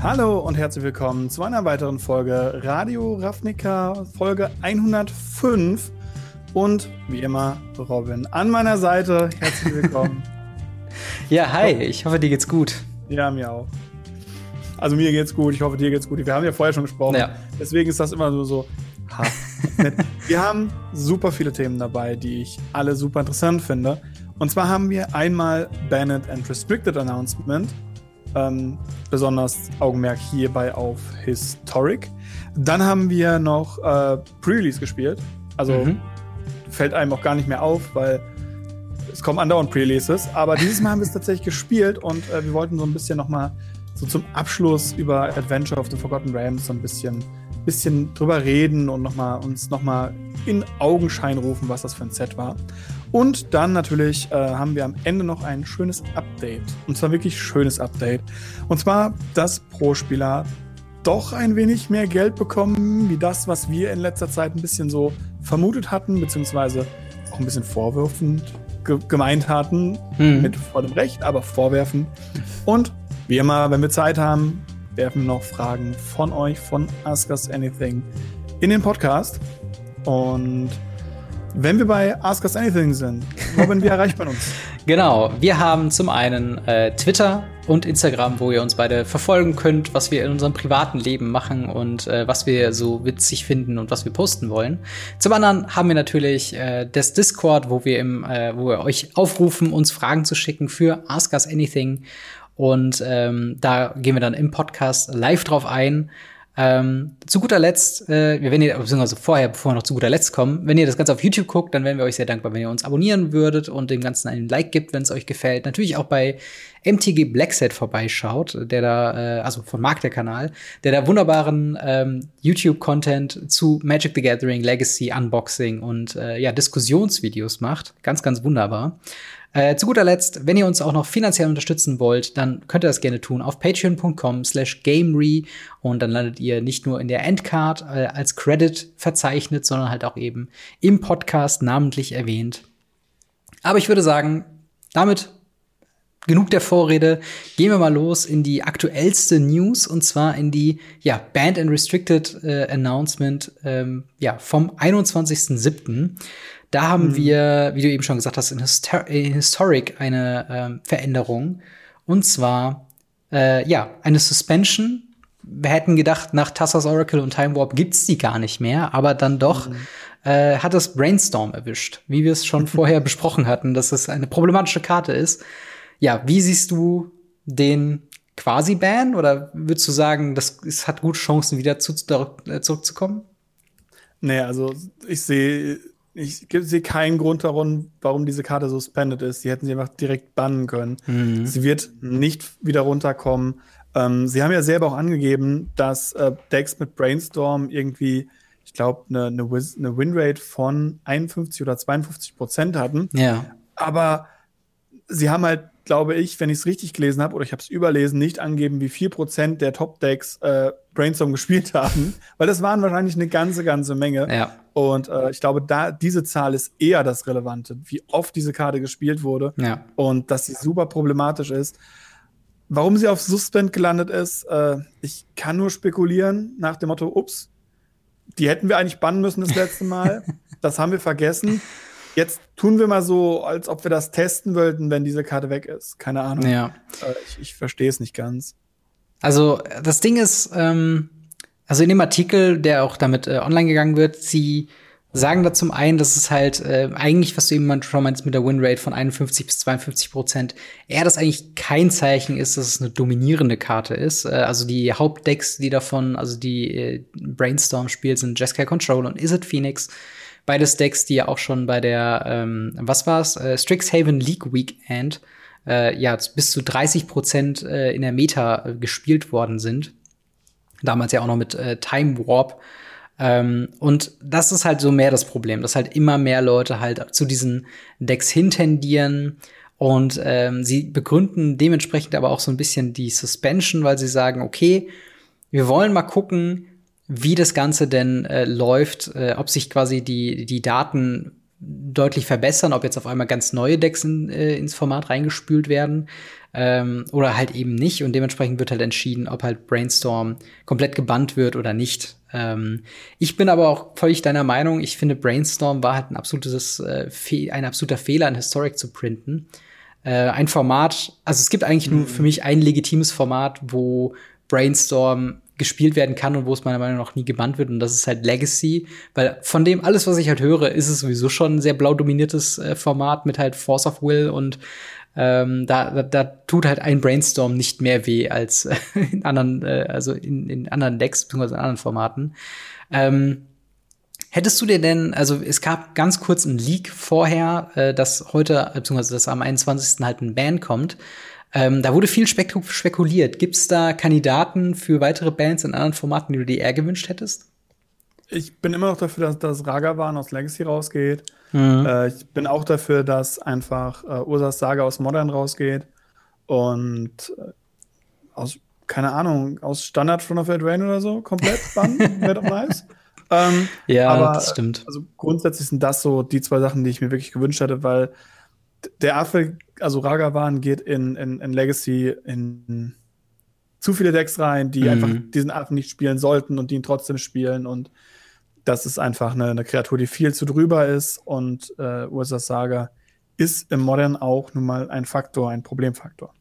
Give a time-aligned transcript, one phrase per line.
[0.00, 5.90] Hallo und herzlich willkommen zu einer weiteren Folge Radio Ravnica, Folge 105.
[6.54, 9.28] Und wie immer, Robin an meiner Seite.
[9.40, 10.22] Herzlich willkommen.
[11.30, 12.76] ja, hi, ich hoffe, dir geht's gut.
[13.08, 13.66] Ja, mir auch.
[14.76, 16.24] Also mir geht's gut, ich hoffe, dir geht's gut.
[16.24, 17.16] Wir haben ja vorher schon gesprochen.
[17.16, 17.30] Ja.
[17.58, 18.68] Deswegen ist das immer so, so
[20.28, 24.00] Wir haben super viele Themen dabei, die ich alle super interessant finde.
[24.38, 27.68] Und zwar haben wir einmal Banned and Restricted Announcement.
[28.34, 28.76] Ähm,
[29.10, 32.10] besonders Augenmerk hierbei auf Historic.
[32.54, 35.20] Dann haben wir noch äh, Pre-Release gespielt.
[35.56, 36.00] Also mhm.
[36.70, 38.20] fällt einem auch gar nicht mehr auf, weil
[39.12, 40.28] es kommen andauernd Pre-Releases.
[40.34, 43.16] Aber dieses Mal haben wir es tatsächlich gespielt und äh, wir wollten so ein bisschen
[43.16, 43.52] nochmal
[43.94, 47.24] so zum Abschluss über Adventure of the Forgotten Realms so ein bisschen,
[47.64, 50.14] bisschen drüber reden und noch mal, uns nochmal
[50.46, 52.54] in Augenschein rufen, was das für ein Set war.
[53.12, 56.62] Und dann natürlich äh, haben wir am Ende noch ein schönes Update.
[56.86, 58.22] Und zwar wirklich schönes Update.
[58.68, 60.44] Und zwar, dass Pro-Spieler
[61.02, 64.90] doch ein wenig mehr Geld bekommen, wie das, was wir in letzter Zeit ein bisschen
[64.90, 66.86] so vermutet hatten, beziehungsweise
[67.32, 68.42] auch ein bisschen vorwürfend
[68.84, 69.98] ge gemeint hatten.
[70.18, 70.42] Mhm.
[70.42, 72.06] Mit vollem Recht, aber vorwerfen.
[72.66, 72.92] Und
[73.26, 74.62] wie immer, wenn wir Zeit haben,
[74.94, 78.02] werfen noch Fragen von euch, von Ask Us Anything
[78.60, 79.40] in den Podcast.
[80.04, 80.70] Und
[81.54, 83.24] wenn wir bei Ask Us Anything sind,
[83.56, 84.52] Robin, wie erreicht man uns?
[84.86, 89.92] Genau, wir haben zum einen äh, Twitter und Instagram, wo ihr uns beide verfolgen könnt,
[89.92, 93.90] was wir in unserem privaten Leben machen und äh, was wir so witzig finden und
[93.90, 94.78] was wir posten wollen.
[95.18, 99.14] Zum anderen haben wir natürlich äh, das Discord, wo wir im, äh, wo wir euch
[99.14, 102.04] aufrufen, uns Fragen zu schicken für Ask Us Anything.
[102.56, 106.10] Und ähm, da gehen wir dann im Podcast live drauf ein.
[106.60, 110.32] Ähm, zu guter Letzt, äh, wenn ihr, beziehungsweise vorher, bevor wir noch zu guter Letzt
[110.32, 112.62] kommen, wenn ihr das Ganze auf YouTube guckt, dann wären wir euch sehr dankbar, wenn
[112.62, 115.66] ihr uns abonnieren würdet und dem Ganzen einen Like gibt, wenn es euch gefällt.
[115.66, 116.36] Natürlich auch bei
[116.84, 120.50] MTG Blackset vorbeischaut, der da, äh, also von Mark der Kanal,
[120.82, 127.60] der da wunderbaren ähm, YouTube-Content zu Magic the Gathering, Legacy, Unboxing und äh, ja, Diskussionsvideos
[127.60, 127.94] macht.
[128.02, 128.98] Ganz, ganz wunderbar.
[129.54, 132.88] Äh, zu guter Letzt, wenn ihr uns auch noch finanziell unterstützen wollt, dann könnt ihr
[132.88, 135.46] das gerne tun auf patreon.com slash gamery
[135.80, 140.04] und dann landet ihr nicht nur in der Endcard äh, als Credit verzeichnet, sondern halt
[140.04, 140.48] auch eben
[140.80, 142.62] im Podcast namentlich erwähnt.
[143.62, 144.44] Aber ich würde sagen,
[144.92, 145.30] damit
[146.28, 147.20] genug der Vorrede.
[147.56, 151.70] Gehen wir mal los in die aktuellste News und zwar in die ja, Band and
[151.70, 156.10] Restricted äh, Announcement ähm, ja, vom 21.07.
[156.70, 157.16] Da haben mhm.
[157.16, 161.60] wir, wie du eben schon gesagt hast, in, Histor in Historic eine ähm, Veränderung.
[162.06, 162.88] Und zwar,
[163.32, 165.02] äh, ja, eine Suspension.
[165.42, 169.14] Wir hätten gedacht, nach Tassas Oracle und Time Warp gibt's die gar nicht mehr, aber
[169.14, 169.76] dann doch mhm.
[170.24, 174.26] äh, hat es Brainstorm erwischt, wie wir es schon vorher besprochen hatten, dass es eine
[174.26, 175.42] problematische Karte ist.
[176.00, 177.12] Ja, wie siehst du
[177.46, 178.02] den
[178.36, 181.94] quasi Ban oder würdest du sagen, das es hat gute Chancen, wieder zu,
[182.46, 183.22] äh, zurückzukommen?
[184.20, 184.74] Nee, also
[185.06, 185.78] ich sehe
[186.14, 189.44] ich sehe keinen Grund darum, warum diese Karte suspended ist.
[189.44, 190.96] Die hätten sie einfach direkt bannen können.
[191.06, 191.46] Mhm.
[191.46, 193.60] Sie wird nicht wieder runterkommen.
[193.94, 198.28] Ähm, sie haben ja selber auch angegeben, dass äh, Decks mit Brainstorm irgendwie,
[198.64, 203.08] ich glaube, eine, eine, eine Winrate von 51 oder 52 Prozent hatten.
[203.12, 203.44] Ja.
[203.76, 204.26] Aber
[205.06, 207.70] sie haben halt glaube ich, wenn ich es richtig gelesen habe, oder ich habe es
[207.70, 212.82] überlesen, nicht angeben, wie viel Prozent der Top-Decks äh, Brainstorm gespielt haben, weil das waren
[212.82, 214.28] wahrscheinlich eine ganze, ganze Menge.
[214.30, 214.54] Ja.
[214.78, 218.80] Und äh, ich glaube, da diese Zahl ist eher das Relevante, wie oft diese Karte
[218.80, 219.84] gespielt wurde ja.
[219.96, 221.80] und dass sie super problematisch ist.
[222.68, 227.50] Warum sie auf Suspend gelandet ist, äh, ich kann nur spekulieren nach dem Motto, ups,
[228.38, 230.22] die hätten wir eigentlich bannen müssen das letzte Mal.
[230.60, 231.60] das haben wir vergessen.
[232.14, 235.66] Jetzt tun wir mal so, als ob wir das testen wollten, wenn diese Karte weg
[235.66, 235.98] ist.
[235.98, 236.48] Keine Ahnung.
[236.48, 236.66] Ja.
[237.02, 238.54] Äh, ich, ich verstehe es nicht ganz.
[239.22, 241.10] Also, das Ding ist, ähm,
[241.68, 244.68] also in dem Artikel, der auch damit äh, online gegangen wird, sie
[245.12, 248.34] sagen da zum einen, dass es halt äh, eigentlich, was du eben schon meinst mit
[248.34, 250.54] der Winrate von 51 bis 52 Prozent,
[250.86, 254.24] eher das eigentlich kein Zeichen ist, dass es eine dominierende Karte ist.
[254.24, 259.20] Äh, also die Hauptdecks, die davon, also die äh, Brainstorm spielt, sind Jeskai Control und
[259.20, 259.88] Is It Phoenix.
[260.46, 265.20] Beides Decks, die ja auch schon bei der, ähm, was war's, äh, Strixhaven League Weekend
[265.66, 269.92] äh, ja bis zu 30 Prozent äh, in der Meta äh, gespielt worden sind.
[270.82, 272.60] Damals ja auch noch mit äh, Time Warp.
[273.18, 277.14] Ähm, und das ist halt so mehr das Problem, dass halt immer mehr Leute halt
[277.14, 277.66] zu diesen
[277.98, 279.38] Decks hintendieren.
[279.76, 284.42] Und ähm, sie begründen dementsprechend aber auch so ein bisschen die Suspension, weil sie sagen,
[284.42, 284.88] okay,
[285.50, 286.66] wir wollen mal gucken,
[287.06, 292.72] wie das Ganze denn äh, läuft, äh, ob sich quasi die, die Daten deutlich verbessern,
[292.72, 296.08] ob jetzt auf einmal ganz neue Decks in, äh, ins Format reingespült werden
[296.54, 298.02] ähm, oder halt eben nicht.
[298.04, 302.16] Und dementsprechend wird halt entschieden, ob halt Brainstorm komplett gebannt wird oder nicht.
[302.32, 302.84] Ähm,
[303.18, 304.80] ich bin aber auch völlig deiner Meinung.
[304.80, 307.10] Ich finde, Brainstorm war halt ein absolutes, äh,
[307.50, 309.48] ein absoluter Fehler, ein Historic zu printen.
[310.04, 311.98] Äh, ein Format, also es gibt eigentlich mhm.
[311.98, 314.14] nur für mich ein legitimes Format, wo
[314.46, 317.92] Brainstorm gespielt werden kann und wo es meiner Meinung nach nie gebannt wird und das
[317.92, 321.56] ist halt Legacy, weil von dem alles, was ich halt höre, ist es sowieso schon
[321.56, 324.58] ein sehr blau dominiertes äh, Format mit halt Force of Will und
[325.16, 328.76] ähm, da, da, da tut halt ein Brainstorm nicht mehr weh als äh,
[329.12, 332.34] in anderen, äh, also in, in anderen Decks beziehungsweise in anderen Formaten.
[332.90, 333.42] Ähm,
[334.30, 338.70] Hättest du dir denn, also es gab ganz kurz einen Leak vorher, äh, dass heute,
[338.74, 340.04] beziehungsweise dass am 21.
[340.04, 340.98] halt ein Ban kommt.
[341.54, 343.38] Ähm, da wurde viel spekuliert.
[343.38, 347.08] Gibt es da Kandidaten für weitere Bands in anderen Formaten, die du dir eher gewünscht
[347.08, 347.46] hättest?
[348.28, 351.24] Ich bin immer noch dafür, dass, dass Ragavan aus Legacy rausgeht.
[351.52, 351.86] Mhm.
[351.86, 355.86] Äh, ich bin auch dafür, dass einfach äh, Ursas Saga aus Modern rausgeht.
[356.44, 357.52] Und äh,
[358.34, 362.20] aus, keine Ahnung, aus Standard Front of Rain oder so komplett bannen.
[362.20, 362.84] Wäre doch nice.
[363.30, 364.84] Ähm, ja, aber, das stimmt.
[364.86, 368.12] Also grundsätzlich sind das so die zwei Sachen, die ich mir wirklich gewünscht hätte, weil
[369.00, 372.94] der Affe, also Ragavan geht in, in, in Legacy in
[373.80, 374.88] zu viele Decks rein, die mhm.
[374.88, 377.66] einfach diesen Affen nicht spielen sollten und die ihn trotzdem spielen.
[377.66, 377.90] Und
[378.64, 381.20] das ist einfach eine, eine Kreatur, die viel zu drüber ist.
[381.24, 382.90] Und äh, Ursas Saga
[383.36, 386.34] ist im Modern auch nun mal ein Faktor, ein Problemfaktor.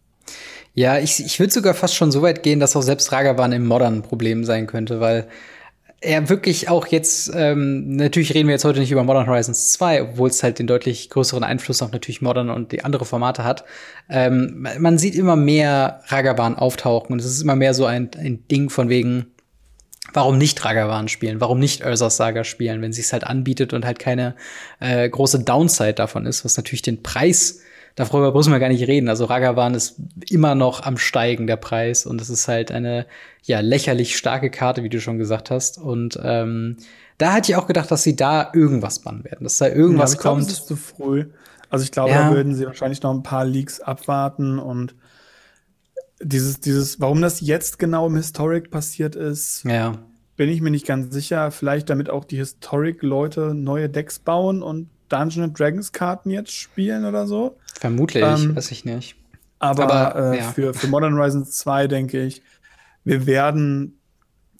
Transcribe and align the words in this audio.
Ja, 0.74 0.98
ich, 0.98 1.24
ich 1.24 1.40
würde 1.40 1.54
sogar 1.54 1.74
fast 1.74 1.96
schon 1.96 2.12
so 2.12 2.22
weit 2.22 2.44
gehen, 2.44 2.60
dass 2.60 2.76
auch 2.76 2.82
selbst 2.82 3.12
Ragavan 3.12 3.52
im 3.52 3.66
Modern 3.66 3.96
ein 3.96 4.02
Problem 4.02 4.44
sein 4.44 4.68
könnte, 4.68 5.00
weil 5.00 5.28
er 6.00 6.30
wirklich 6.30 6.70
auch 6.70 6.88
jetzt, 6.88 7.32
ähm, 7.34 7.96
natürlich 7.96 8.34
reden 8.34 8.48
wir 8.48 8.54
jetzt 8.54 8.66
heute 8.66 8.80
nicht 8.80 8.92
über 8.92 9.04
Modern 9.04 9.28
Horizons 9.28 9.72
2, 9.72 10.04
obwohl 10.04 10.30
es 10.30 10.44
halt 10.44 10.60
den 10.60 10.68
deutlich 10.68 11.10
größeren 11.10 11.44
Einfluss 11.44 11.82
auf 11.82 11.92
natürlich 11.92 12.22
Modern 12.22 12.52
und 12.52 12.72
die 12.72 12.86
andere 12.86 13.04
Formate 13.04 13.44
hat. 13.44 13.64
Ähm, 14.08 14.68
man 14.78 14.98
sieht 15.00 15.16
immer 15.16 15.36
mehr 15.36 16.02
Ragavan 16.08 16.56
auftauchen 16.56 17.14
und 17.14 17.20
es 17.20 17.26
ist 17.26 17.42
immer 17.42 17.56
mehr 17.56 17.74
so 17.74 17.86
ein, 17.86 18.12
ein 18.16 18.48
Ding 18.48 18.70
von 18.70 18.90
wegen, 18.90 19.28
warum 20.14 20.38
nicht 20.38 20.64
Ragavan 20.64 21.08
spielen, 21.08 21.42
warum 21.42 21.58
nicht 21.58 21.84
Ursas 21.84 22.18
Saga 22.18 22.44
spielen, 22.44 22.82
wenn 22.84 22.92
es 22.92 23.12
halt 23.12 23.24
anbietet 23.24 23.74
und 23.74 23.84
halt 23.84 23.98
keine 23.98 24.36
äh, 24.80 25.10
große 25.10 25.44
Downside 25.44 25.96
davon 25.96 26.28
ist, 26.28 26.46
was 26.46 26.58
natürlich 26.58 26.84
den 26.84 27.02
Preis 27.02 27.62
darüber 27.98 28.32
müssen 28.32 28.54
wir 28.54 28.60
gar 28.60 28.70
nicht 28.70 28.88
reden. 28.88 29.10
Also 29.10 29.26
Ragavan 29.26 29.74
ist 29.74 29.96
immer 30.30 30.56
noch 30.56 30.84
am 30.84 30.98
Steigen, 30.98 31.48
der 31.48 31.58
Preis. 31.58 32.06
Und 32.06 32.22
es 32.22 32.30
ist 32.30 32.48
halt 32.48 32.72
eine, 32.72 33.08
ja, 33.44 33.60
lächerlich 33.60 34.16
starke 34.16 34.50
Karte, 34.50 34.84
wie 34.84 34.90
du 34.90 35.02
schon 35.02 35.18
gesagt 35.18 35.52
hast. 35.52 35.80
Und 35.80 36.18
ähm, 36.24 36.78
da 37.18 37.34
hatte 37.34 37.52
ich 37.52 37.58
auch 37.58 37.68
gedacht, 37.68 37.90
dass 37.90 38.04
sie 38.04 38.16
da 38.16 38.52
irgendwas 38.54 39.00
bannen 39.00 39.24
werden, 39.26 39.44
dass 39.44 39.58
da 39.58 39.68
irgendwas 39.68 40.14
ja, 40.14 40.20
kommt. 40.20 40.46
Glaub, 40.46 40.50
das 40.50 40.60
ist 40.60 40.68
zu 40.68 40.76
früh. 40.76 41.26
Also 41.70 41.84
ich 41.84 41.92
glaube, 41.92 42.12
ja. 42.12 42.30
da 42.30 42.36
würden 42.36 42.56
sie 42.56 42.66
wahrscheinlich 42.66 43.02
noch 43.02 43.14
ein 43.14 43.24
paar 43.24 43.44
Leaks 43.44 43.82
abwarten 43.82 44.60
und 44.60 44.96
dieses, 46.22 46.60
dieses, 46.60 47.02
warum 47.02 47.22
das 47.22 47.42
jetzt 47.42 47.78
genau 47.80 48.08
im 48.08 48.16
Historic 48.16 48.72
passiert 48.72 49.16
ist, 49.16 49.64
ja. 49.66 49.98
bin 50.36 50.50
ich 50.50 50.62
mir 50.62 50.72
nicht 50.72 50.86
ganz 50.86 51.14
sicher. 51.14 51.52
Vielleicht 51.52 51.90
damit 51.90 52.10
auch 52.10 52.26
die 52.26 52.38
Historic-Leute 52.38 53.54
neue 53.54 53.90
Decks 53.90 54.20
bauen 54.20 54.62
und 54.62 54.90
Dungeons 55.10 55.54
Dragons 55.54 55.92
Karten 55.92 56.30
jetzt 56.30 56.52
spielen 56.52 57.06
oder 57.06 57.28
so. 57.28 57.58
Vermutlich, 57.80 58.24
ähm, 58.24 58.56
weiß 58.56 58.72
ich 58.72 58.86
nicht. 58.86 59.16
Aber, 59.60 59.92
aber 59.92 60.34
äh, 60.34 60.38
ja. 60.40 60.52
für, 60.52 60.74
für 60.74 60.88
Modern 60.88 61.16
Horizons 61.16 61.58
2 61.58 61.88
denke 61.88 62.24
ich, 62.24 62.42
wir 63.04 63.26
werden 63.26 64.00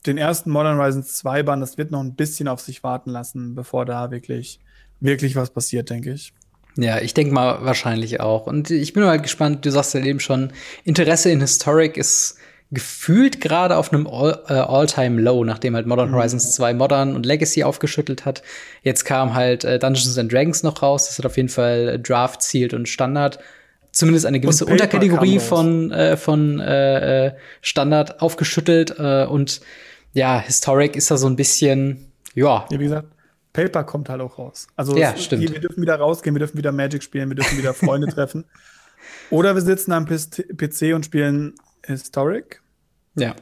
den 0.06 0.18
ersten 0.18 0.50
Modern 0.50 0.78
Horizons 0.78 1.14
2 1.14 1.44
Band, 1.44 1.62
das 1.62 1.78
wird 1.78 1.92
noch 1.92 2.02
ein 2.02 2.16
bisschen 2.16 2.48
auf 2.48 2.62
sich 2.62 2.84
warten 2.84 3.12
lassen, 3.12 3.56
bevor 3.56 3.86
da 3.86 4.10
wirklich, 4.10 4.60
wirklich 5.00 5.36
was 5.36 5.50
passiert, 5.50 5.90
denke 5.90 6.14
ich. 6.14 6.34
Ja, 6.78 7.00
ich 7.00 7.14
denke 7.14 7.34
mal 7.34 7.66
wahrscheinlich 7.66 8.20
auch. 8.20 8.46
Und 8.46 8.70
ich 8.70 8.94
bin 8.94 9.04
mal 9.04 9.20
gespannt, 9.20 9.66
du 9.66 9.72
sagst 9.72 9.96
ja 9.96 10.00
eben 10.00 10.20
schon, 10.20 10.54
Interesse 10.84 11.32
in 11.32 11.42
Historic 11.42 11.98
ist 11.98 12.38
gefühlt 12.72 13.40
gerade 13.40 13.78
auf 13.78 13.94
einem 13.94 14.06
äh, 14.06 14.54
All-Time-Low, 14.54 15.44
nachdem 15.44 15.76
halt 15.76 15.88
Modern 15.88 16.10
mhm. 16.10 16.16
Horizons 16.16 16.54
2 16.56 16.74
Modern 16.74 17.16
und 17.16 17.26
Legacy 17.26 17.64
aufgeschüttelt 17.64 18.26
hat. 18.26 18.44
Jetzt 18.84 19.06
kam 19.06 19.34
halt 19.34 19.64
äh, 19.64 19.80
Dungeons 19.80 20.18
and 20.18 20.32
Dragons 20.32 20.64
noch 20.64 20.82
raus. 20.82 21.08
Das 21.08 21.18
hat 21.18 21.26
auf 21.26 21.38
jeden 21.38 21.50
Fall 21.50 21.90
äh, 21.90 22.00
Draft, 22.00 22.42
Sealed 22.42 22.74
und 22.74 22.90
Standard 22.90 23.40
zumindest 23.98 24.26
eine 24.26 24.40
gewisse 24.40 24.66
Unterkategorie 24.66 25.40
von, 25.40 25.92
äh, 25.92 26.18
von 26.18 26.60
äh, 26.60 27.34
Standard 27.62 28.22
aufgeschüttelt. 28.22 28.96
Äh, 29.00 29.26
und 29.26 29.62
ja, 30.14 30.40
Historic 30.40 30.96
ist 30.96 31.10
da 31.10 31.18
so 31.18 31.28
ein 31.28 31.36
bisschen, 31.36 32.12
ja. 32.36 32.66
Ja, 32.70 32.80
wie 32.80 32.84
gesagt, 32.84 33.08
Paper 33.54 33.84
kommt 33.84 34.10
halt 34.10 34.22
auch 34.22 34.38
raus. 34.38 34.68
Also 34.76 34.96
ja, 34.96 35.16
stimmt. 35.18 35.52
wir 35.52 35.60
dürfen 35.60 35.82
wieder 35.82 35.96
rausgehen, 35.96 36.36
wir 36.36 36.40
dürfen 36.40 36.58
wieder 36.58 36.72
Magic 36.72 37.02
spielen, 37.02 37.30
wir 37.30 37.36
dürfen 37.36 37.58
wieder 37.58 37.74
Freunde 37.74 38.08
treffen. 38.14 38.46
Oder 39.32 39.56
wir 39.56 39.62
sitzen 39.62 39.92
am 39.94 40.06
PC 40.06 40.94
und 40.94 41.06
spielen 41.06 41.56
Historic. 41.86 42.62
Ja. 43.16 43.36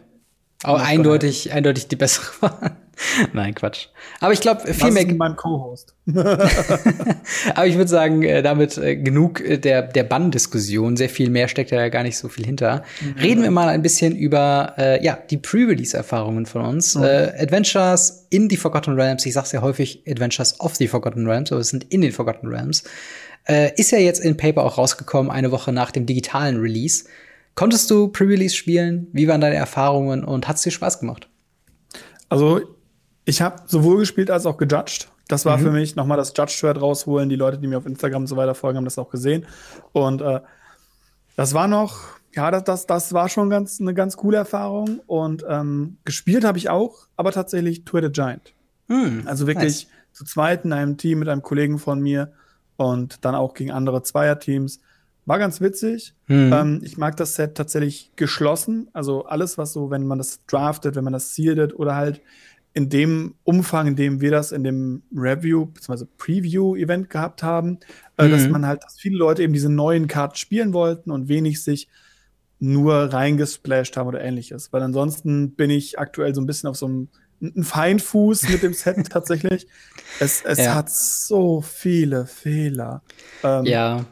Aber 0.63 0.81
eindeutig, 0.81 1.53
eindeutig 1.53 1.87
die 1.87 1.95
bessere 1.95 2.25
Wahl. 2.41 2.77
Nein, 3.33 3.53
Quatsch. 3.53 3.87
Aber 4.21 4.31
ich 4.31 4.39
glaube, 4.39 4.73
viel 4.73 4.91
mehr. 4.91 5.05
Mit 5.05 5.17
meinem 5.17 5.35
Co-Host. 5.35 5.93
Aber 7.55 7.67
ich 7.67 7.75
würde 7.75 7.89
sagen, 7.89 8.23
äh, 8.23 8.41
damit 8.41 8.77
äh, 8.77 8.95
genug 8.95 9.41
äh, 9.41 9.57
der, 9.57 9.81
der 9.81 10.03
Bann-Diskussion. 10.03 10.95
Sehr 10.95 11.09
viel 11.09 11.29
mehr 11.29 11.47
steckt 11.47 11.71
ja 11.71 11.89
gar 11.89 12.03
nicht 12.03 12.17
so 12.17 12.29
viel 12.29 12.45
hinter. 12.45 12.83
Mhm. 13.01 13.21
Reden 13.21 13.43
wir 13.43 13.51
mal 13.51 13.67
ein 13.67 13.81
bisschen 13.81 14.15
über 14.15 14.75
äh, 14.77 15.03
ja, 15.03 15.17
die 15.29 15.37
Pre-Release-Erfahrungen 15.37 16.45
von 16.45 16.63
uns. 16.63 16.95
Mhm. 16.95 17.03
Äh, 17.03 17.33
Adventures 17.37 18.27
in 18.29 18.49
the 18.49 18.57
Forgotten 18.57 18.93
Realms. 18.93 19.25
Ich 19.25 19.33
sag's 19.33 19.51
ja 19.51 19.61
häufig 19.61 20.03
Adventures 20.07 20.59
of 20.59 20.75
the 20.75 20.87
Forgotten 20.87 21.27
Realms, 21.27 21.51
aber 21.51 21.61
es 21.61 21.69
sind 21.69 21.83
in 21.91 22.01
den 22.01 22.13
Forgotten 22.13 22.47
Realms. 22.47 22.83
Äh, 23.47 23.73
ist 23.75 23.91
ja 23.91 23.99
jetzt 23.99 24.19
in 24.19 24.37
Paper 24.37 24.63
auch 24.63 24.77
rausgekommen, 24.77 25.31
eine 25.31 25.51
Woche 25.51 25.71
nach 25.71 25.91
dem 25.91 26.05
digitalen 26.05 26.59
Release. 26.59 27.05
Konntest 27.55 27.89
du 27.89 28.09
Pre-Release 28.09 28.55
spielen? 28.55 29.07
Wie 29.13 29.27
waren 29.27 29.41
deine 29.41 29.55
Erfahrungen 29.55 30.23
und 30.25 30.47
hat 30.47 30.57
es 30.57 30.63
dir 30.63 30.71
Spaß 30.71 30.99
gemacht? 30.99 31.29
Also, 32.27 32.61
ich 33.23 33.41
habe 33.41 33.63
sowohl 33.65 33.99
gespielt 33.99 34.29
als 34.29 34.45
auch 34.45 34.57
gejudged. 34.57 35.07
Das 35.27 35.45
war 35.45 35.57
mhm. 35.57 35.61
für 35.61 35.71
mich 35.71 35.95
nochmal 35.95 36.17
das 36.17 36.33
Judge-Shirt 36.35 36.79
rausholen. 36.79 37.29
Die 37.29 37.35
Leute, 37.35 37.57
die 37.57 37.67
mir 37.67 37.77
auf 37.77 37.85
Instagram 37.85 38.23
und 38.23 38.27
so 38.27 38.35
weiter 38.35 38.55
folgen, 38.55 38.77
haben 38.77 38.85
das 38.85 38.99
auch 38.99 39.09
gesehen. 39.09 39.45
Und 39.93 40.21
äh, 40.21 40.41
das 41.35 41.53
war 41.53 41.67
noch, 41.67 41.99
ja, 42.33 42.51
das, 42.51 42.63
das, 42.65 42.85
das 42.85 43.13
war 43.13 43.29
schon 43.29 43.49
ganz, 43.49 43.79
eine 43.79 43.93
ganz 43.93 44.17
coole 44.17 44.37
Erfahrung. 44.37 44.99
Und 45.07 45.45
ähm, 45.47 45.97
gespielt 46.03 46.43
habe 46.43 46.57
ich 46.57 46.69
auch, 46.69 47.07
aber 47.15 47.31
tatsächlich 47.31 47.85
Tour 47.85 48.01
the 48.03 48.11
Giant. 48.11 48.53
Mhm, 48.87 49.23
also 49.25 49.47
wirklich 49.47 49.85
nice. 49.85 49.87
zu 50.11 50.25
zweit 50.25 50.65
in 50.65 50.73
einem 50.73 50.97
Team 50.97 51.19
mit 51.19 51.29
einem 51.29 51.41
Kollegen 51.41 51.79
von 51.79 52.01
mir 52.01 52.33
und 52.75 53.23
dann 53.23 53.33
auch 53.33 53.53
gegen 53.53 53.71
andere 53.71 54.03
Zweierteams. 54.03 54.81
War 55.25 55.39
ganz 55.39 55.59
witzig. 55.59 56.13
Mhm. 56.27 56.51
Ähm, 56.53 56.81
ich 56.83 56.97
mag 56.97 57.17
das 57.17 57.35
Set 57.35 57.55
tatsächlich 57.55 58.11
geschlossen. 58.15 58.89
Also 58.93 59.25
alles, 59.25 59.57
was 59.57 59.73
so, 59.73 59.89
wenn 59.89 60.05
man 60.05 60.17
das 60.17 60.45
draftet, 60.45 60.95
wenn 60.95 61.03
man 61.03 61.13
das 61.13 61.33
sealtet 61.33 61.77
oder 61.77 61.95
halt 61.95 62.21
in 62.73 62.89
dem 62.89 63.35
Umfang, 63.43 63.87
in 63.87 63.95
dem 63.95 64.21
wir 64.21 64.31
das 64.31 64.51
in 64.51 64.63
dem 64.63 65.01
Review 65.15 65.65
bzw. 65.67 66.05
Preview-Event 66.17 67.09
gehabt 67.09 67.41
haben, 67.41 67.79
äh, 68.17 68.29
dass 68.29 68.45
mhm. 68.45 68.51
man 68.51 68.67
halt, 68.67 68.83
dass 68.83 68.99
viele 68.99 69.17
Leute 69.17 69.43
eben 69.43 69.53
diese 69.53 69.69
neuen 69.69 70.07
Karten 70.07 70.35
spielen 70.35 70.73
wollten 70.73 71.09
und 71.09 71.27
wenig 71.27 71.63
sich 71.63 71.87
nur 72.59 72.93
reingesplasht 73.13 73.97
haben 73.97 74.07
oder 74.07 74.21
ähnliches. 74.21 74.73
Weil 74.73 74.83
ansonsten 74.83 75.55
bin 75.55 75.69
ich 75.69 75.99
aktuell 75.99 76.35
so 76.35 76.41
ein 76.41 76.45
bisschen 76.45 76.69
auf 76.69 76.75
so 76.75 76.85
einem 76.85 77.09
ein 77.41 77.63
Feinfuß 77.63 78.49
mit 78.49 78.63
dem 78.63 78.73
Set 78.73 78.97
tatsächlich. 79.09 79.67
Es, 80.19 80.43
es 80.43 80.59
ja. 80.59 80.75
hat 80.75 80.89
so 80.89 81.61
viele 81.61 82.25
Fehler. 82.25 83.01
Ähm, 83.43 83.65
ja. 83.65 84.05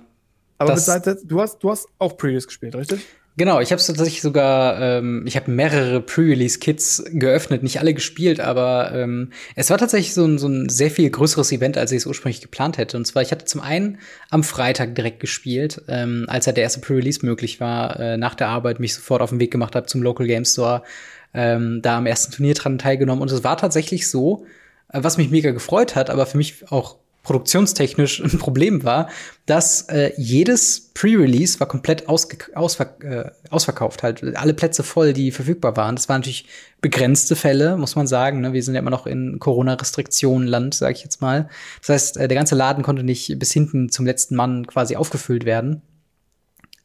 Aber 0.58 0.72
das, 0.74 0.86
du 1.24 1.42
hast, 1.42 1.60
du 1.60 1.72
hast 1.72 1.88
auch 2.00 2.18
Previous 2.18 2.48
gespielt, 2.48 2.76
richtig? 2.76 3.06
Genau, 3.36 3.60
ich 3.60 3.72
habe 3.72 3.80
es 3.80 3.88
tatsächlich 3.88 4.22
sogar, 4.22 4.80
ähm, 4.80 5.24
ich 5.26 5.36
habe 5.36 5.50
mehrere 5.50 6.02
Pre-Release-Kits 6.02 7.06
geöffnet, 7.14 7.64
nicht 7.64 7.80
alle 7.80 7.96
gespielt, 7.96 8.40
aber 8.40 8.92
ähm, 8.94 9.32
es 9.56 9.72
war 9.72 9.80
tatsächlich 9.80 10.14
so 10.14 10.24
ein, 10.24 10.38
so 10.38 10.48
ein 10.48 10.70
sehr 10.70 10.92
viel 10.92 11.10
größeres 11.10 11.52
Event, 11.52 11.76
als 11.76 11.92
ich 11.92 11.98
es 11.98 12.06
ursprünglich 12.06 12.42
geplant 12.42 12.78
hätte. 12.78 12.96
Und 12.96 13.06
zwar, 13.06 13.24
ich 13.24 13.32
hatte 13.32 13.46
zum 13.46 13.62
einen 13.62 13.98
am 14.30 14.44
Freitag 14.44 14.94
direkt 14.94 15.20
gespielt, 15.20 15.82
ähm, 15.88 16.26
als 16.28 16.46
ja 16.46 16.52
der 16.52 16.64
erste 16.64 16.82
Pre-Release 16.82 17.26
möglich 17.26 17.60
war, 17.60 18.00
äh, 18.00 18.18
nach 18.18 18.36
der 18.36 18.50
Arbeit 18.50 18.80
mich 18.80 18.94
sofort 18.94 19.24
auf 19.24 19.32
den 19.32 19.40
Weg 19.40 19.50
gemacht 19.50 19.76
habe 19.76 19.88
zum 19.88 20.04
Local 20.04 20.28
Game 20.28 20.46
Store, 20.46 20.84
ähm, 21.34 21.82
da 21.82 21.98
am 21.98 22.06
ersten 22.06 22.34
Turnier 22.34 22.54
dran 22.54 22.78
teilgenommen. 22.78 23.24
Und 23.24 23.32
es 23.32 23.44
war 23.44 23.58
tatsächlich 23.58 24.12
so, 24.12 24.46
äh, 24.90 25.00
was 25.02 25.18
mich 25.18 25.32
mega 25.32 25.50
gefreut 25.50 25.96
hat, 25.96 26.12
aber 26.12 26.28
für 26.28 26.38
mich 26.38 26.72
auch 26.72 26.98
produktionstechnisch 27.24 28.22
ein 28.22 28.38
Problem 28.38 28.84
war, 28.84 29.10
dass 29.46 29.84
äh, 29.84 30.12
jedes 30.18 30.92
Pre-Release 30.94 31.60
war 31.60 31.68
komplett 31.68 32.08
ausge 32.08 32.38
ausver 32.53 33.01
äh, 33.01 33.32
ausverkauft, 33.50 34.03
halt 34.03 34.36
alle 34.36 34.53
Plätze 34.53 34.84
voll, 34.84 35.13
die 35.13 35.32
verfügbar 35.32 35.75
waren. 35.77 35.96
Das 35.96 36.10
waren 36.10 36.20
natürlich 36.20 36.48
begrenzte 36.82 37.36
Fälle, 37.36 37.77
muss 37.77 37.96
man 37.96 38.08
sagen. 38.08 38.42
Ne? 38.42 38.53
Wir 38.53 38.62
sind 38.62 38.75
ja 38.75 38.82
immer 38.82 38.89
noch 38.89 39.08
in 39.08 39.39
Corona-Restriktionen-Land, 39.39 40.75
sage 40.75 40.94
ich 40.94 41.03
jetzt 41.03 41.22
mal. 41.22 41.50
Das 41.80 41.89
heißt, 41.89 42.18
äh, 42.18 42.27
der 42.27 42.38
ganze 42.38 42.56
Laden 42.56 42.84
konnte 42.84 43.03
nicht 43.03 43.39
bis 43.39 43.53
hinten 43.53 43.89
zum 43.89 44.06
letzten 44.06 44.36
Mann 44.36 44.68
quasi 44.68 44.98
aufgefüllt 44.98 45.46
werden. 45.46 45.82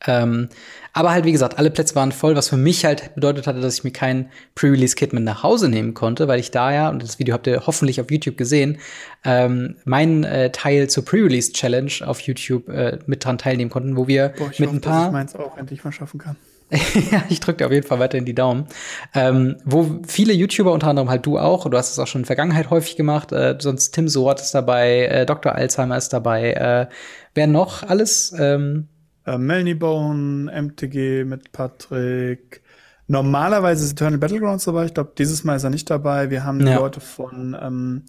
Ähm, 0.07 0.49
aber 0.93 1.11
halt, 1.11 1.25
wie 1.25 1.33
gesagt, 1.33 1.59
alle 1.59 1.71
Plätze 1.71 1.95
waren 1.95 2.13
voll, 2.13 2.37
was 2.37 2.49
für 2.49 2.57
mich 2.57 2.85
halt 2.85 3.15
bedeutet 3.15 3.47
hatte, 3.47 3.61
dass 3.61 3.79
ich 3.79 3.85
mir 3.85 3.91
kein 3.91 4.31
Pre-Release-Kit 4.55 5.13
mit 5.13 5.25
nach 5.25 5.43
Hause 5.43 5.69
nehmen 5.69 5.95
konnte, 5.95 6.29
weil 6.29 6.41
ich 6.41 6.51
da 6.51 6.73
ja, 6.73 6.89
und 6.89 7.03
das 7.03 7.19
Video 7.19 7.35
habt 7.35 7.47
ihr 7.47 7.67
hoffentlich 7.67 8.01
auf 8.01 8.11
YouTube 8.11 8.37
gesehen, 8.37 8.79
ähm, 9.25 9.77
meinen 9.85 10.25
äh, 10.25 10.51
Teil 10.51 10.89
zur 10.89 11.05
Pre-Release-Challenge 11.05 11.93
auf 12.07 12.21
YouTube 12.21 12.69
äh, 12.69 12.99
mit 13.07 13.25
dran 13.25 13.39
teilnehmen 13.39 13.71
konnten, 13.71 13.97
wo 13.97 14.07
wir 14.07 14.31
Boah, 14.31 14.51
mit 14.59 14.61
hoffe, 14.61 14.77
ein 14.77 14.81
paar. 14.81 14.99
Dass 14.99 15.07
ich 15.07 15.13
meins 15.13 15.37
auch 15.37 15.57
endlich 15.57 15.85
mal 15.85 15.93
schaffen 15.93 16.19
kann. 16.19 16.37
ja, 16.71 17.25
ich 17.31 17.41
drücke 17.41 17.59
dir 17.59 17.67
auf 17.67 17.73
jeden 17.73 17.87
Fall 17.87 17.99
weiter 17.99 18.19
in 18.19 18.27
die 18.27 18.35
Daumen. 18.35 18.67
Ähm, 19.15 19.57
wo 19.65 20.01
viele 20.07 20.35
YouTuber, 20.35 20.73
unter 20.73 20.89
anderem 20.89 21.09
halt 21.09 21.25
du 21.25 21.39
auch, 21.39 21.69
du 21.69 21.77
hast 21.77 21.93
es 21.93 21.99
auch 21.99 22.07
schon 22.07 22.21
in 22.21 22.23
der 22.25 22.27
Vergangenheit 22.27 22.71
häufig 22.71 22.97
gemacht, 22.97 23.33
äh, 23.33 23.57
sonst 23.59 23.93
Tim 23.93 24.09
Soort 24.09 24.41
ist 24.41 24.55
dabei, 24.55 25.07
äh, 25.07 25.27
Dr. 25.27 25.55
Alzheimer 25.55 25.97
ist 25.97 26.13
dabei, 26.13 26.53
äh, 26.53 26.87
wer 27.35 27.47
noch 27.47 27.85
alles? 27.85 28.35
Ähm, 28.39 28.89
äh, 29.29 29.39
Melanie 29.39 29.75
Bone, 29.75 30.51
MTG 30.51 31.25
mit 31.25 31.53
Patrick. 31.53 32.63
Normalerweise 33.07 33.85
ist 33.85 33.93
Eternal 33.93 34.19
Battlegrounds 34.19 34.65
dabei. 34.65 34.87
Ich 34.87 34.95
glaube, 34.95 35.13
dieses 35.17 35.45
Mal 35.45 35.57
ist 35.57 35.65
er 35.65 35.71
nicht 35.71 35.89
dabei. 35.89 36.31
Wir 36.31 36.45
haben 36.45 36.61
ja. 36.61 36.67
die 36.67 36.73
Leute 36.75 37.01
von, 37.01 37.57
ähm, 37.61 38.05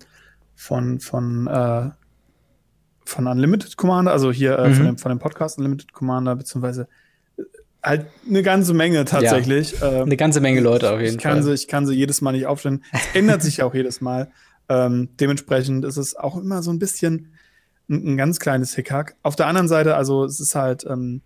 von, 0.55 0.99
von, 0.99 1.47
äh, 1.47 1.89
von 3.05 3.27
Unlimited 3.27 3.77
Commander, 3.77 4.11
also 4.11 4.31
hier 4.31 4.59
äh, 4.59 4.69
mhm. 4.69 4.73
von, 4.75 4.85
dem, 4.85 4.97
von 4.97 5.09
dem 5.09 5.19
Podcast 5.19 5.57
Unlimited 5.57 5.93
Commander, 5.93 6.35
beziehungsweise 6.35 6.87
äh, 7.37 7.43
halt 7.83 8.07
eine 8.27 8.43
ganze 8.43 8.73
Menge 8.73 9.05
tatsächlich. 9.05 9.79
Ja, 9.79 9.91
ähm, 9.91 10.03
eine 10.03 10.17
ganze 10.17 10.41
Menge 10.41 10.59
Leute 10.61 10.91
auf 10.91 10.99
jeden 10.99 11.15
ich 11.15 11.21
kann 11.21 11.33
Fall. 11.33 11.43
Sie, 11.43 11.53
ich 11.53 11.67
kann 11.67 11.85
sie 11.85 11.95
jedes 11.95 12.21
Mal 12.21 12.33
nicht 12.33 12.45
aufstellen. 12.45 12.83
Es 12.91 13.15
ändert 13.15 13.41
sich 13.41 13.63
auch 13.63 13.73
jedes 13.73 14.01
Mal. 14.01 14.31
Ähm, 14.67 15.09
dementsprechend 15.19 15.85
ist 15.85 15.97
es 15.97 16.15
auch 16.15 16.37
immer 16.37 16.61
so 16.61 16.71
ein 16.71 16.79
bisschen 16.79 17.33
ein, 17.89 18.13
ein 18.13 18.17
ganz 18.17 18.39
kleines 18.39 18.75
Hickhack. 18.75 19.15
Auf 19.23 19.35
der 19.35 19.47
anderen 19.47 19.67
Seite, 19.67 19.95
also 19.95 20.23
es 20.25 20.39
ist 20.39 20.55
halt 20.55 20.85
ähm, 20.85 21.21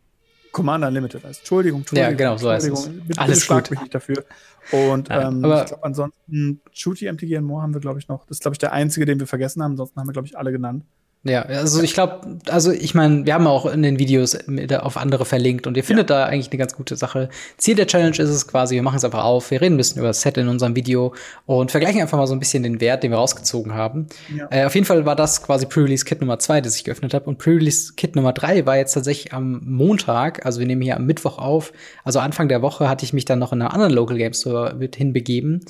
Commander 0.52 0.88
Unlimited. 0.88 1.26
Also, 1.26 1.40
Entschuldigung, 1.40 1.82
Entschuldigung. 1.82 2.12
Ja, 2.12 2.16
genau, 2.16 2.38
so 2.38 2.50
heißt 2.50 2.70
es. 2.70 2.88
Bitte, 2.88 3.20
Alles 3.20 3.36
bitte 3.36 3.46
schlag 3.46 3.64
gut. 3.64 3.72
mich 3.72 3.80
nicht 3.82 3.96
dafür. 3.96 4.24
Und 4.72 5.10
ja, 5.10 5.28
ähm, 5.28 5.38
ich 5.38 5.42
glaube, 5.44 5.84
ansonsten 5.84 6.62
Shooty, 6.72 7.12
MTG 7.12 7.38
und 7.38 7.46
More 7.46 7.64
haben 7.64 7.74
wir, 7.74 7.82
glaube 7.82 8.00
ich, 8.00 8.08
noch. 8.08 8.26
Das 8.28 8.38
ist, 8.38 8.42
glaube 8.42 8.54
ich, 8.54 8.60
der 8.60 8.72
einzige, 8.72 9.06
den 9.06 9.20
wir 9.20 9.28
vergessen 9.28 9.62
haben. 9.62 9.72
Ansonsten 9.72 10.00
haben 10.00 10.08
wir, 10.08 10.14
glaube 10.14 10.28
ich, 10.28 10.38
alle 10.38 10.52
genannt. 10.52 10.86
Ja, 11.26 11.44
also 11.44 11.82
ich 11.82 11.94
glaube, 11.94 12.40
also 12.50 12.72
ich 12.72 12.96
meine, 12.96 13.26
wir 13.26 13.34
haben 13.34 13.48
auch 13.48 13.66
in 13.66 13.82
den 13.82 13.98
Videos 13.98 14.38
auf 14.80 14.98
andere 14.98 15.24
verlinkt 15.24 15.68
und 15.68 15.78
ihr 15.78 15.84
findet 15.86 16.10
ja. 16.10 16.18
da 16.18 16.26
eigentlich 16.26 16.50
eine 16.50 16.58
ganz 16.58 16.76
gute 16.76 16.98
Sache. 16.98 17.30
Ziel 17.58 17.76
der 17.76 17.88
Challenge 17.88 18.18
ist 18.18 18.30
es 18.30 18.46
quasi, 18.46 18.76
wir 18.76 18.84
machen 18.84 18.98
es 18.98 19.06
einfach 19.06 19.24
auf, 19.24 19.50
wir 19.50 19.62
reden 19.62 19.76
ein 19.76 19.78
bisschen 19.78 20.00
über 20.00 20.10
das 20.10 20.20
Set 20.20 20.38
in 20.38 20.50
unserem 20.50 20.76
Video 20.76 21.14
und 21.46 21.72
vergleichen 21.72 22.02
einfach 22.02 22.18
mal 22.18 22.28
so 22.28 22.34
ein 22.36 22.40
bisschen 22.40 22.64
den 22.64 22.82
Wert, 22.82 23.04
den 23.04 23.12
wir 23.12 23.18
rausgezogen 23.18 23.74
haben. 23.74 24.08
Ja. 24.36 24.48
Äh, 24.52 24.66
auf 24.66 24.76
jeden 24.76 24.86
Fall 24.86 25.06
war 25.06 25.16
das 25.16 25.42
quasi 25.42 25.66
Pre-Release 25.66 26.04
Kit 26.04 26.20
Nummer 26.20 26.40
zwei, 26.40 26.60
das 26.60 26.76
ich 26.76 26.84
geöffnet 26.84 27.14
habe 27.14 27.26
und 27.26 27.38
Pre-Release 27.38 27.94
Kit 27.96 28.18
Nummer 28.18 28.34
drei 28.34 28.66
war 28.66 28.76
jetzt 28.76 28.92
tatsächlich 28.92 29.32
am 29.32 29.62
Montag, 29.64 30.46
also 30.46 30.60
wir 30.60 30.68
nehmen 30.68 30.82
hier 30.82 30.98
am 30.98 31.06
Mittwoch 31.06 31.38
auf, 31.38 31.72
also 32.04 32.20
Anfang 32.20 32.50
der 32.50 32.62
Woche 32.62 32.90
hatte 32.90 33.06
ich 33.06 33.14
mich 33.14 33.24
dann 33.24 33.40
noch 33.40 33.54
in 33.54 33.62
einer 33.62 33.74
anderen 33.74 33.94
Local 33.94 34.18
Game 34.18 34.34
Store 34.34 34.76
mit 34.78 34.98
hinbegeben 34.98 35.62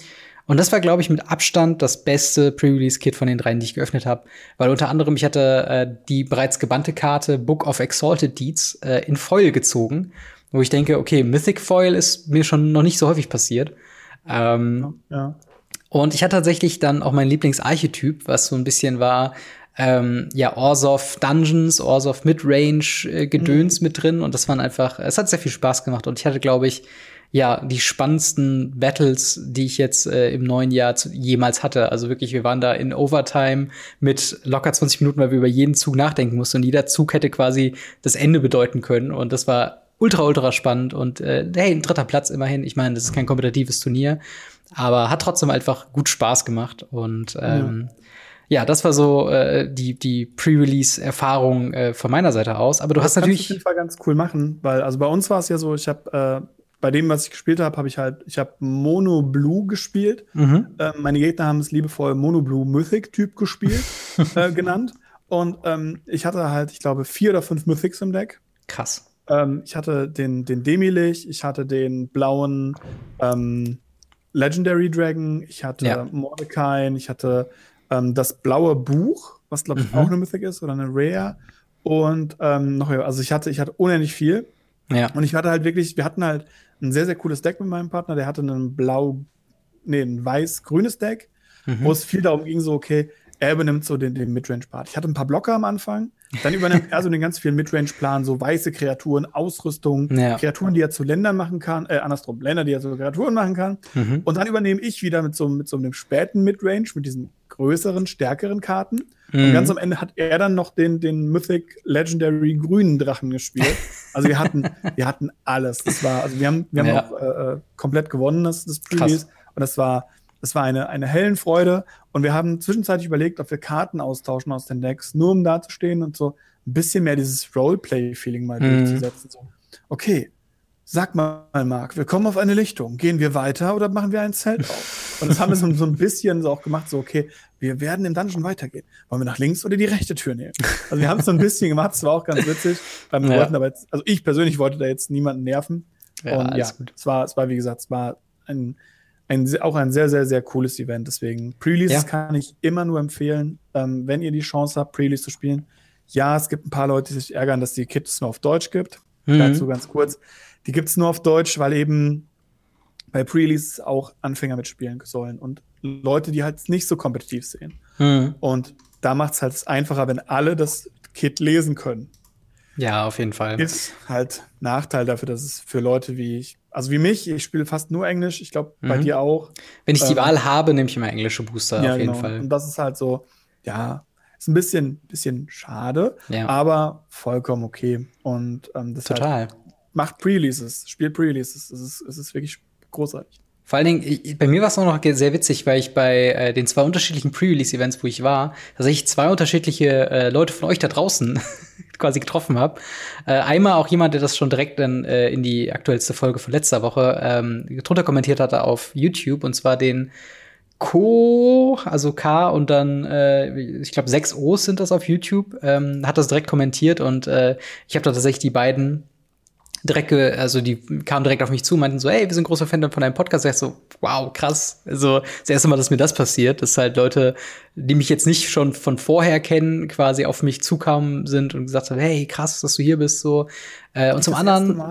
und 0.46 0.58
das 0.58 0.72
war, 0.72 0.82
glaube 0.82 1.02
ich, 1.02 1.10
mit 1.10 1.30
Abstand 1.30 1.82
das 1.82 2.04
beste 2.04 2.52
Pre-Release-Kit 2.52 3.16
von 3.16 3.28
den 3.28 3.38
dreien, 3.38 3.60
die 3.60 3.66
ich 3.66 3.74
geöffnet 3.74 4.06
habe. 4.06 4.24
Weil 4.58 4.70
unter 4.70 4.90
anderem, 4.90 5.16
ich 5.16 5.24
hatte 5.24 5.66
äh, 5.70 5.96
die 6.10 6.26
bereits 6.26 6.60
gebannte 6.60 6.92
Karte 6.92 7.38
Book 7.38 7.66
of 7.66 7.80
Exalted 7.80 8.38
Deeds 8.40 8.76
äh, 8.84 9.06
in 9.08 9.16
Foil 9.16 9.52
gezogen. 9.52 10.12
Wo 10.52 10.62
ich 10.62 10.70
denke, 10.70 11.00
okay, 11.00 11.24
Mythic 11.24 11.62
Foil 11.62 11.96
ist 11.96 12.28
mir 12.28 12.44
schon 12.44 12.72
noch 12.74 12.84
nicht 12.84 12.98
so 12.98 13.08
häufig 13.08 13.30
passiert. 13.30 13.72
Ähm, 14.28 15.00
ja. 15.10 15.36
Und 15.90 16.14
ich 16.14 16.24
hatte 16.24 16.36
tatsächlich 16.36 16.80
dann 16.80 17.04
auch 17.04 17.14
mein 17.14 17.28
Lieblingsarchetyp, 17.28 18.28
was 18.28 18.48
so 18.48 18.56
ein 18.56 18.64
bisschen 18.64 19.00
war, 19.00 19.34
ähm, 19.78 20.30
ja, 20.34 20.56
Orzov 20.56 21.18
Dungeons, 21.20 21.82
Orzov 21.82 22.26
Midrange 22.26 23.06
äh, 23.06 23.28
Gedöns 23.28 23.80
mhm. 23.80 23.88
mit 23.88 24.04
drin. 24.04 24.22
Und 24.22 24.34
das 24.34 24.48
waren 24.50 24.60
einfach, 24.60 25.00
es 25.00 25.18
hat 25.18 25.30
sehr 25.30 25.40
viel 25.40 25.52
Spaß 25.52 25.86
gemacht. 25.86 26.06
Und 26.06 26.20
ich 26.20 26.26
hatte, 26.26 26.40
glaube 26.40 26.68
ich, 26.68 26.84
ja, 27.34 27.66
die 27.66 27.80
spannendsten 27.80 28.80
Battles, 28.80 29.42
die 29.44 29.66
ich 29.66 29.80
jetzt 29.80 30.06
äh, 30.06 30.30
im 30.30 30.44
neuen 30.44 30.70
Jahr 30.70 30.96
zu, 30.96 31.10
jemals 31.10 31.64
hatte. 31.64 31.92
Also 31.92 32.08
wirklich, 32.08 32.32
wir 32.32 32.44
waren 32.44 32.62
da 32.62 32.74
in 32.74 32.94
Overtime 32.94 33.70
mit 34.00 34.38
locker 34.44 34.72
20 34.72 35.02
Minuten, 35.02 35.20
weil 35.20 35.32
wir 35.32 35.40
über 35.40 35.48
jeden 35.48 35.74
Zug 35.74 35.96
nachdenken 35.96 36.36
mussten. 36.36 36.58
Und 36.58 36.64
jeder 36.64 36.86
Zug 36.86 37.12
hätte 37.12 37.32
quasi 37.32 37.74
das 38.04 38.14
Ende 38.14 38.40
bedeuten 38.40 38.82
können. 38.82 39.12
Und 39.12 39.34
das 39.34 39.48
war 39.48 39.82
ultra, 39.98 40.22
ultra 40.22 40.52
spannend. 40.52 40.94
Und 40.94 41.22
äh, 41.22 41.50
hey, 41.56 41.72
ein 41.72 41.82
dritter 41.82 42.06
Platz 42.06 42.30
immerhin. 42.30 42.64
Ich 42.64 42.76
meine, 42.76 42.94
das 42.94 43.06
ist 43.06 43.14
kein 43.14 43.26
kompetitives 43.26 43.80
Turnier, 43.80 44.20
aber 44.76 45.10
hat 45.10 45.24
trotzdem 45.24 45.50
einfach 45.50 45.92
gut 45.92 46.10
Spaß 46.10 46.46
gemacht. 46.46 46.86
Und 46.92 47.36
ähm, 47.42 47.90
ja. 48.48 48.60
ja 48.60 48.66
das 48.66 48.86
war 48.86 48.94
so 48.94 49.28
äh, 49.30 49.68
die, 49.74 49.98
die 49.98 50.28
Pre-Release-Erfahrung 50.28 51.74
äh, 51.74 51.94
von 51.96 52.12
meiner 52.12 52.32
Seite 52.32 52.60
aus. 52.60 52.80
Aber 52.80 52.94
du 52.94 53.00
das 53.00 53.06
hast 53.06 53.16
natürlich. 53.16 53.48
Das 53.48 53.64
Fall 53.64 53.74
ganz 53.74 53.98
cool 54.06 54.14
machen, 54.14 54.60
weil 54.62 54.84
also 54.84 55.00
bei 55.00 55.08
uns 55.08 55.32
war 55.32 55.40
es 55.40 55.50
ja 55.50 55.58
so, 55.58 55.74
ich 55.74 55.88
habe 55.88 56.46
äh 56.46 56.63
bei 56.84 56.92
dem, 56.92 57.08
was 57.08 57.24
ich 57.24 57.32
gespielt 57.32 57.62
habe, 57.62 57.78
habe 57.78 57.88
ich 57.88 57.98
halt, 57.98 58.26
ich 58.26 58.38
habe 58.38 58.56
Mono 58.60 59.22
Blue 59.22 59.66
gespielt. 59.68 60.26
Mhm. 60.34 60.76
Äh, 60.78 60.92
meine 60.98 61.18
Gegner 61.18 61.46
haben 61.46 61.62
es 61.62 61.72
liebevoll 61.72 62.14
Mono 62.14 62.42
Blue 62.42 62.66
Mythic 62.66 63.14
Typ 63.14 63.38
gespielt, 63.38 63.82
äh, 64.36 64.52
genannt. 64.52 64.94
Und 65.30 65.60
ähm, 65.64 66.02
ich 66.06 66.26
hatte 66.26 66.50
halt, 66.50 66.72
ich 66.72 66.80
glaube, 66.80 67.06
vier 67.06 67.30
oder 67.30 67.42
fünf 67.42 67.68
Mythics 67.68 68.02
im 68.02 68.12
Deck. 68.12 68.42
Krass. 68.68 69.06
Ähm, 69.30 69.62
ich 69.64 69.78
hatte 69.78 70.10
den, 70.10 70.44
den 70.44 70.64
Demilich, 70.64 71.30
ich 71.30 71.46
hatte 71.46 71.66
den 71.66 72.10
blauen 72.10 72.76
ähm, 73.20 73.78
Legendary 74.34 74.92
Dragon, 74.92 75.42
ich 75.48 75.64
hatte 75.64 75.86
ja. 75.86 76.06
Mordecai, 76.12 76.90
ich 76.98 77.08
hatte 77.08 77.50
ähm, 77.92 78.14
das 78.14 78.42
blaue 78.42 78.76
Buch, 78.76 79.40
was 79.48 79.64
glaube 79.64 79.80
ich 79.80 79.94
mhm. 79.94 80.00
auch 80.00 80.08
eine 80.08 80.18
Mythic 80.18 80.44
ist 80.44 80.62
oder 80.62 80.74
eine 80.74 80.90
Rare. 80.90 81.38
Und 81.82 82.36
ähm, 82.42 82.78
noch, 82.78 82.90
also 82.90 83.22
ich 83.22 83.32
hatte, 83.32 83.50
ich 83.50 83.62
hatte 83.62 83.72
unendlich 83.72 84.14
viel. 84.14 84.48
Ja. 84.92 85.10
Und 85.14 85.24
ich 85.24 85.34
hatte 85.34 85.50
halt 85.50 85.64
wirklich, 85.64 85.96
wir 85.96 86.04
hatten 86.04 86.26
halt 86.26 86.46
ein 86.84 86.92
sehr, 86.92 87.06
sehr 87.06 87.16
cooles 87.16 87.42
Deck 87.42 87.60
mit 87.60 87.70
meinem 87.70 87.90
Partner. 87.90 88.16
Der 88.16 88.26
hatte 88.26 88.42
ein 88.42 88.76
blau, 88.76 89.24
nee, 89.86 90.02
ein 90.02 90.24
weiß-grünes 90.24 91.00
Deck, 91.00 91.30
mhm. 91.66 91.80
wo 91.82 91.92
es 91.92 92.04
viel 92.04 92.22
darum 92.22 92.44
ging, 92.44 92.60
so, 92.60 92.74
okay, 92.74 93.10
er 93.40 93.54
übernimmt 93.54 93.84
so 93.84 93.98
den, 93.98 94.16
den 94.16 94.32
Midrange-Part. 94.32 94.90
Ich 94.90 94.96
hatte 94.96 95.10
ein 95.10 95.14
paar 95.14 95.26
Blocker 95.26 95.56
am 95.56 95.66
Anfang, 95.66 96.12
dann 96.44 96.54
übernimmt 96.54 96.92
er 96.92 97.02
so 97.04 97.10
den 97.10 97.20
ganz 97.20 97.40
vielen 97.40 97.56
Midrange-Plan, 97.56 98.24
so 98.24 98.40
weiße 98.40 98.72
Kreaturen, 98.72 99.26
Ausrüstung, 99.26 100.10
ja. 100.16 100.38
Kreaturen, 100.38 100.74
die 100.74 100.82
er 100.82 100.90
zu 100.90 101.04
Ländern 101.04 101.36
machen 101.36 101.60
kann, 101.60 101.86
äh, 101.88 101.98
andersrum, 101.98 102.42
Länder, 102.42 102.64
die 102.64 102.74
er 102.74 102.80
zu 102.80 102.96
Kreaturen 102.96 103.34
machen 103.34 103.54
kann. 103.54 103.78
Mhm. 103.94 104.22
Und 104.24 104.38
dann 104.38 104.48
übernehme 104.48 104.80
ich 104.82 105.04
wieder 105.04 105.22
mit 105.22 105.36
so, 105.36 105.50
mit 105.50 105.68
so 105.68 105.78
einem 105.78 105.94
späten 105.94 106.44
Midrange, 106.44 106.86
mit 106.96 107.06
diesen 107.06 107.30
größeren, 107.50 108.08
stärkeren 108.08 108.62
Karten. 108.62 109.04
Mhm. 109.34 109.46
Und 109.46 109.54
ganz 109.54 109.70
am 109.70 109.78
Ende 109.78 110.00
hat 110.00 110.14
er 110.16 110.38
dann 110.38 110.56
noch 110.56 110.70
den, 110.70 111.00
den 111.00 111.30
Mythic 111.30 111.78
Legendary 111.84 112.56
grünen 112.56 113.00
Drachen 113.00 113.32
gespielt. 113.32 113.76
Also 114.14 114.30
wir 114.30 114.40
hatten, 114.40 114.64
wir 114.96 115.06
hatten 115.06 115.32
alles. 115.44 115.80
Das 115.80 116.04
war, 116.04 116.24
also 116.24 116.40
wir 116.40 116.48
haben, 116.48 116.68
wir 116.72 116.84
haben 116.84 116.88
ja. 116.88 117.10
auch 117.10 117.22
äh, 117.22 117.54
äh 117.54 117.60
komplett 117.76 118.10
gewonnen, 118.10 118.44
das, 118.44 118.66
das 118.66 118.80
Previous. 118.80 119.24
Und 119.24 119.60
das 119.60 119.78
war, 119.78 120.08
das 120.40 120.56
war 120.56 120.64
eine, 120.64 120.90
eine 120.90 121.08
hellen 121.08 121.36
Freude. 121.36 121.84
Und 122.12 122.24
wir 122.24 122.34
haben 122.34 122.62
zwischenzeitlich 122.62 123.08
überlegt, 123.08 123.40
ob 123.40 123.50
wir 123.50 123.58
Karten 123.58 124.00
austauschen 124.00 124.52
aus 124.52 124.66
den 124.68 124.82
Decks, 124.82 125.16
nur 125.16 125.32
um 125.32 125.44
da 125.44 125.62
zu 125.62 125.72
stehen 125.72 126.04
und 126.04 126.16
so 126.16 126.36
ein 126.68 126.74
bisschen 126.74 127.04
mehr 127.04 127.16
dieses 127.16 127.56
Roleplay-Feeling 127.56 128.46
mal 128.46 128.60
mhm. 128.60 128.86
durchzusetzen. 128.86 129.30
So, 129.32 129.48
okay, 129.90 130.32
Sag 130.86 131.16
mal, 131.16 131.48
Marc, 131.64 131.96
wir 131.96 132.04
kommen 132.04 132.28
auf 132.28 132.38
eine 132.38 132.54
Lichtung. 132.54 132.98
Gehen 132.98 133.20
wir 133.20 133.34
weiter 133.34 133.76
oder 133.76 133.88
machen 133.88 134.12
wir 134.12 134.22
ein 134.22 134.34
Zelt 134.34 134.70
auf? 134.70 135.18
Und 135.22 135.30
das 135.30 135.40
haben 135.40 135.50
wir 135.52 135.56
so, 135.56 135.72
so 135.74 135.86
ein 135.86 135.96
bisschen 135.96 136.42
so 136.42 136.52
auch 136.52 136.62
gemacht, 136.62 136.90
so, 136.90 137.00
okay, 137.00 137.30
wir 137.60 137.80
werden 137.80 138.04
im 138.06 138.14
Dungeon 138.14 138.44
weitergehen. 138.44 138.84
Wollen 139.08 139.22
wir 139.22 139.26
nach 139.26 139.38
links 139.38 139.64
oder 139.66 139.78
die 139.78 139.86
rechte 139.86 140.14
Tür 140.14 140.36
nehmen? 140.36 140.52
Also 140.90 141.02
wir 141.02 141.08
haben 141.08 141.20
es 141.20 141.26
so 141.26 141.32
ein 141.32 141.38
bisschen 141.38 141.70
gemacht, 141.70 141.94
es 141.94 142.04
war 142.04 142.12
auch 142.12 142.26
ganz 142.26 142.46
witzig. 142.46 142.78
Weil 143.10 143.24
wir 143.24 143.32
ja. 143.32 143.38
wollten 143.38 143.56
aber 143.56 143.68
jetzt, 143.68 143.88
also 143.92 144.04
ich 144.06 144.26
persönlich 144.26 144.60
wollte 144.60 144.78
da 144.78 144.86
jetzt 144.86 145.10
niemanden 145.10 145.44
nerven. 145.44 145.86
Ja, 146.24 146.40
und 146.40 146.56
ja, 146.58 146.70
gut. 146.78 146.94
es 146.96 147.06
war, 147.06 147.24
es 147.24 147.38
war, 147.38 147.48
wie 147.48 147.56
gesagt, 147.56 147.82
es 147.82 147.90
war 147.90 148.18
ein, 148.46 148.76
ein, 149.30 149.50
auch 149.62 149.76
ein 149.76 149.94
sehr, 149.94 150.10
sehr, 150.10 150.26
sehr 150.26 150.42
cooles 150.42 150.78
Event. 150.80 151.08
Deswegen, 151.08 151.54
Pre-Release 151.60 151.94
ja. 151.94 152.04
kann 152.04 152.36
ich 152.36 152.56
immer 152.60 152.84
nur 152.84 153.00
empfehlen, 153.00 153.60
ähm, 153.74 154.06
wenn 154.06 154.22
ihr 154.22 154.32
die 154.32 154.42
Chance 154.42 154.80
habt, 154.80 154.92
Pre-Release 154.92 155.24
zu 155.24 155.30
spielen. 155.30 155.66
Ja, 156.08 156.36
es 156.36 156.50
gibt 156.50 156.68
ein 156.68 156.70
paar 156.70 156.88
Leute, 156.88 157.14
die 157.14 157.20
sich 157.20 157.34
ärgern, 157.34 157.62
dass 157.62 157.74
die 157.74 157.86
Kits 157.86 158.20
nur 158.20 158.30
auf 158.30 158.40
Deutsch 158.40 158.72
gibt. 158.72 159.00
Mhm. 159.26 159.40
Dazu 159.40 159.68
ganz 159.68 159.88
kurz 159.88 160.20
die 160.68 160.72
gibt's 160.72 160.98
nur 160.98 161.08
auf 161.10 161.22
Deutsch, 161.22 161.58
weil 161.60 161.74
eben 161.74 162.30
bei 163.12 163.24
Pre-Release 163.24 163.86
auch 163.86 164.14
Anfänger 164.22 164.56
mitspielen 164.56 165.00
sollen 165.04 165.40
und 165.40 165.62
Leute, 165.82 166.32
die 166.32 166.44
halt 166.44 166.68
nicht 166.70 166.88
so 166.88 166.96
kompetitiv 166.96 167.46
sehen. 167.46 167.80
Mhm. 168.00 168.36
Und 168.40 168.74
da 169.02 169.14
macht's 169.16 169.42
halt 169.42 169.68
einfacher, 169.68 170.08
wenn 170.08 170.20
alle 170.20 170.56
das 170.56 170.90
Kit 171.14 171.40
lesen 171.40 171.76
können. 171.76 172.10
Ja, 172.76 173.06
auf 173.06 173.20
jeden 173.20 173.34
Fall. 173.34 173.60
Ist 173.60 173.94
halt 174.08 174.44
Nachteil 174.60 175.06
dafür, 175.06 175.28
dass 175.28 175.44
es 175.44 175.60
für 175.60 175.80
Leute 175.80 176.18
wie 176.18 176.38
ich, 176.38 176.58
also 176.72 176.90
wie 176.90 176.98
mich, 176.98 177.30
ich 177.30 177.44
spiele 177.44 177.68
fast 177.68 177.92
nur 177.92 178.08
Englisch, 178.08 178.42
ich 178.42 178.50
glaube 178.50 178.76
mhm. 178.82 178.88
bei 178.88 178.98
dir 178.98 179.20
auch. 179.20 179.52
Wenn 179.86 179.96
ich 179.96 180.04
die 180.04 180.14
ähm, 180.14 180.18
Wahl 180.18 180.44
habe, 180.44 180.74
nehme 180.74 180.90
ich 180.90 180.98
immer 180.98 181.10
englische 181.10 181.44
Booster, 181.44 181.84
ja, 181.84 181.92
auf 181.92 182.00
jeden 182.00 182.14
genau. 182.14 182.20
Fall. 182.20 182.40
Und 182.40 182.50
das 182.50 182.68
ist 182.68 182.80
halt 182.80 182.98
so, 182.98 183.26
ja, 183.64 184.06
ist 184.40 184.48
ein 184.48 184.56
bisschen, 184.56 185.00
bisschen 185.08 185.48
schade, 185.50 186.18
ja. 186.30 186.48
aber 186.48 187.06
vollkommen 187.10 187.64
okay. 187.64 188.08
Und 188.24 188.72
ähm, 188.74 188.96
das 188.96 189.04
Total. 189.04 189.50
Macht 189.94 190.18
Pre-Releases, 190.20 190.86
spielt 190.88 191.14
Pre-Releases. 191.14 191.72
Es 191.72 191.80
ist, 191.80 192.02
es 192.02 192.18
ist 192.18 192.34
wirklich 192.34 192.58
großartig. 192.92 193.40
Vor 193.66 193.78
allen 193.78 193.86
Dingen, 193.86 194.38
bei 194.38 194.48
mir 194.48 194.62
war 194.62 194.68
es 194.68 194.78
auch 194.78 194.86
noch 194.86 195.00
sehr 195.02 195.32
witzig, 195.32 195.66
weil 195.66 195.80
ich 195.80 195.94
bei 195.94 196.30
äh, 196.32 196.54
den 196.54 196.68
zwei 196.68 196.82
unterschiedlichen 196.82 197.32
Pre-Release-Events, 197.32 198.04
wo 198.04 198.08
ich 198.08 198.22
war, 198.22 198.56
tatsächlich 198.76 199.08
zwei 199.08 199.30
unterschiedliche 199.30 200.10
äh, 200.10 200.30
Leute 200.30 200.52
von 200.54 200.68
euch 200.68 200.80
da 200.80 200.90
draußen 200.90 201.40
quasi 201.98 202.20
getroffen 202.20 202.60
habe. 202.60 202.82
Äh, 203.26 203.34
einmal 203.34 203.74
auch 203.74 203.88
jemand, 203.88 204.14
der 204.14 204.22
das 204.22 204.36
schon 204.36 204.50
direkt 204.50 204.80
dann 204.80 205.06
äh, 205.06 205.30
in 205.30 205.44
die 205.44 205.72
aktuellste 205.72 206.14
Folge 206.14 206.40
von 206.40 206.52
letzter 206.52 206.82
Woche 206.82 207.20
ähm, 207.24 207.66
drunter 207.84 208.04
kommentiert 208.04 208.42
hatte 208.42 208.66
auf 208.66 208.92
YouTube, 208.96 209.46
und 209.46 209.54
zwar 209.54 209.78
den 209.78 210.12
Co, 210.78 211.80
also 211.86 212.12
K 212.12 212.50
und 212.50 212.70
dann, 212.70 213.06
äh, 213.06 213.58
ich 213.80 213.94
glaube, 213.94 214.10
sechs 214.10 214.36
O's 214.36 214.66
sind 214.66 214.82
das 214.82 214.92
auf 214.92 215.08
YouTube, 215.08 215.58
ähm, 215.64 216.06
hat 216.06 216.18
das 216.18 216.28
direkt 216.28 216.48
kommentiert 216.48 217.00
und 217.00 217.28
äh, 217.28 217.56
ich 217.88 217.96
habe 217.96 218.04
da 218.04 218.12
tatsächlich 218.12 218.40
die 218.40 218.50
beiden 218.50 219.04
direkt, 219.84 220.14
also 220.14 220.62
die 220.62 220.78
kamen 220.78 221.24
direkt 221.24 221.44
auf 221.44 221.50
mich 221.50 221.64
zu, 221.64 221.78
meinten 221.78 222.00
so, 222.00 222.10
hey, 222.10 222.28
wir 222.28 222.34
sind 222.34 222.46
großer 222.46 222.66
Fan 222.66 222.90
von 222.90 223.02
deinem 223.02 223.14
Podcast. 223.14 223.46
Ich 223.46 223.54
so, 223.54 223.76
wow, 224.02 224.32
krass. 224.32 224.82
Also 224.86 225.20
das 225.20 225.50
erste 225.50 225.68
Mal, 225.68 225.76
dass 225.76 225.90
mir 225.90 225.98
das 225.98 226.14
passiert, 226.14 226.62
dass 226.62 226.78
halt 226.78 226.96
Leute, 226.98 227.36
die 227.76 227.96
mich 227.96 228.10
jetzt 228.10 228.26
nicht 228.26 228.50
schon 228.50 228.74
von 228.74 228.98
vorher 228.98 229.40
kennen, 229.40 229.88
quasi 229.88 230.26
auf 230.26 230.42
mich 230.42 230.64
zukamen 230.64 231.28
sind 231.28 231.54
und 231.54 231.66
gesagt 231.66 231.92
haben, 231.92 232.00
hey, 232.00 232.26
krass, 232.26 232.62
dass 232.62 232.78
du 232.78 232.84
hier 232.84 232.98
bist, 232.98 233.20
so. 233.20 233.50
Äh, 233.94 234.14
und 234.14 234.24
zum 234.24 234.34
anderen. 234.34 234.82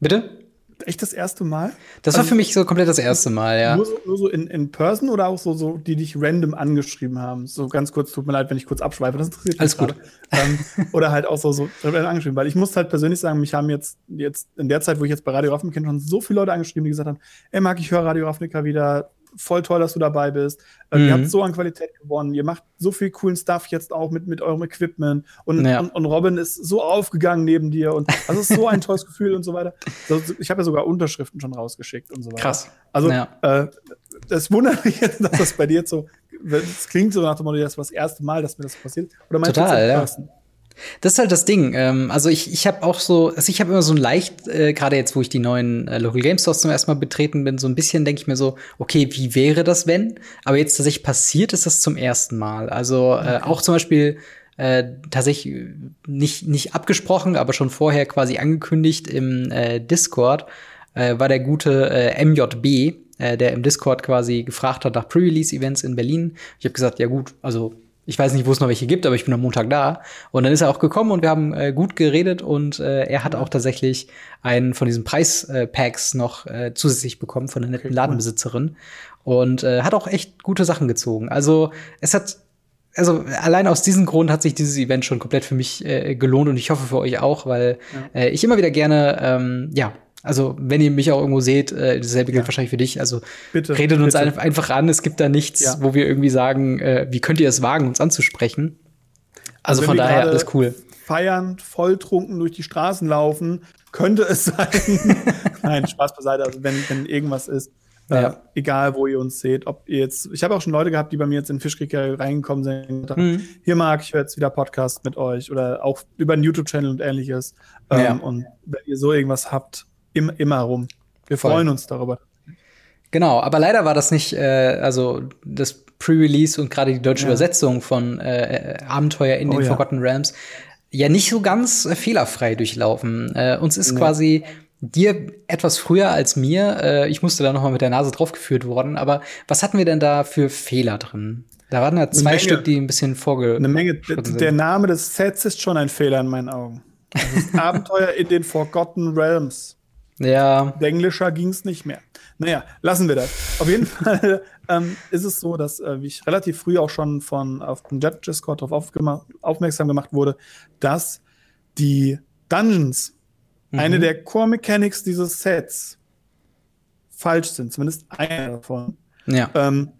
Bitte? 0.00 0.37
Echt 0.86 1.02
das 1.02 1.12
erste 1.12 1.44
Mal? 1.44 1.72
Das 2.02 2.14
also, 2.14 2.24
war 2.24 2.28
für 2.28 2.34
mich 2.34 2.52
so 2.52 2.64
komplett 2.64 2.88
das 2.88 2.98
erste 2.98 3.30
Mal, 3.30 3.60
ja. 3.60 3.76
Nur 3.76 3.86
so, 3.86 3.98
nur 4.06 4.18
so 4.18 4.28
in, 4.28 4.46
in 4.46 4.70
person 4.70 5.08
oder 5.10 5.28
auch 5.28 5.38
so, 5.38 5.52
so, 5.54 5.76
die 5.76 5.96
dich 5.96 6.16
random 6.16 6.54
angeschrieben 6.54 7.18
haben? 7.18 7.46
So 7.46 7.68
ganz 7.68 7.92
kurz, 7.92 8.12
tut 8.12 8.26
mir 8.26 8.32
leid, 8.32 8.50
wenn 8.50 8.56
ich 8.56 8.66
kurz 8.66 8.80
abschweife, 8.80 9.18
das 9.18 9.28
interessiert 9.28 9.54
mich 9.54 9.60
Alles 9.60 9.76
gut. 9.76 9.94
Ähm, 10.30 10.58
oder 10.92 11.10
halt 11.10 11.26
auch 11.26 11.38
so, 11.38 11.52
so 11.52 11.68
angeschrieben, 11.82 12.36
weil 12.36 12.46
ich 12.46 12.54
muss 12.54 12.76
halt 12.76 12.88
persönlich 12.90 13.20
sagen, 13.20 13.40
mich 13.40 13.54
haben 13.54 13.70
jetzt, 13.70 13.98
jetzt 14.08 14.48
in 14.56 14.68
der 14.68 14.80
Zeit, 14.80 15.00
wo 15.00 15.04
ich 15.04 15.10
jetzt 15.10 15.24
bei 15.24 15.32
Radio 15.32 15.56
kenne, 15.58 15.86
schon 15.86 16.00
so 16.00 16.20
viele 16.20 16.40
Leute 16.40 16.52
angeschrieben, 16.52 16.84
die 16.84 16.90
gesagt 16.90 17.08
haben, 17.08 17.18
ey, 17.50 17.60
Marc, 17.60 17.80
ich 17.80 17.90
höre 17.90 18.04
Radio 18.04 18.26
Ravnica 18.26 18.64
wieder, 18.64 19.10
voll 19.36 19.62
toll, 19.62 19.80
dass 19.80 19.92
du 19.92 19.98
dabei 19.98 20.30
bist. 20.30 20.60
Mhm. 20.92 21.06
Ihr 21.06 21.12
habt 21.12 21.30
so 21.30 21.42
an 21.42 21.52
Qualität 21.52 21.90
gewonnen. 22.00 22.34
Ihr 22.34 22.44
macht 22.44 22.62
so 22.78 22.92
viel 22.92 23.10
coolen 23.10 23.36
Stuff 23.36 23.66
jetzt 23.66 23.92
auch 23.92 24.10
mit, 24.10 24.26
mit 24.26 24.40
eurem 24.40 24.62
Equipment. 24.62 25.26
Und, 25.44 25.64
ja. 25.64 25.80
und, 25.80 25.90
und, 25.90 26.06
Robin 26.06 26.38
ist 26.38 26.54
so 26.54 26.82
aufgegangen 26.82 27.44
neben 27.44 27.70
dir. 27.70 27.94
Und 27.94 28.08
das 28.26 28.36
ist 28.36 28.48
so 28.54 28.68
ein 28.68 28.80
tolles 28.80 29.06
Gefühl 29.06 29.34
und 29.34 29.42
so 29.42 29.52
weiter. 29.52 29.74
Ich 30.38 30.50
habe 30.50 30.60
ja 30.60 30.64
sogar 30.64 30.86
Unterschriften 30.86 31.40
schon 31.40 31.54
rausgeschickt 31.54 32.10
und 32.12 32.22
so 32.22 32.30
weiter. 32.30 32.42
Krass. 32.42 32.70
Also, 32.92 33.10
ja. 33.10 33.28
äh, 33.42 33.66
das 34.28 34.50
wundert 34.50 34.84
mich 34.84 35.00
jetzt, 35.00 35.22
dass 35.22 35.32
das 35.32 35.52
bei 35.52 35.66
dir 35.66 35.80
jetzt 35.80 35.90
so, 35.90 36.06
es 36.50 36.88
klingt 36.88 37.12
so 37.12 37.20
nach 37.20 37.36
dem 37.36 37.44
Motto, 37.44 37.58
das 37.58 37.76
war 37.76 37.82
das 37.82 37.90
erste 37.90 38.24
Mal, 38.24 38.42
dass 38.42 38.58
mir 38.58 38.64
das 38.64 38.76
passiert. 38.76 39.12
Oder 39.30 39.38
meinst 39.38 39.56
Total, 39.56 39.86
du 39.86 39.92
ja. 39.92 40.28
Das 41.00 41.12
ist 41.12 41.18
halt 41.18 41.32
das 41.32 41.44
Ding. 41.44 41.74
Ähm, 41.74 42.10
also 42.10 42.28
ich, 42.28 42.52
ich 42.52 42.66
habe 42.66 42.82
auch 42.82 43.00
so, 43.00 43.28
also 43.28 43.50
ich 43.50 43.60
habe 43.60 43.70
immer 43.70 43.82
so 43.82 43.92
ein 43.92 43.98
leicht, 43.98 44.48
äh, 44.48 44.72
gerade 44.72 44.96
jetzt, 44.96 45.16
wo 45.16 45.20
ich 45.20 45.28
die 45.28 45.38
neuen 45.38 45.88
äh, 45.88 45.98
Local 45.98 46.20
Game 46.20 46.38
Stores 46.38 46.60
zum 46.60 46.70
ersten 46.70 46.90
Mal 46.90 46.96
betreten 46.96 47.44
bin, 47.44 47.58
so 47.58 47.68
ein 47.68 47.74
bisschen 47.74 48.04
denke 48.04 48.20
ich 48.20 48.26
mir 48.26 48.36
so, 48.36 48.56
okay, 48.78 49.08
wie 49.12 49.34
wäre 49.34 49.64
das, 49.64 49.86
wenn? 49.86 50.18
Aber 50.44 50.56
jetzt 50.56 50.76
tatsächlich 50.76 51.02
passiert 51.02 51.52
ist 51.52 51.66
das 51.66 51.80
zum 51.80 51.96
ersten 51.96 52.38
Mal. 52.38 52.68
Also 52.68 53.14
äh, 53.14 53.36
okay. 53.36 53.40
auch 53.42 53.62
zum 53.62 53.74
Beispiel 53.74 54.18
äh, 54.58 54.84
tatsächlich 55.10 55.66
nicht, 56.06 56.46
nicht 56.46 56.74
abgesprochen, 56.74 57.36
aber 57.36 57.52
schon 57.52 57.70
vorher 57.70 58.06
quasi 58.06 58.38
angekündigt 58.38 59.06
im 59.06 59.50
äh, 59.50 59.80
Discord, 59.80 60.46
äh, 60.94 61.18
war 61.18 61.28
der 61.28 61.40
gute 61.40 61.90
äh, 61.90 62.24
MJB, 62.24 62.96
äh, 63.18 63.36
der 63.36 63.52
im 63.52 63.62
Discord 63.62 64.02
quasi 64.02 64.42
gefragt 64.42 64.84
hat 64.84 64.96
nach 64.96 65.08
Pre-Release-Events 65.08 65.84
in 65.84 65.96
Berlin. 65.96 66.36
Ich 66.58 66.64
habe 66.64 66.72
gesagt, 66.72 66.98
ja 66.98 67.06
gut, 67.06 67.34
also 67.40 67.74
ich 68.08 68.18
weiß 68.18 68.32
nicht, 68.32 68.46
wo 68.46 68.52
es 68.52 68.58
noch 68.58 68.68
welche 68.68 68.86
gibt, 68.86 69.04
aber 69.04 69.14
ich 69.14 69.26
bin 69.26 69.34
am 69.34 69.42
Montag 69.42 69.68
da. 69.68 70.00
Und 70.30 70.44
dann 70.44 70.52
ist 70.54 70.62
er 70.62 70.70
auch 70.70 70.78
gekommen 70.78 71.10
und 71.10 71.20
wir 71.20 71.28
haben 71.28 71.52
äh, 71.52 71.74
gut 71.74 71.94
geredet 71.94 72.40
und 72.40 72.80
äh, 72.80 73.02
er 73.02 73.22
hat 73.22 73.34
auch 73.34 73.50
tatsächlich 73.50 74.08
einen 74.40 74.72
von 74.72 74.86
diesen 74.86 75.04
Preispacks 75.04 76.14
noch 76.14 76.46
äh, 76.46 76.72
zusätzlich 76.72 77.18
bekommen 77.18 77.48
von 77.48 77.62
einer 77.62 77.70
netten 77.70 77.92
Ladenbesitzerin 77.92 78.76
und 79.24 79.62
äh, 79.62 79.82
hat 79.82 79.92
auch 79.92 80.06
echt 80.06 80.42
gute 80.42 80.64
Sachen 80.64 80.88
gezogen. 80.88 81.28
Also 81.28 81.70
es 82.00 82.14
hat 82.14 82.38
also 82.94 83.26
allein 83.42 83.66
aus 83.66 83.82
diesem 83.82 84.06
Grund 84.06 84.30
hat 84.30 84.40
sich 84.40 84.54
dieses 84.54 84.78
Event 84.78 85.04
schon 85.04 85.18
komplett 85.18 85.44
für 85.44 85.54
mich 85.54 85.84
äh, 85.84 86.14
gelohnt 86.14 86.48
und 86.48 86.56
ich 86.56 86.70
hoffe 86.70 86.86
für 86.86 86.96
euch 86.96 87.20
auch, 87.20 87.44
weil 87.44 87.78
ja. 88.14 88.22
äh, 88.22 88.30
ich 88.30 88.42
immer 88.42 88.56
wieder 88.56 88.70
gerne 88.70 89.18
ähm, 89.20 89.70
ja 89.74 89.92
also, 90.22 90.56
wenn 90.58 90.80
ihr 90.80 90.90
mich 90.90 91.12
auch 91.12 91.20
irgendwo 91.20 91.40
seht, 91.40 91.70
äh, 91.70 92.00
dasselbe 92.00 92.32
gilt 92.32 92.42
ja. 92.42 92.48
wahrscheinlich 92.48 92.70
für 92.70 92.76
dich. 92.76 92.98
Also, 92.98 93.20
bitte, 93.52 93.78
redet 93.78 94.00
uns 94.00 94.14
bitte. 94.14 94.38
einfach 94.38 94.70
an. 94.70 94.88
Es 94.88 95.02
gibt 95.02 95.20
da 95.20 95.28
nichts, 95.28 95.60
ja. 95.60 95.76
wo 95.80 95.94
wir 95.94 96.06
irgendwie 96.06 96.30
sagen, 96.30 96.80
äh, 96.80 97.06
wie 97.10 97.20
könnt 97.20 97.40
ihr 97.40 97.48
es 97.48 97.62
wagen, 97.62 97.86
uns 97.86 98.00
anzusprechen? 98.00 98.80
Also, 99.62 99.82
also 99.82 99.82
von 99.82 99.96
daher 99.96 100.22
alles 100.22 100.46
cool. 100.54 100.74
Feiern, 101.04 101.58
volltrunken 101.58 102.38
durch 102.38 102.52
die 102.52 102.64
Straßen 102.64 103.06
laufen, 103.06 103.62
könnte 103.92 104.22
es 104.22 104.44
sein. 104.46 104.68
Nein, 105.62 105.86
Spaß 105.86 106.16
beiseite. 106.16 106.44
Also, 106.44 106.64
wenn, 106.64 106.74
wenn 106.88 107.06
irgendwas 107.06 107.46
ist, 107.46 107.70
äh, 108.10 108.22
ja. 108.22 108.42
egal 108.54 108.94
wo 108.94 109.06
ihr 109.06 109.20
uns 109.20 109.38
seht, 109.38 109.68
ob 109.68 109.88
ihr 109.88 109.98
jetzt, 109.98 110.30
ich 110.32 110.42
habe 110.42 110.54
auch 110.54 110.62
schon 110.62 110.72
Leute 110.72 110.90
gehabt, 110.90 111.12
die 111.12 111.16
bei 111.16 111.26
mir 111.26 111.36
jetzt 111.36 111.50
in 111.50 111.60
Fischkrieg 111.60 111.94
reingekommen 111.94 112.64
sind. 112.64 113.16
Mhm. 113.16 113.42
Hier 113.62 113.76
mag 113.76 114.02
ich 114.02 114.14
höre 114.14 114.22
jetzt 114.22 114.36
wieder 114.36 114.50
Podcast 114.50 115.04
mit 115.04 115.16
euch 115.16 115.52
oder 115.52 115.84
auch 115.84 116.02
über 116.16 116.32
einen 116.32 116.42
YouTube-Channel 116.42 116.90
und 116.90 117.00
ähnliches. 117.00 117.54
Ähm. 117.90 118.20
Und 118.20 118.46
wenn 118.66 118.80
ihr 118.86 118.96
so 118.96 119.12
irgendwas 119.12 119.52
habt, 119.52 119.87
im, 120.18 120.32
immer 120.36 120.60
rum. 120.60 120.88
Wir 121.26 121.38
Voll. 121.38 121.52
freuen 121.52 121.68
uns 121.68 121.86
darüber. 121.86 122.18
Genau, 123.10 123.40
aber 123.40 123.58
leider 123.58 123.84
war 123.84 123.94
das 123.94 124.10
nicht, 124.10 124.34
äh, 124.34 124.78
also 124.82 125.22
das 125.44 125.84
Pre-Release 125.98 126.60
und 126.60 126.70
gerade 126.70 126.92
die 126.92 127.02
deutsche 127.02 127.24
ja. 127.24 127.28
Übersetzung 127.28 127.80
von 127.80 128.20
äh, 128.20 128.76
Abenteuer 128.86 129.38
in 129.38 129.48
oh, 129.48 129.52
den 129.52 129.62
ja. 129.62 129.68
Forgotten 129.68 129.98
Realms 129.98 130.34
ja 130.90 131.08
nicht 131.08 131.28
so 131.28 131.40
ganz 131.40 131.84
äh, 131.84 131.94
fehlerfrei 131.94 132.54
durchlaufen. 132.54 133.34
Äh, 133.34 133.58
uns 133.60 133.76
ist 133.76 133.92
nee. 133.92 133.98
quasi 133.98 134.44
dir 134.80 135.32
etwas 135.48 135.78
früher 135.78 136.10
als 136.10 136.36
mir, 136.36 136.78
äh, 136.82 137.08
ich 137.08 137.22
musste 137.22 137.42
da 137.42 137.52
noch 137.52 137.62
mal 137.62 137.72
mit 137.72 137.80
der 137.80 137.90
Nase 137.90 138.10
draufgeführt 138.10 138.64
worden, 138.64 138.96
aber 138.96 139.22
was 139.48 139.62
hatten 139.62 139.76
wir 139.76 139.84
denn 139.84 140.00
da 140.00 140.24
für 140.24 140.48
Fehler 140.50 140.98
drin? 140.98 141.44
Da 141.70 141.82
waren 141.82 141.96
ja 141.96 142.10
zwei 142.10 142.30
Menge, 142.30 142.40
Stück, 142.40 142.64
die 142.64 142.76
ein 142.76 142.86
bisschen 142.86 143.14
vorge. 143.14 143.56
Eine 143.56 143.68
Menge. 143.68 143.94
Der 143.94 144.52
Name 144.52 144.86
des 144.86 145.14
Sets 145.14 145.44
ist 145.44 145.60
schon 145.60 145.76
ein 145.76 145.90
Fehler 145.90 146.20
in 146.20 146.28
meinen 146.28 146.48
Augen. 146.48 146.82
Abenteuer 147.56 148.12
in 148.12 148.28
den 148.28 148.42
Forgotten 148.42 149.08
Realms. 149.14 149.76
Ja. 150.18 150.74
Englischer 150.80 151.32
ging 151.32 151.48
es 151.48 151.64
nicht 151.64 151.86
mehr. 151.86 152.00
Naja, 152.38 152.64
lassen 152.82 153.08
wir 153.08 153.16
das. 153.16 153.30
Auf 153.58 153.68
jeden 153.68 153.86
Fall 153.86 154.42
ähm, 154.68 154.96
ist 155.10 155.24
es 155.24 155.40
so, 155.40 155.56
dass 155.56 155.80
äh, 155.80 155.98
ich 156.02 156.26
relativ 156.26 156.58
früh 156.60 156.78
auch 156.78 156.90
schon 156.90 157.20
von 157.20 157.62
auf 157.62 157.82
dem 157.84 158.00
Jet 158.00 158.26
Discord 158.26 158.62
darauf 158.62 158.92
aufmerksam 159.42 159.88
gemacht 159.88 160.12
wurde, 160.12 160.36
dass 160.80 161.20
die 161.78 162.18
Dungeons, 162.48 163.14
mhm. 163.70 163.78
eine 163.78 163.98
der 163.98 164.24
Core 164.24 164.48
Mechanics 164.48 165.02
dieses 165.02 165.40
Sets, 165.40 165.98
falsch 167.10 167.48
sind. 167.48 167.72
Zumindest 167.72 168.06
einer 168.08 168.52
davon. 168.52 168.96
Ja. 169.26 169.50
Ähm, 169.54 169.92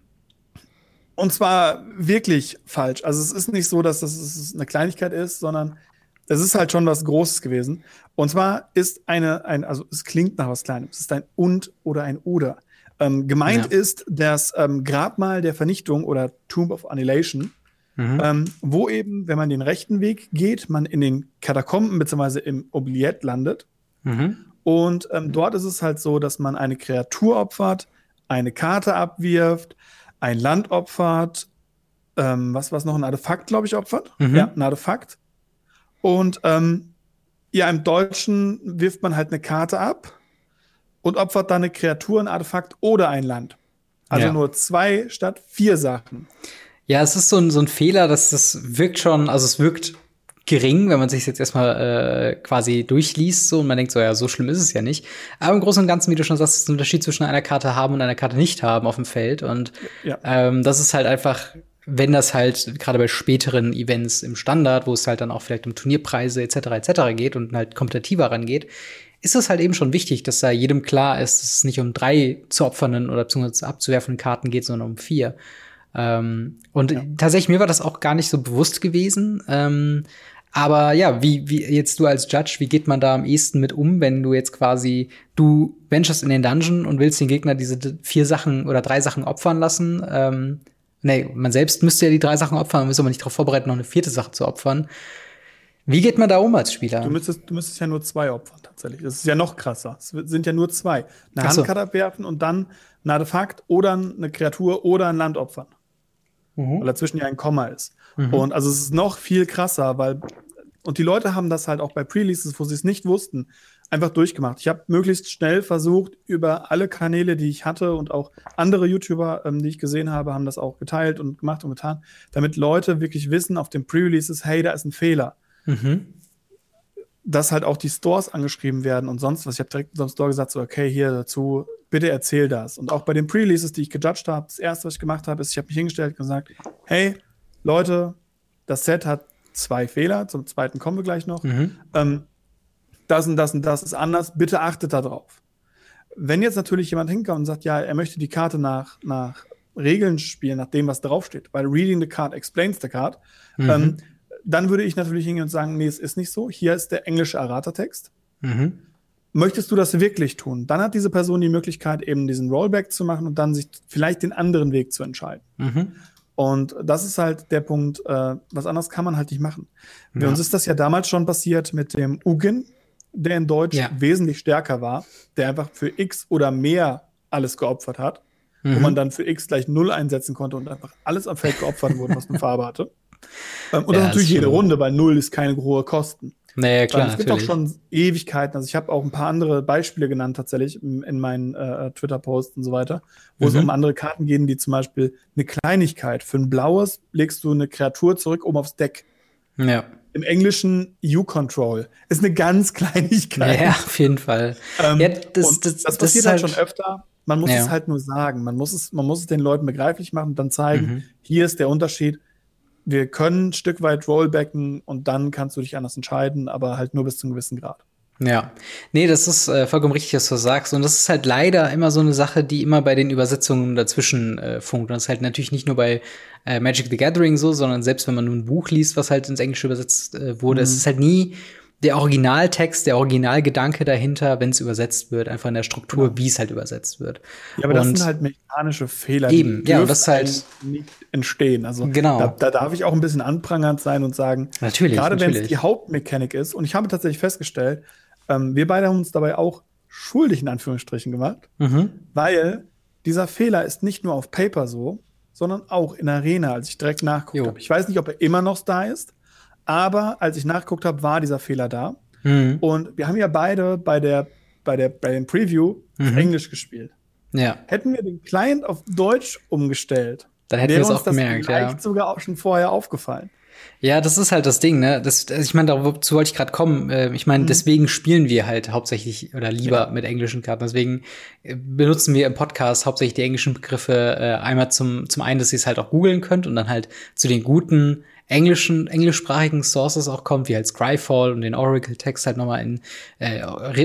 und 1.17 1.33
zwar 1.33 1.85
wirklich 1.97 2.59
falsch. 2.65 3.03
Also 3.03 3.21
es 3.21 3.33
ist 3.33 3.53
nicht 3.53 3.69
so, 3.69 3.83
dass 3.83 4.01
das 4.01 4.53
eine 4.55 4.67
Kleinigkeit 4.67 5.13
ist, 5.13 5.41
sondern 5.41 5.77
es 6.29 6.41
ist 6.41 6.55
halt 6.55 6.71
schon 6.71 6.87
was 6.87 7.05
Großes 7.05 7.43
gewesen. 7.43 7.83
Und 8.19 8.31
zwar 8.31 8.71
ist 8.75 9.03
eine, 9.07 9.45
ein, 9.45 9.63
also 9.63 9.85
es 9.93 10.03
klingt 10.03 10.39
nach 10.39 10.49
was 10.49 10.65
Kleinem. 10.65 10.89
Es 10.91 10.99
ist 10.99 11.13
ein 11.13 11.23
und 11.37 11.73
oder 11.85 12.03
ein 12.03 12.19
oder. 12.19 12.57
Ähm, 12.99 13.29
gemeint 13.29 13.71
ja. 13.71 13.79
ist 13.79 14.05
das 14.09 14.53
ähm, 14.57 14.83
Grabmal 14.83 15.41
der 15.41 15.55
Vernichtung 15.55 16.03
oder 16.03 16.33
Tomb 16.49 16.73
of 16.73 16.91
Annihilation, 16.91 17.53
mhm. 17.95 18.21
ähm, 18.21 18.45
wo 18.61 18.89
eben, 18.89 19.29
wenn 19.29 19.39
man 19.39 19.51
den 19.51 19.63
rechten 19.63 20.01
Weg 20.01 20.31
geht, 20.33 20.69
man 20.69 20.85
in 20.85 21.01
den 21.01 21.31
Katakomben 21.41 21.97
bzw. 22.01 22.41
im 22.41 22.67
Oubliette 22.73 23.25
landet. 23.25 23.69
Mhm. 24.03 24.47
Und 24.65 25.09
ähm, 25.13 25.31
dort 25.31 25.55
ist 25.55 25.63
es 25.63 25.81
halt 25.81 26.01
so, 26.01 26.19
dass 26.19 26.41
man 26.41 26.57
eine 26.57 26.75
Kreatur 26.75 27.37
opfert, 27.37 27.87
eine 28.27 28.51
Karte 28.51 28.97
abwirft, 28.97 29.77
ein 30.19 30.41
Land 30.41 30.73
opfert, 30.73 31.47
ähm, 32.17 32.53
was 32.53 32.73
was 32.73 32.85
noch 32.85 32.97
ein 32.97 33.05
Artefakt, 33.05 33.47
glaube 33.47 33.69
ich, 33.69 33.77
opfert. 33.77 34.13
Mhm. 34.19 34.35
Ja, 34.35 34.53
ein 34.53 34.61
Artefakt 34.61 35.19
und 36.01 36.41
ähm, 36.43 36.88
ja, 37.53 37.69
im 37.69 37.85
Deutschen 37.85 38.61
wirft 38.63 39.03
man 39.03 39.17
halt 39.17 39.29
eine 39.29 39.41
Karte 39.41 39.79
ab 39.79 40.19
und 41.03 41.17
opfert 41.17 41.51
dann 41.51 41.63
eine 41.63 41.71
Kreatur, 41.71 42.21
ein 42.21 42.29
Artefakt 42.29 42.75
oder 42.81 43.09
ein 43.09 43.25
Land. 43.25 43.57
Also 44.09 44.27
ja. 44.27 44.33
nur 44.33 44.53
zwei 44.53 45.07
statt 45.09 45.43
vier 45.49 45.77
Sachen. 45.77 46.27
Ja, 46.87 47.03
es 47.03 47.17
ist 47.17 47.29
so 47.29 47.37
ein, 47.37 47.51
so 47.51 47.61
ein 47.61 47.69
Fehler, 47.69 48.09
dass 48.09 48.31
das 48.31 48.79
wirkt 48.79 48.99
schon, 48.99 49.29
also 49.29 49.45
es 49.45 49.59
wirkt 49.59 49.95
gering, 50.47 50.89
wenn 50.89 50.99
man 50.99 51.11
sich 51.11 51.27
jetzt 51.27 51.39
erstmal 51.39 51.77
äh, 51.77 52.35
quasi 52.37 52.85
durchliest 52.85 53.49
so 53.49 53.61
und 53.61 53.67
man 53.67 53.77
denkt 53.77 53.93
so, 53.93 54.01
ja, 54.01 54.15
so 54.15 54.29
schlimm 54.29 54.49
ist 54.49 54.59
es 54.59 54.73
ja 54.73 54.81
nicht. 54.81 55.05
Aber 55.39 55.55
im 55.55 55.61
Großen 55.61 55.83
und 55.83 55.87
Ganzen, 55.87 56.11
wie 56.11 56.15
du 56.15 56.25
schon 56.25 56.39
sagst, 56.39 56.57
ist 56.57 56.69
ein 56.69 56.73
Unterschied 56.73 57.03
zwischen 57.03 57.25
einer 57.25 57.43
Karte 57.43 57.77
haben 57.77 57.93
und 57.93 58.01
einer 58.01 58.15
Karte 58.15 58.37
nicht 58.37 58.63
haben 58.63 58.87
auf 58.87 58.97
dem 58.97 59.05
Feld. 59.05 59.43
Und 59.43 59.73
ja. 60.05 60.19
ähm, 60.25 60.63
das 60.63 60.81
ist 60.81 60.95
halt 60.95 61.07
einfach, 61.07 61.55
wenn 61.91 62.13
das 62.13 62.35
halt 62.35 62.79
gerade 62.79 62.99
bei 62.99 63.09
späteren 63.09 63.73
Events 63.73 64.23
im 64.23 64.37
Standard, 64.37 64.87
wo 64.87 64.93
es 64.93 65.07
halt 65.07 65.21
dann 65.21 65.31
auch 65.31 65.43
vielleicht 65.43 65.67
um 65.67 65.75
Turnierpreise 65.75 66.43
etc. 66.43 66.57
etc. 66.57 67.17
geht 67.17 67.37
und 67.37 67.55
halt 67.55 67.75
kompetitiver 67.75 68.31
rangeht, 68.31 68.67
ist 69.21 69.35
es 69.35 69.51
halt 69.51 69.61
eben 69.61 69.75
schon 69.75 69.93
wichtig, 69.93 70.23
dass 70.23 70.41
da 70.41 70.51
jedem 70.51 70.83
klar 70.83 71.21
ist, 71.21 71.43
dass 71.43 71.53
es 71.55 71.65
nicht 71.65 71.81
um 71.81 71.93
drei 71.93 72.43
zu 72.51 72.65
opfernden 72.65 73.11
oder 73.11 73.25
beziehungsweise 73.25 73.67
abzuwerfenden 73.67 74.19
Karten 74.19 74.51
geht, 74.51 74.65
sondern 74.65 74.91
um 74.91 74.97
vier. 74.97 75.37
Ähm, 75.95 76.59
und 76.73 76.93
ja. 76.93 77.03
tatsächlich, 77.17 77.49
mir 77.49 77.61
war 77.61 77.67
das 77.67 77.81
auch 77.81 78.01
gar 78.01 78.15
nicht 78.15 78.29
so 78.29 78.41
bewusst 78.41 78.81
gewesen. 78.81 79.43
Ähm, 79.49 80.05
aber 80.53 80.93
ja, 80.93 81.23
wie, 81.23 81.49
wie 81.49 81.63
jetzt 81.65 82.01
du 82.01 82.07
als 82.07 82.31
Judge, 82.31 82.57
wie 82.59 82.69
geht 82.69 82.87
man 82.87 83.01
da 83.01 83.15
am 83.15 83.25
ehesten 83.25 83.61
mit 83.61 83.73
um, 83.73 84.01
wenn 84.01 84.23
du 84.23 84.35
jetzt 84.35 84.53
quasi, 84.53 85.09
du 85.37 85.77
venturest 85.91 86.23
in 86.23 86.31
den 86.31 86.43
Dungeon 86.43 86.87
und 86.87 87.01
willst 87.01 87.21
den 87.21 87.29
Gegner 87.29 87.55
diese 87.55 87.99
vier 88.03 88.25
Sachen 88.25 88.67
oder 88.67 88.81
drei 88.81 89.01
Sachen 89.01 89.25
opfern 89.25 89.59
lassen? 89.59 90.05
Ähm, 90.09 90.61
nee, 91.03 91.31
man 91.35 91.53
selbst 91.53 91.83
müsste 91.83 92.07
ja 92.07 92.13
die 92.13 92.19
drei 92.19 92.37
Sachen 92.37 92.59
opfern, 92.59 92.83
man 92.83 92.89
müsste 92.89 93.03
aber 93.03 93.11
nicht 93.11 93.21
darauf 93.21 93.33
vorbereiten, 93.33 93.69
noch 93.69 93.75
eine 93.75 93.85
vierte 93.85 94.11
Sache 94.11 94.31
zu 94.33 94.47
opfern. 94.47 94.89
Wie 95.87 96.03
geht 96.03 96.19
man 96.19 96.29
da 96.29 96.39
um 96.39 96.55
als 96.55 96.73
Spieler? 96.73 97.01
Du 97.01 97.11
müsstest, 97.11 97.49
du 97.49 97.55
müsstest 97.55 97.81
ja 97.81 97.87
nur 97.87 98.03
zwei 98.03 98.31
opfern, 98.31 98.59
tatsächlich. 98.63 99.03
Das 99.03 99.15
ist 99.15 99.25
ja 99.25 99.35
noch 99.35 99.57
krasser. 99.57 99.97
Es 99.99 100.09
sind 100.09 100.45
ja 100.45 100.53
nur 100.53 100.69
zwei. 100.69 101.07
Eine 101.35 101.51
so. 101.51 101.59
Handkarte 101.59 101.81
abwerfen 101.81 102.27
und 102.27 102.43
dann 102.43 102.67
ein 103.05 103.11
Artefakt 103.11 103.65
oder 103.69 103.93
eine 103.93 104.31
Kreatur 104.31 104.85
oder 104.85 105.09
ein 105.09 105.17
Land 105.17 105.39
opfern 105.39 105.67
mhm. 106.59 106.81
weil 106.81 106.87
dazwischen 106.87 107.19
ja 107.19 107.27
ein 107.27 107.37
Komma 107.37 107.67
ist. 107.67 107.95
Mhm. 108.17 108.35
Und 108.35 108.53
also 108.53 108.69
es 108.69 108.79
ist 108.79 108.95
noch 108.95 109.17
viel 109.17 109.47
krasser, 109.47 109.97
weil 109.97 110.21
und 110.83 110.97
die 110.97 111.03
Leute 111.03 111.35
haben 111.35 111.51
das 111.51 111.69
halt 111.69 111.81
auch 111.81 111.93
bei 111.93 112.03
Pre-Releases, 112.03 112.59
wo 112.59 112.65
sie 112.65 112.75
es 112.75 112.83
nicht 112.83 113.05
wussten, 113.05 113.49
einfach 113.91 114.11
durchgemacht. 114.11 114.61
Ich 114.61 114.69
habe 114.69 114.85
möglichst 114.87 115.31
schnell 115.31 115.63
versucht, 115.63 116.13
über 116.27 116.71
alle 116.71 116.89
Kanäle, 116.89 117.37
die 117.37 117.49
ich 117.49 117.65
hatte 117.65 117.95
und 117.95 118.11
auch 118.11 118.31
andere 118.57 118.87
YouTuber, 118.87 119.43
ähm, 119.47 119.63
die 119.63 119.69
ich 119.69 119.79
gesehen 119.79 120.11
habe, 120.11 120.35
haben 120.35 120.45
das 120.45 120.59
auch 120.59 120.79
geteilt 120.79 121.21
und 121.21 121.39
gemacht 121.39 121.65
und 121.65 121.71
getan, 121.71 122.05
damit 122.33 122.57
Leute 122.57 123.01
wirklich 123.01 123.31
wissen 123.31 123.57
auf 123.57 123.71
den 123.71 123.87
Pre-Releases, 123.87 124.45
hey, 124.45 124.63
da 124.63 124.73
ist 124.73 124.85
ein 124.85 124.93
Fehler. 124.93 125.37
Mhm. 125.65 126.15
Dass 127.25 127.53
halt 127.53 127.65
auch 127.65 127.77
die 127.77 127.91
Stores 127.91 128.29
angeschrieben 128.29 128.85
werden 128.85 129.09
und 129.09 129.19
sonst 129.19 129.47
was. 129.47 129.55
Ich 129.55 129.61
habe 129.61 129.71
direkt 129.71 129.91
in 129.91 129.93
unserem 129.93 130.09
Store 130.09 130.29
gesagt, 130.29 130.51
so, 130.51 130.61
okay, 130.61 130.91
hier 130.91 131.11
dazu 131.11 131.67
bitte 131.91 132.11
erzähl 132.11 132.49
das. 132.49 132.79
Und 132.79 132.93
auch 132.93 133.03
bei 133.03 133.15
den 133.15 133.27
Pre-Releases, 133.27 133.73
die 133.73 133.83
ich 133.83 133.91
gejudged 133.91 134.29
habe, 134.29 134.47
das 134.47 134.59
erste, 134.59 134.87
was 134.87 134.95
ich 134.95 135.01
gemacht 135.01 135.27
habe, 135.29 135.41
ist, 135.41 135.51
ich 135.51 135.59
habe 135.59 135.67
mich 135.69 135.77
hingestellt 135.77 136.11
und 136.13 136.19
gesagt, 136.19 136.51
hey, 136.85 137.17
Leute, 137.63 138.15
das 138.67 138.85
Set 138.85 139.07
hat 139.07 139.25
zwei 139.53 139.89
Fehler, 139.89 140.29
zum 140.29 140.47
zweiten 140.47 140.79
kommen 140.79 140.99
wir 140.99 141.05
gleich 141.05 141.27
noch. 141.27 141.43
Mhm. 141.43 141.77
Ähm, 141.95 142.25
das 143.09 143.27
und 143.27 143.37
das 143.37 143.55
und 143.55 143.63
das 143.63 143.83
ist 143.83 143.95
anders, 143.95 144.33
bitte 144.37 144.61
achtet 144.61 144.93
darauf. 144.93 145.43
Wenn 146.17 146.43
jetzt 146.43 146.57
natürlich 146.57 146.91
jemand 146.91 147.11
hinkommt 147.11 147.41
und 147.41 147.47
sagt, 147.47 147.65
ja, 147.65 147.81
er 147.81 147.95
möchte 147.95 148.19
die 148.19 148.29
Karte 148.29 148.59
nach, 148.59 148.99
nach 149.03 149.45
Regeln 149.77 150.19
spielen, 150.19 150.59
nach 150.59 150.67
dem, 150.67 150.87
was 150.87 151.01
draufsteht, 151.01 151.49
weil 151.53 151.67
reading 151.67 152.01
the 152.01 152.09
card 152.09 152.35
explains 152.35 152.79
the 152.81 152.89
card, 152.89 153.19
mhm. 153.57 153.71
ähm, 153.71 153.97
dann 154.45 154.71
würde 154.71 154.85
ich 154.85 154.97
natürlich 154.97 155.27
hingehen 155.27 155.45
und 155.45 155.49
sagen, 155.49 155.77
nee, 155.77 155.87
es 155.87 155.99
ist 155.99 156.17
nicht 156.17 156.33
so. 156.33 156.49
Hier 156.49 156.75
ist 156.75 156.89
der 156.89 157.07
englische 157.07 157.39
Errata-Text. 157.39 158.13
Mhm 158.41 158.81
möchtest 159.33 159.71
du 159.71 159.77
das 159.77 160.01
wirklich 160.01 160.37
tun? 160.37 160.67
Dann 160.67 160.81
hat 160.81 160.95
diese 160.95 161.11
Person 161.11 161.41
die 161.41 161.49
Möglichkeit, 161.49 162.03
eben 162.03 162.27
diesen 162.27 162.51
Rollback 162.51 162.93
zu 162.93 163.05
machen 163.05 163.27
und 163.27 163.39
dann 163.39 163.55
sich 163.55 163.69
vielleicht 163.87 164.23
den 164.23 164.33
anderen 164.33 164.73
Weg 164.73 164.93
zu 164.93 165.03
entscheiden. 165.03 165.43
Mhm. 165.57 165.93
Und 166.35 166.77
das 166.83 167.05
ist 167.05 167.19
halt 167.19 167.51
der 167.51 167.61
Punkt, 167.61 168.01
äh, 168.07 168.37
was 168.53 168.67
anderes 168.67 168.91
kann 168.91 169.05
man 169.05 169.17
halt 169.17 169.31
nicht 169.31 169.41
machen. 169.41 169.67
Ja. 170.15 170.21
Bei 170.21 170.29
uns 170.29 170.39
ist 170.39 170.55
das 170.55 170.67
ja 170.67 170.75
damals 170.75 171.09
schon 171.09 171.27
passiert 171.27 171.73
mit 171.73 171.97
dem 171.97 172.21
Ugin, 172.25 172.65
der 173.13 173.37
in 173.37 173.47
Deutsch 173.47 173.77
ja. 173.77 173.91
wesentlich 173.97 174.39
stärker 174.39 174.81
war, 174.81 175.05
der 175.37 175.49
einfach 175.49 175.71
für 175.73 175.93
X 175.97 176.27
oder 176.29 176.51
mehr 176.51 177.09
alles 177.31 177.57
geopfert 177.57 177.99
hat, 177.99 178.23
mhm. 178.63 178.77
wo 178.77 178.81
man 178.81 178.95
dann 178.95 179.11
für 179.11 179.27
X 179.27 179.49
gleich 179.49 179.69
null 179.69 179.91
einsetzen 179.91 180.35
konnte 180.35 180.57
und 180.57 180.69
einfach 180.69 180.93
alles 181.05 181.27
am 181.27 181.37
Feld 181.37 181.59
geopfert 181.59 181.97
wurde, 181.97 182.17
was 182.17 182.29
eine 182.29 182.39
Farbe 182.39 182.67
hatte. 182.67 182.91
Ähm, 183.73 183.85
und 183.85 183.95
ja, 183.95 184.01
das 184.01 184.09
natürlich 184.09 184.31
jede 184.31 184.47
Runde, 184.47 184.79
weil 184.79 184.93
null 184.93 185.19
ist 185.19 185.33
keine 185.33 185.55
hohe 185.57 185.83
Kosten. 185.83 186.35
Naja, 186.55 186.87
klar. 186.87 187.09
Es 187.09 187.17
gibt 187.17 187.31
auch 187.31 187.41
schon 187.41 187.75
Ewigkeiten. 187.91 188.57
Also 188.57 188.67
ich 188.67 188.75
habe 188.75 188.91
auch 188.91 189.05
ein 189.05 189.11
paar 189.11 189.29
andere 189.29 189.63
Beispiele 189.63 190.09
genannt 190.09 190.37
tatsächlich 190.37 190.83
in, 190.83 191.03
in 191.03 191.21
meinen 191.21 191.55
äh, 191.55 191.93
Twitter-Posts 191.93 192.57
und 192.57 192.65
so 192.65 192.73
weiter, 192.73 193.03
wo 193.39 193.45
mhm. 193.45 193.57
es 193.57 193.63
um 193.63 193.71
andere 193.71 193.95
Karten 193.95 194.27
gehen, 194.27 194.47
die 194.47 194.57
zum 194.57 194.73
Beispiel 194.73 195.15
eine 195.37 195.45
Kleinigkeit. 195.45 196.25
Für 196.25 196.39
ein 196.39 196.51
blaues 196.51 197.01
legst 197.13 197.45
du 197.45 197.53
eine 197.53 197.69
Kreatur 197.69 198.17
zurück 198.17 198.45
oben 198.45 198.57
aufs 198.57 198.77
Deck. 198.77 199.05
Ja. 199.57 199.85
Im 200.13 200.23
Englischen 200.23 200.97
U-Control. 201.05 201.89
Ist 202.09 202.25
eine 202.25 202.33
ganz 202.33 202.73
Kleinigkeit. 202.75 203.61
Ja, 203.61 203.71
auf 203.71 203.99
jeden 203.99 204.19
Fall. 204.19 204.57
Ähm, 204.83 205.01
ja, 205.01 205.09
das, 205.09 205.61
das, 205.61 205.83
das, 205.83 205.99
passiert 205.99 206.27
halt, 206.27 206.43
halt 206.43 206.53
schon 206.53 206.63
öfter. 206.63 207.05
Man 207.27 207.41
muss 207.41 207.51
ja. 207.51 207.57
es 207.63 207.71
halt 207.71 207.89
nur 207.89 208.01
sagen. 208.01 208.43
Man 208.43 208.57
muss 208.57 208.73
es, 208.73 208.93
man 208.93 209.05
muss 209.05 209.21
es 209.21 209.27
den 209.27 209.41
Leuten 209.41 209.67
begreiflich 209.67 210.13
machen 210.13 210.31
und 210.31 210.39
dann 210.39 210.51
zeigen, 210.51 210.87
mhm. 210.87 211.03
hier 211.23 211.45
ist 211.45 211.59
der 211.59 211.69
Unterschied 211.69 212.19
wir 212.91 213.07
können 213.07 213.49
ein 213.49 213.53
Stück 213.53 213.83
weit 213.83 214.09
rollbacken 214.09 214.81
und 214.81 215.09
dann 215.09 215.31
kannst 215.31 215.59
du 215.59 215.61
dich 215.61 215.77
anders 215.77 215.97
entscheiden, 215.97 216.49
aber 216.49 216.79
halt 216.79 216.95
nur 216.95 217.05
bis 217.05 217.19
zu 217.19 217.27
einem 217.27 217.35
gewissen 217.35 217.61
Grad. 217.61 217.85
Ja, 218.21 218.53
nee, 218.93 219.07
das 219.07 219.29
ist 219.29 219.49
äh, 219.49 219.67
vollkommen 219.67 219.93
richtig, 219.93 220.15
was 220.15 220.29
du 220.29 220.37
sagst. 220.37 220.75
Und 220.75 220.83
das 220.83 220.99
ist 220.99 221.09
halt 221.09 221.25
leider 221.25 221.71
immer 221.71 221.91
so 221.91 222.01
eine 222.01 222.13
Sache, 222.13 222.43
die 222.43 222.63
immer 222.63 222.83
bei 222.83 222.95
den 222.95 223.11
Übersetzungen 223.11 223.77
dazwischen 223.77 224.39
äh, 224.39 224.61
funkt. 224.61 224.91
Und 224.91 224.97
das 224.97 225.05
ist 225.05 225.09
halt 225.09 225.23
natürlich 225.23 225.53
nicht 225.53 225.69
nur 225.69 225.77
bei 225.77 226.03
äh, 226.45 226.59
Magic 226.59 226.89
the 226.91 226.97
Gathering 226.97 227.37
so, 227.37 227.53
sondern 227.53 227.83
selbst 227.83 228.09
wenn 228.09 228.17
man 228.17 228.25
nur 228.25 228.35
ein 228.35 228.45
Buch 228.45 228.71
liest, 228.71 228.97
was 228.97 229.11
halt 229.11 229.29
ins 229.29 229.39
Englische 229.39 229.69
übersetzt 229.69 230.17
äh, 230.17 230.43
wurde, 230.43 230.61
mhm. 230.61 230.65
es 230.65 230.75
ist 230.75 230.87
halt 230.87 230.99
nie 230.99 231.37
der 231.83 231.97
Originaltext, 231.97 232.87
der 232.89 232.97
Originalgedanke 232.97 233.85
dahinter, 233.85 234.41
wenn 234.41 234.51
es 234.51 234.59
übersetzt 234.59 235.13
wird, 235.13 235.29
einfach 235.29 235.49
in 235.49 235.55
der 235.55 235.63
Struktur, 235.63 236.07
genau. 236.09 236.19
wie 236.19 236.27
es 236.27 236.39
halt 236.41 236.51
übersetzt 236.51 236.99
wird. 236.99 237.21
Ja, 237.57 237.65
aber 237.65 237.75
und 237.75 237.79
das 237.79 237.87
sind 237.87 238.05
halt 238.05 238.21
mechanische 238.21 238.89
Fehler, 238.89 239.31
eben, 239.31 239.63
die 239.63 239.71
ja, 239.71 239.85
das 239.85 240.01
ist 240.01 240.09
halt 240.09 240.45
nicht 240.63 240.89
entstehen. 241.13 241.65
Also 241.65 241.87
genau. 241.87 242.19
da, 242.19 242.35
da, 242.37 242.51
darf 242.51 242.73
ich 242.73 242.83
auch 242.83 242.93
ein 242.93 243.01
bisschen 243.01 243.21
anprangernd 243.21 243.81
sein 243.81 244.03
und 244.03 244.17
sagen, 244.17 244.49
natürlich, 244.61 244.97
gerade 244.97 245.21
wenn 245.21 245.33
es 245.33 245.47
die 245.47 245.57
Hauptmechanik 245.57 246.35
ist, 246.35 246.53
und 246.53 246.65
ich 246.65 246.75
habe 246.75 246.89
tatsächlich 246.89 247.19
festgestellt, 247.19 247.85
ähm, 248.29 248.55
wir 248.55 248.67
beide 248.67 248.89
haben 248.89 248.99
uns 248.99 249.13
dabei 249.13 249.37
auch 249.37 249.63
schuldig 249.87 250.43
in 250.43 250.49
Anführungsstrichen 250.49 251.13
gemacht, 251.13 251.49
mhm. 251.59 251.91
weil 252.15 252.67
dieser 253.07 253.27
Fehler 253.27 253.65
ist 253.65 253.83
nicht 253.83 254.05
nur 254.05 254.15
auf 254.15 254.31
Paper 254.31 254.67
so, 254.67 255.03
sondern 255.33 255.63
auch 255.69 255.95
in 255.95 256.09
Arena, 256.09 256.53
als 256.53 256.69
ich 256.69 256.79
direkt 256.79 257.03
nachguckt 257.03 257.47
habe. 257.47 257.59
Ich 257.59 257.71
weiß 257.71 257.89
nicht, 257.89 257.99
ob 257.99 258.09
er 258.09 258.21
immer 258.21 258.43
noch 258.43 258.61
da 258.65 258.85
ist, 258.85 259.15
aber 259.65 260.21
als 260.21 260.37
ich 260.37 260.45
nachgeguckt 260.45 260.85
habe, 260.85 261.03
war 261.03 261.21
dieser 261.21 261.39
Fehler 261.39 261.69
da. 261.69 261.97
Mhm. 262.23 262.59
Und 262.61 262.99
wir 262.99 263.07
haben 263.07 263.17
ja 263.17 263.29
beide 263.29 263.79
bei 263.79 264.01
der 264.01 264.27
bei 264.65 264.77
der 264.77 264.89
bei 264.89 265.13
dem 265.13 265.27
Preview 265.27 265.77
mhm. 265.97 266.19
Englisch 266.19 266.51
gespielt. 266.51 266.93
Ja. 267.33 267.59
Hätten 267.67 267.93
wir 267.93 268.03
den 268.03 268.23
Client 268.23 268.65
auf 268.65 268.83
Deutsch 268.87 269.39
umgestellt, 269.49 270.29
dann 270.49 270.61
hätten 270.61 270.75
wir 270.75 270.81
es 270.81 270.91
auch 270.91 271.05
gemerkt, 271.05 271.47
vielleicht 271.47 271.75
ja. 271.75 271.79
sogar 271.79 272.09
auch 272.09 272.21
schon 272.21 272.37
vorher 272.37 272.73
aufgefallen. 272.73 273.31
Ja, 273.81 274.01
das 274.01 274.19
ist 274.19 274.33
halt 274.33 274.45
das 274.45 274.59
Ding, 274.59 274.81
ne? 274.81 275.01
Das, 275.01 275.27
also 275.31 275.41
ich 275.41 275.55
meine, 275.55 275.69
dazu 275.69 276.17
wollte 276.17 276.31
ich 276.31 276.37
gerade 276.37 276.51
kommen. 276.51 276.91
Äh, 276.91 277.13
ich 277.15 277.29
meine, 277.29 277.45
mhm. 277.45 277.47
deswegen 277.47 277.87
spielen 277.87 278.29
wir 278.29 278.47
halt 278.47 278.71
hauptsächlich 278.71 279.35
oder 279.35 279.53
lieber 279.53 279.87
ja. 279.87 279.91
mit 279.91 280.05
englischen 280.05 280.43
Karten. 280.43 280.65
Deswegen 280.65 281.03
äh, 281.45 281.55
benutzen 281.55 282.13
wir 282.15 282.27
im 282.27 282.35
Podcast 282.35 282.87
hauptsächlich 282.87 283.15
die 283.15 283.23
englischen 283.23 283.55
Begriffe 283.55 284.17
äh, 284.19 284.35
einmal 284.43 284.73
zum 284.73 285.09
zum 285.09 285.23
einen, 285.23 285.39
dass 285.39 285.53
ihr 285.53 285.59
es 285.59 285.67
halt 285.67 285.79
auch 285.79 285.91
googeln 285.91 286.21
könnt 286.21 286.47
und 286.47 286.57
dann 286.57 286.69
halt 286.69 286.89
zu 287.15 287.29
den 287.29 287.45
guten 287.45 288.05
englischen, 288.29 288.87
englischsprachigen 288.87 289.63
Sources 289.63 290.07
auch 290.07 290.23
kommt, 290.23 290.49
wie 290.49 290.55
halt 290.55 290.67
Scryfall 290.67 291.33
und 291.33 291.41
den 291.41 291.55
Oracle-Text 291.55 292.27
halt 292.27 292.37
nochmal 292.37 292.63
in 292.63 292.81
äh, 293.19 293.43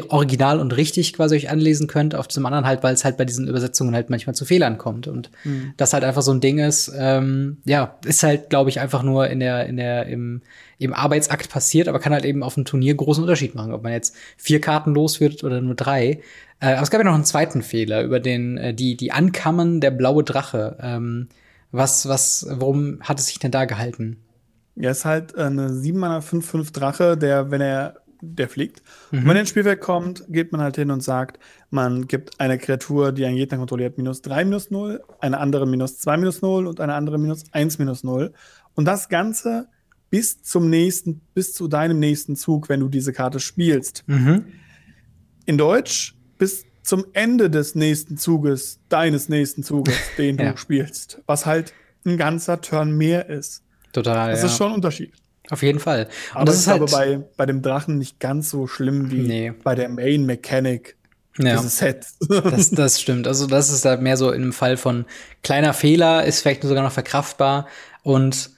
Original 0.09 0.59
und 0.59 0.75
richtig 0.75 1.13
quasi 1.13 1.37
euch 1.37 1.49
anlesen 1.49 1.87
könnt. 1.87 2.13
Auf 2.13 2.27
dem 2.27 2.45
anderen 2.45 2.65
halt, 2.65 2.83
weil 2.83 2.93
es 2.93 3.05
halt 3.05 3.15
bei 3.15 3.23
diesen 3.23 3.47
Übersetzungen 3.47 3.95
halt 3.95 4.09
manchmal 4.09 4.35
zu 4.35 4.43
Fehlern 4.43 4.77
kommt. 4.77 5.07
Und 5.07 5.31
mhm. 5.45 5.73
das 5.77 5.93
halt 5.93 6.03
einfach 6.03 6.21
so 6.21 6.33
ein 6.33 6.41
Ding 6.41 6.59
ist, 6.59 6.91
ähm, 6.95 7.57
ja, 7.63 7.97
ist 8.05 8.23
halt, 8.23 8.49
glaube 8.49 8.69
ich, 8.69 8.81
einfach 8.81 9.01
nur 9.01 9.29
in 9.29 9.39
der, 9.39 9.65
in 9.65 9.77
der, 9.77 10.07
im, 10.07 10.41
im 10.77 10.93
Arbeitsakt 10.93 11.49
passiert, 11.49 11.87
aber 11.87 11.99
kann 11.99 12.11
halt 12.11 12.25
eben 12.25 12.43
auf 12.43 12.55
dem 12.55 12.65
Turnier 12.65 12.95
großen 12.95 13.23
Unterschied 13.23 13.55
machen, 13.55 13.71
ob 13.71 13.83
man 13.83 13.93
jetzt 13.93 14.13
vier 14.35 14.59
Karten 14.59 14.93
los 14.93 15.21
wird 15.21 15.45
oder 15.45 15.61
nur 15.61 15.75
drei. 15.75 16.19
Äh, 16.59 16.73
aber 16.73 16.81
es 16.81 16.91
gab 16.91 16.99
ja 16.99 17.05
noch 17.05 17.15
einen 17.15 17.23
zweiten 17.23 17.61
Fehler 17.61 18.03
über 18.03 18.19
den, 18.19 18.57
äh, 18.57 18.73
die, 18.73 18.97
die 18.97 19.13
Ankammern 19.13 19.79
der 19.79 19.91
blaue 19.91 20.25
Drache. 20.25 20.77
Ähm, 20.81 21.29
was, 21.71 22.07
was, 22.09 22.45
worum 22.49 22.99
hat 23.01 23.19
es 23.19 23.27
sich 23.27 23.39
denn 23.39 23.51
da 23.51 23.63
gehalten? 23.65 24.17
Er 24.75 24.91
ist 24.91 25.05
halt 25.05 25.35
eine 25.35 25.73
7 25.73 25.97
Mana 25.97 26.21
5 26.21 26.45
5 26.45 26.71
Drache, 26.71 27.17
der, 27.17 27.51
wenn 27.51 27.61
er, 27.61 27.95
der 28.21 28.49
fliegt. 28.49 28.81
Mhm. 29.11 29.19
Und 29.19 29.27
wenn 29.27 29.35
er 29.37 29.39
ins 29.41 29.49
Spielfeld 29.49 29.81
kommt, 29.81 30.25
geht 30.29 30.51
man 30.51 30.61
halt 30.61 30.75
hin 30.75 30.89
und 30.91 31.03
sagt, 31.03 31.39
man 31.69 32.07
gibt 32.07 32.39
eine 32.39 32.57
Kreatur, 32.57 33.11
die 33.11 33.25
einen 33.25 33.37
Gegner 33.37 33.57
kontrolliert, 33.57 33.97
minus 33.97 34.21
3 34.21 34.45
minus 34.45 34.71
0, 34.71 35.01
eine 35.19 35.39
andere 35.39 35.67
minus 35.67 35.99
2 35.99 36.17
minus 36.17 36.41
0 36.41 36.67
und 36.67 36.79
eine 36.79 36.93
andere 36.95 37.17
minus 37.17 37.43
1 37.51 37.77
minus 37.79 38.03
0. 38.03 38.33
Und 38.75 38.85
das 38.85 39.09
Ganze 39.09 39.67
bis 40.09 40.43
zum 40.43 40.69
nächsten, 40.69 41.21
bis 41.33 41.53
zu 41.53 41.67
deinem 41.67 41.99
nächsten 41.99 42.35
Zug, 42.35 42.69
wenn 42.69 42.79
du 42.79 42.87
diese 42.87 43.13
Karte 43.13 43.39
spielst. 43.39 44.03
Mhm. 44.07 44.45
In 45.45 45.57
Deutsch 45.57 46.15
bis 46.37 46.65
zum 46.83 47.05
Ende 47.13 47.49
des 47.49 47.73
nächsten 47.73 48.17
Zuges, 48.17 48.79
deines 48.89 49.27
nächsten 49.29 49.63
Zuges, 49.63 49.95
den 50.17 50.37
ja. 50.39 50.51
du 50.51 50.57
spielst. 50.57 51.21
Was 51.25 51.45
halt 51.45 51.73
ein 52.05 52.17
ganzer 52.17 52.61
Turn 52.61 52.95
mehr 52.95 53.27
ist. 53.29 53.62
Total. 53.93 54.31
Das 54.31 54.41
ja. 54.41 54.47
ist 54.47 54.57
schon 54.57 54.67
ein 54.67 54.75
Unterschied. 54.75 55.13
Auf 55.49 55.61
jeden 55.61 55.79
Fall. 55.79 56.07
Und 56.31 56.35
Aber 56.35 56.45
das 56.45 56.57
ist 56.57 56.67
halt 56.67 56.89
bei, 56.91 57.21
bei 57.37 57.45
dem 57.45 57.61
Drachen 57.61 57.97
nicht 57.97 58.19
ganz 58.19 58.49
so 58.49 58.67
schlimm 58.67 59.11
wie 59.11 59.19
nee. 59.19 59.53
bei 59.63 59.75
der 59.75 59.89
Main 59.89 60.25
Mechanic. 60.25 60.97
Ja. 61.37 61.55
Dieses 61.57 61.77
Set. 61.77 62.05
das, 62.29 62.69
das 62.71 63.01
stimmt. 63.01 63.27
Also, 63.27 63.47
das 63.47 63.69
ist 63.69 63.85
da 63.85 63.97
mehr 63.97 64.17
so 64.17 64.31
in 64.31 64.43
einem 64.43 64.53
Fall 64.53 64.77
von 64.77 65.05
kleiner 65.41 65.73
Fehler, 65.73 66.25
ist 66.25 66.41
vielleicht 66.41 66.63
sogar 66.63 66.83
noch 66.83 66.91
verkraftbar 66.91 67.67
und 68.03 68.51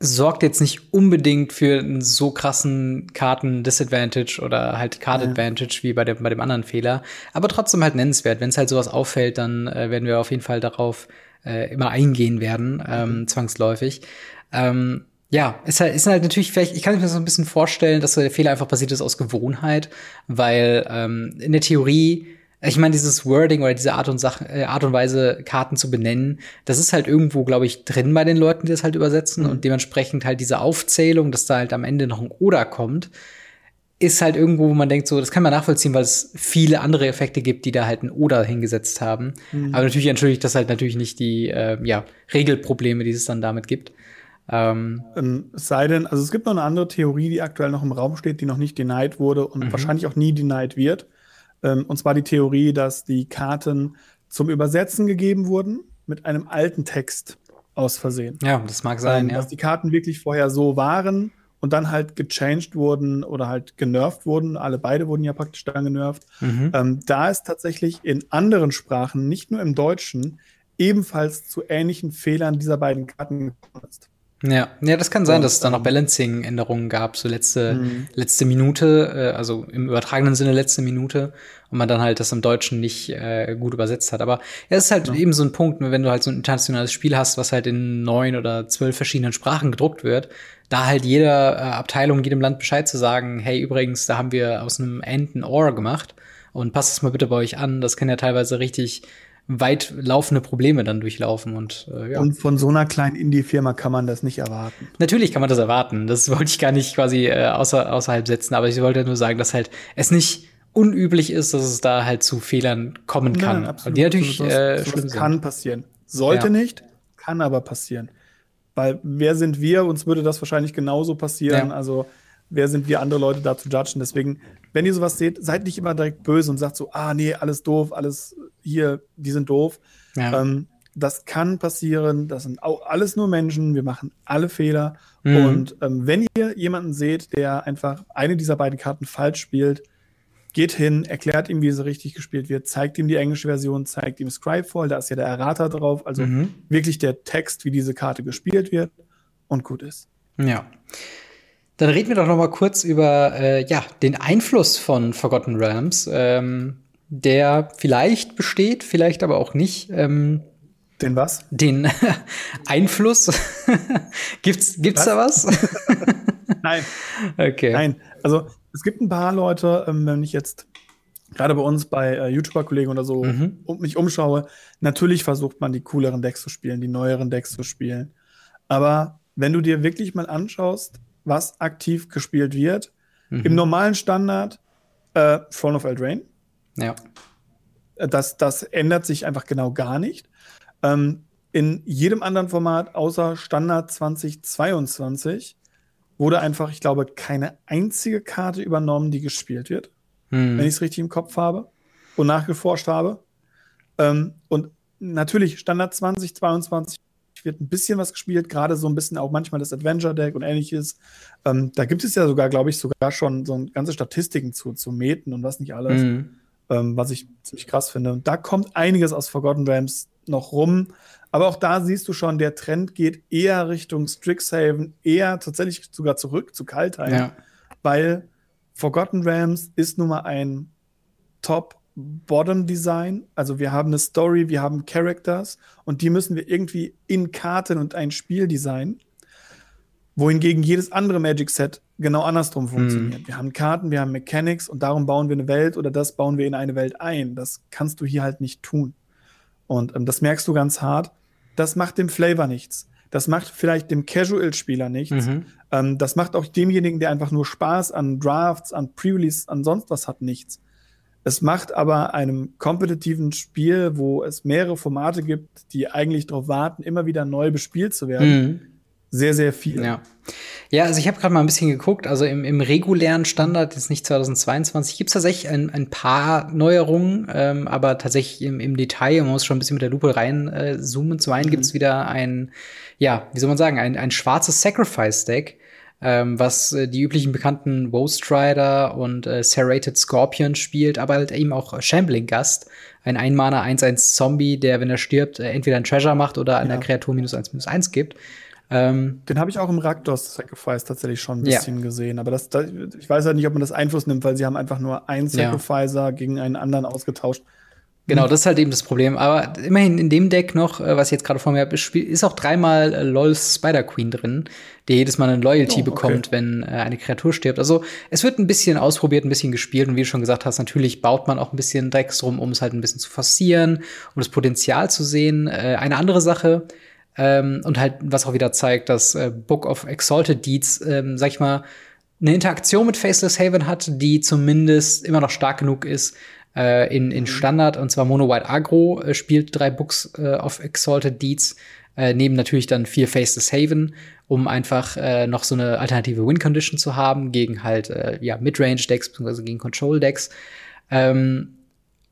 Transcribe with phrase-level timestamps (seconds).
[0.00, 5.82] sorgt jetzt nicht unbedingt für einen so krassen Karten-Disadvantage oder halt Card-Advantage ja.
[5.82, 7.02] wie bei dem, bei dem anderen Fehler.
[7.32, 8.40] Aber trotzdem halt nennenswert.
[8.40, 11.08] Wenn es halt sowas auffällt, dann äh, werden wir auf jeden Fall darauf
[11.44, 13.28] äh, immer eingehen werden, ähm, mhm.
[13.28, 14.02] zwangsläufig.
[14.52, 17.44] Ähm, ja, ist halt, ist halt natürlich vielleicht, ich kann mir das so ein bisschen
[17.44, 19.90] vorstellen, dass der Fehler einfach passiert ist aus Gewohnheit,
[20.26, 22.26] weil ähm, in der Theorie
[22.60, 25.90] ich meine, dieses Wording oder diese Art und, Sache, äh, Art und Weise, Karten zu
[25.90, 29.44] benennen, das ist halt irgendwo, glaube ich, drin bei den Leuten, die das halt übersetzen.
[29.44, 29.50] Mhm.
[29.50, 33.10] Und dementsprechend halt diese Aufzählung, dass da halt am Ende noch ein Oder kommt,
[34.00, 37.06] ist halt irgendwo, wo man denkt, so, das kann man nachvollziehen, weil es viele andere
[37.06, 39.34] Effekte gibt, die da halt ein Oder hingesetzt haben.
[39.52, 39.74] Mhm.
[39.74, 43.68] Aber natürlich entschuldigt das halt natürlich nicht die äh, ja, Regelprobleme, die es dann damit
[43.68, 43.92] gibt.
[44.50, 47.82] Ähm, ähm, es sei denn, also es gibt noch eine andere Theorie, die aktuell noch
[47.82, 49.72] im Raum steht, die noch nicht denied wurde und mhm.
[49.72, 51.06] wahrscheinlich auch nie denied wird.
[51.62, 53.96] Ähm, und zwar die Theorie, dass die Karten
[54.28, 57.38] zum Übersetzen gegeben wurden mit einem alten Text
[57.74, 58.38] aus Versehen.
[58.42, 59.36] Ja, das mag sein, ähm, ja.
[59.36, 64.26] Dass die Karten wirklich vorher so waren und dann halt gechanged wurden oder halt genervt
[64.26, 64.56] wurden.
[64.56, 66.24] Alle beide wurden ja praktisch dann genervt.
[66.40, 66.70] Mhm.
[66.74, 70.40] Ähm, da ist tatsächlich in anderen Sprachen, nicht nur im Deutschen,
[70.78, 74.08] ebenfalls zu ähnlichen Fehlern dieser beiden Karten gekommen ist.
[74.44, 77.74] Ja, ja, das kann sein, und, dass es da noch ähm, Balancing-Änderungen gab, so letzte,
[77.74, 78.06] mhm.
[78.14, 81.32] letzte Minute, äh, also im übertragenen Sinne letzte Minute,
[81.70, 84.20] und man dann halt das im Deutschen nicht äh, gut übersetzt hat.
[84.20, 84.38] Aber
[84.70, 85.14] ja, es ist halt ja.
[85.14, 88.04] eben so ein Punkt, wenn du halt so ein internationales Spiel hast, was halt in
[88.04, 90.28] neun oder zwölf verschiedenen Sprachen gedruckt wird,
[90.68, 94.62] da halt jeder äh, Abteilung, jedem Land Bescheid zu sagen, hey, übrigens, da haben wir
[94.62, 96.14] aus einem End ein Or gemacht
[96.52, 97.80] und passt es mal bitte bei euch an.
[97.80, 99.02] Das kann ja teilweise richtig
[99.48, 102.20] weit laufende Probleme dann durchlaufen und äh, ja.
[102.20, 104.88] Und von so einer kleinen Indie-Firma kann man das nicht erwarten.
[104.98, 106.06] Natürlich kann man das erwarten.
[106.06, 109.38] Das wollte ich gar nicht quasi äh, außer, außerhalb setzen, aber ich wollte nur sagen,
[109.38, 113.62] dass halt es nicht unüblich ist, dass es da halt zu Fehlern kommen kann.
[113.62, 113.96] Nein, absolut.
[113.96, 115.84] Die natürlich so, äh, so, schlimm kann passieren.
[116.04, 116.52] Sollte ja.
[116.52, 116.84] nicht,
[117.16, 118.10] kann aber passieren.
[118.74, 119.86] Weil wer sind wir?
[119.86, 121.70] Uns würde das wahrscheinlich genauso passieren.
[121.70, 121.74] Ja.
[121.74, 122.06] Also
[122.50, 124.00] wer sind wir, andere Leute da zu judgen?
[124.00, 124.40] Deswegen,
[124.72, 127.62] wenn ihr sowas seht, seid nicht immer direkt böse und sagt so, ah nee, alles
[127.62, 129.80] doof, alles hier, die sind doof.
[130.16, 130.40] Ja.
[130.40, 134.94] Ähm, das kann passieren, das sind auch alles nur Menschen, wir machen alle Fehler.
[135.22, 135.36] Mhm.
[135.36, 139.82] Und ähm, wenn ihr jemanden seht, der einfach eine dieser beiden Karten falsch spielt,
[140.52, 144.18] geht hin, erklärt ihm, wie sie richtig gespielt wird, zeigt ihm die englische Version, zeigt
[144.18, 146.54] ihm Scribefall, da ist ja der Errata drauf, also mhm.
[146.68, 148.90] wirklich der Text, wie diese Karte gespielt wird
[149.46, 150.08] und gut ist.
[150.36, 150.66] Ja.
[151.78, 156.08] Dann reden wir doch noch mal kurz über äh, ja, den Einfluss von Forgotten Realms.
[156.12, 159.90] Ähm, der vielleicht besteht, vielleicht aber auch nicht.
[159.90, 160.42] Ähm,
[161.00, 161.44] den was?
[161.50, 161.88] Den
[162.66, 163.30] Einfluss.
[164.42, 165.44] gibt's gibt's was?
[165.44, 165.68] da was?
[166.62, 166.84] Nein.
[167.36, 167.72] Okay.
[167.72, 167.96] Nein.
[168.22, 170.66] Also es gibt ein paar Leute, ähm, wenn ich jetzt
[171.34, 173.60] gerade bei uns bei äh, YouTuber-Kollegen oder so mhm.
[173.64, 174.48] um mich umschaue,
[174.80, 178.12] natürlich versucht man die cooleren Decks zu spielen, die neueren Decks zu spielen.
[178.66, 182.92] Aber wenn du dir wirklich mal anschaust, was aktiv gespielt wird,
[183.30, 183.44] mhm.
[183.44, 184.60] im normalen Standard
[185.14, 186.22] äh, Throne of Eldraine,
[186.78, 186.94] ja.
[187.96, 190.28] Das, das ändert sich einfach genau gar nicht.
[190.82, 195.56] Ähm, in jedem anderen Format außer Standard 2022
[196.16, 199.90] wurde einfach, ich glaube, keine einzige Karte übernommen, die gespielt wird.
[200.30, 200.58] Hm.
[200.58, 201.70] Wenn ich es richtig im Kopf habe
[202.16, 203.24] und nachgeforscht habe.
[203.98, 206.98] Ähm, und natürlich, Standard 2022
[207.44, 210.42] wird ein bisschen was gespielt, gerade so ein bisschen auch manchmal das Adventure Deck und
[210.42, 210.98] ähnliches.
[211.44, 214.92] Ähm, da gibt es ja sogar, glaube ich, sogar schon so ganze Statistiken zu, zu
[214.92, 216.02] Meten und was nicht alles.
[216.02, 216.38] Mhm
[216.70, 218.12] ähm, was ich ziemlich krass finde.
[218.12, 220.88] Und da kommt einiges aus Forgotten Realms noch rum.
[221.30, 226.16] Aber auch da siehst du schon, der Trend geht eher Richtung Strixhaven, eher tatsächlich sogar
[226.16, 227.36] zurück zu Kaltheim, ja.
[227.82, 228.28] weil
[228.74, 230.70] Forgotten Realms ist nun mal ein
[231.98, 233.24] Top-Bottom-Design.
[233.34, 237.78] Also wir haben eine Story, wir haben Characters und die müssen wir irgendwie in Karten
[237.78, 239.00] und ein Spiel designen
[240.18, 242.68] wohingegen jedes andere Magic-Set genau andersrum mhm.
[242.68, 243.22] funktioniert.
[243.22, 243.26] Mhm.
[243.28, 246.38] Wir haben Karten, wir haben Mechanics und darum bauen wir eine Welt oder das bauen
[246.38, 247.36] wir in eine Welt ein.
[247.36, 248.94] Das kannst du hier halt nicht tun.
[249.68, 251.12] Und ähm, das merkst du ganz hart.
[251.54, 252.88] Das macht dem Flavor nichts.
[253.10, 255.26] Das macht vielleicht dem Casual-Spieler nichts.
[255.26, 255.46] Mhm.
[255.70, 259.88] Ähm, das macht auch demjenigen, der einfach nur Spaß an Drafts, an Pre-Release, an sonst
[259.88, 260.60] was hat, nichts.
[261.24, 266.82] Es macht aber einem kompetitiven Spiel, wo es mehrere Formate gibt, die eigentlich darauf warten,
[266.82, 268.60] immer wieder neu bespielt zu werden, mhm
[269.10, 269.82] sehr, sehr viel.
[269.82, 270.00] Ja.
[270.70, 272.06] Ja, also ich habe gerade mal ein bisschen geguckt.
[272.06, 277.26] Also im, im regulären Standard, jetzt nicht 2022, gibt es tatsächlich ein, ein paar Neuerungen,
[277.32, 281.16] ähm, aber tatsächlich im, im Detail, man muss schon ein bisschen mit der Lupe reinzoomen.
[281.16, 281.50] Äh, Zum einen mhm.
[281.50, 282.50] gibt es wieder ein,
[282.98, 285.58] ja, wie soll man sagen, ein, ein schwarzes Sacrifice-Deck,
[286.00, 291.32] ähm, was äh, die üblichen bekannten Woe Strider und äh, Serrated Scorpion spielt, aber halt
[291.32, 292.70] eben auch Shambling Gast,
[293.04, 296.74] ein Einmaner 1-1 Zombie, der, wenn er stirbt, äh, entweder ein Treasure macht oder einer
[296.74, 296.80] ja.
[296.80, 298.14] Kreatur minus 1 minus 1 gibt.
[298.70, 301.82] Ähm, Den habe ich auch im Rakdos Sacrifice tatsächlich schon ein bisschen ja.
[301.82, 302.18] gesehen.
[302.18, 302.66] Aber das, das,
[302.98, 305.28] ich weiß halt nicht, ob man das Einfluss nimmt, weil sie haben einfach nur einen
[305.28, 306.10] Sacrificer ja.
[306.10, 307.42] gegen einen anderen ausgetauscht.
[308.08, 309.16] Genau, das ist halt eben das Problem.
[309.16, 312.24] Aber immerhin in dem Deck noch, äh, was ich jetzt gerade vor mir habe, ist
[312.24, 314.44] auch dreimal äh, LOLs Spider Queen drin,
[314.88, 315.90] der jedes Mal eine Loyalty oh, okay.
[315.90, 317.58] bekommt, wenn äh, eine Kreatur stirbt.
[317.58, 320.58] Also es wird ein bisschen ausprobiert, ein bisschen gespielt und wie du schon gesagt hast,
[320.58, 323.84] natürlich baut man auch ein bisschen Drecks drum, um es halt ein bisschen zu forcieren,
[324.14, 325.46] um das Potenzial zu sehen.
[325.46, 326.66] Eine andere Sache,
[327.18, 331.28] ähm, und halt, was auch wieder zeigt, dass äh, Book of Exalted Deeds, ähm, sag
[331.28, 331.64] ich mal,
[332.20, 336.16] eine Interaktion mit Faceless Haven hat, die zumindest immer noch stark genug ist,
[336.58, 337.26] äh, in, in mhm.
[337.26, 341.56] Standard, und zwar Mono White Agro, äh, spielt drei Books äh, of Exalted Deeds,
[341.96, 343.94] äh, neben natürlich dann vier Faceless Haven,
[344.26, 349.10] um einfach äh, noch so eine alternative Win-Condition zu haben gegen halt äh, ja, Midrange-Decks,
[349.10, 350.30] beziehungsweise gegen Control-Decks.
[350.90, 351.54] Ähm,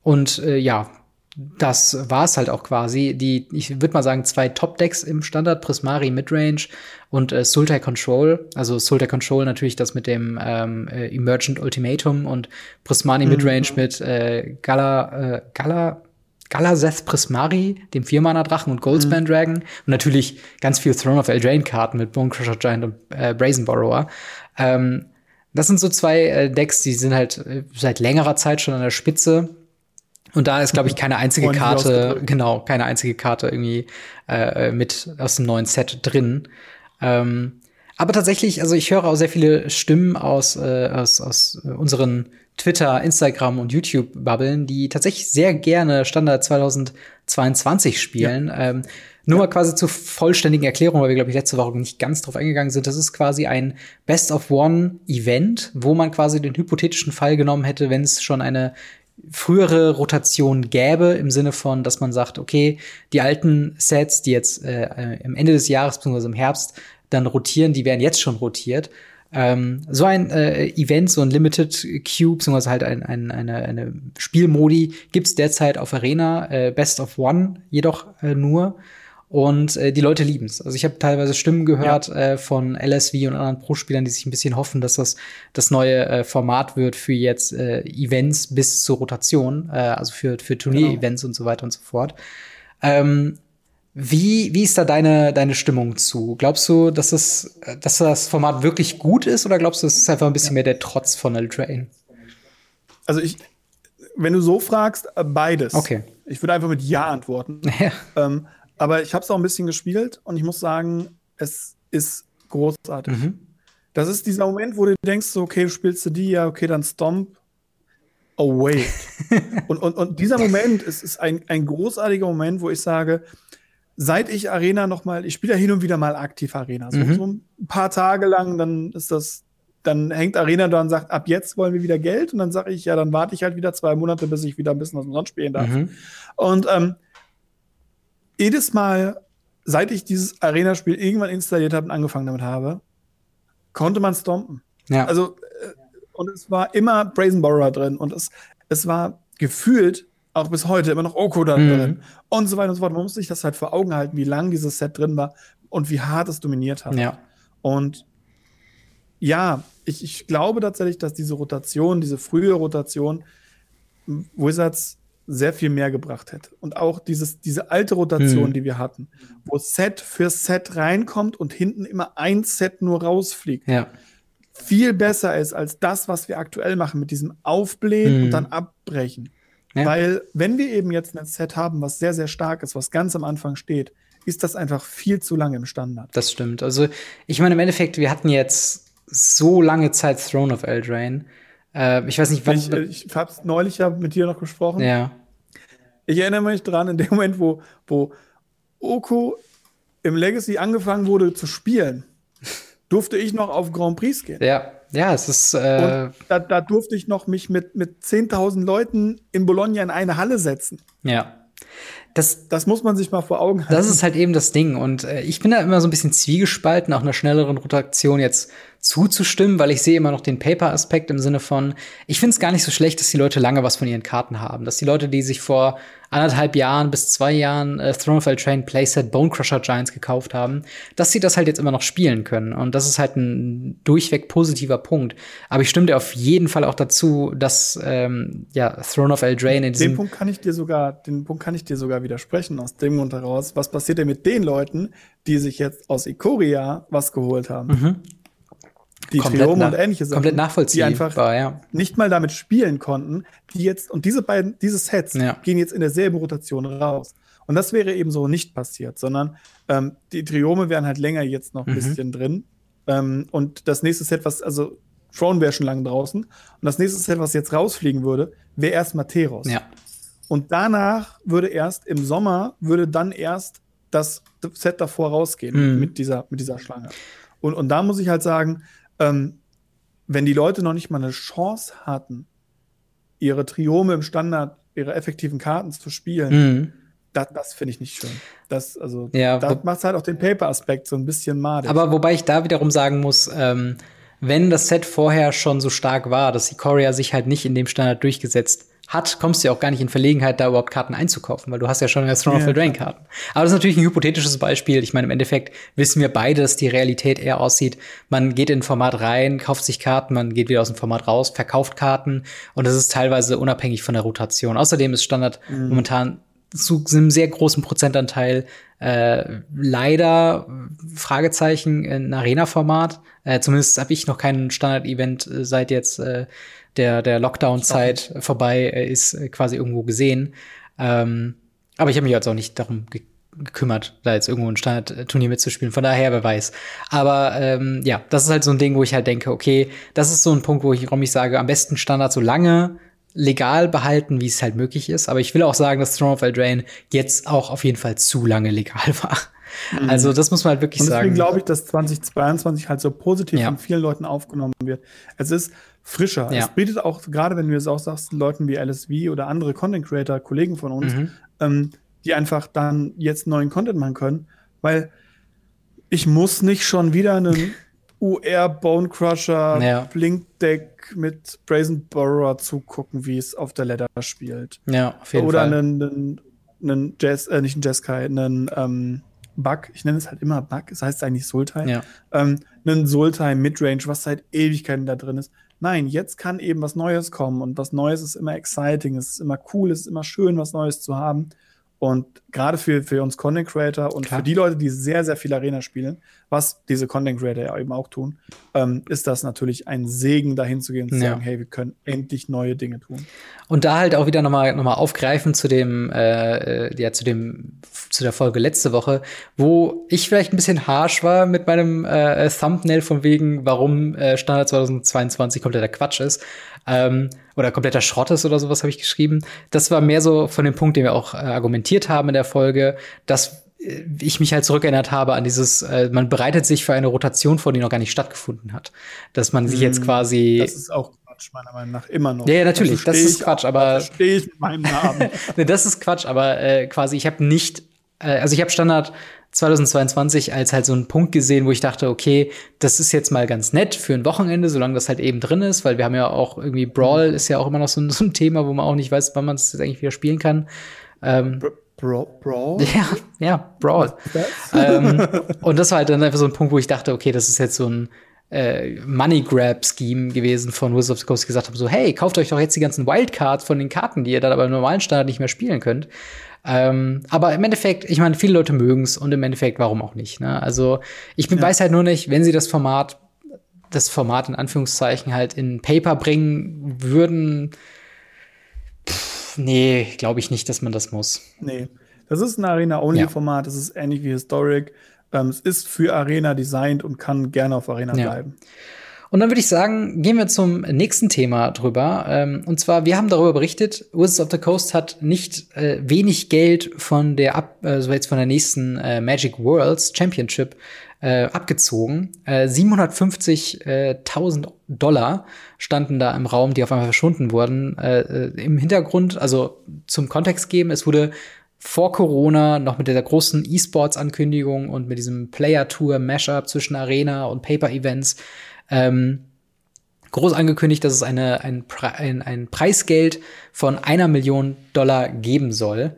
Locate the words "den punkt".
239.93-240.13, 240.93-241.43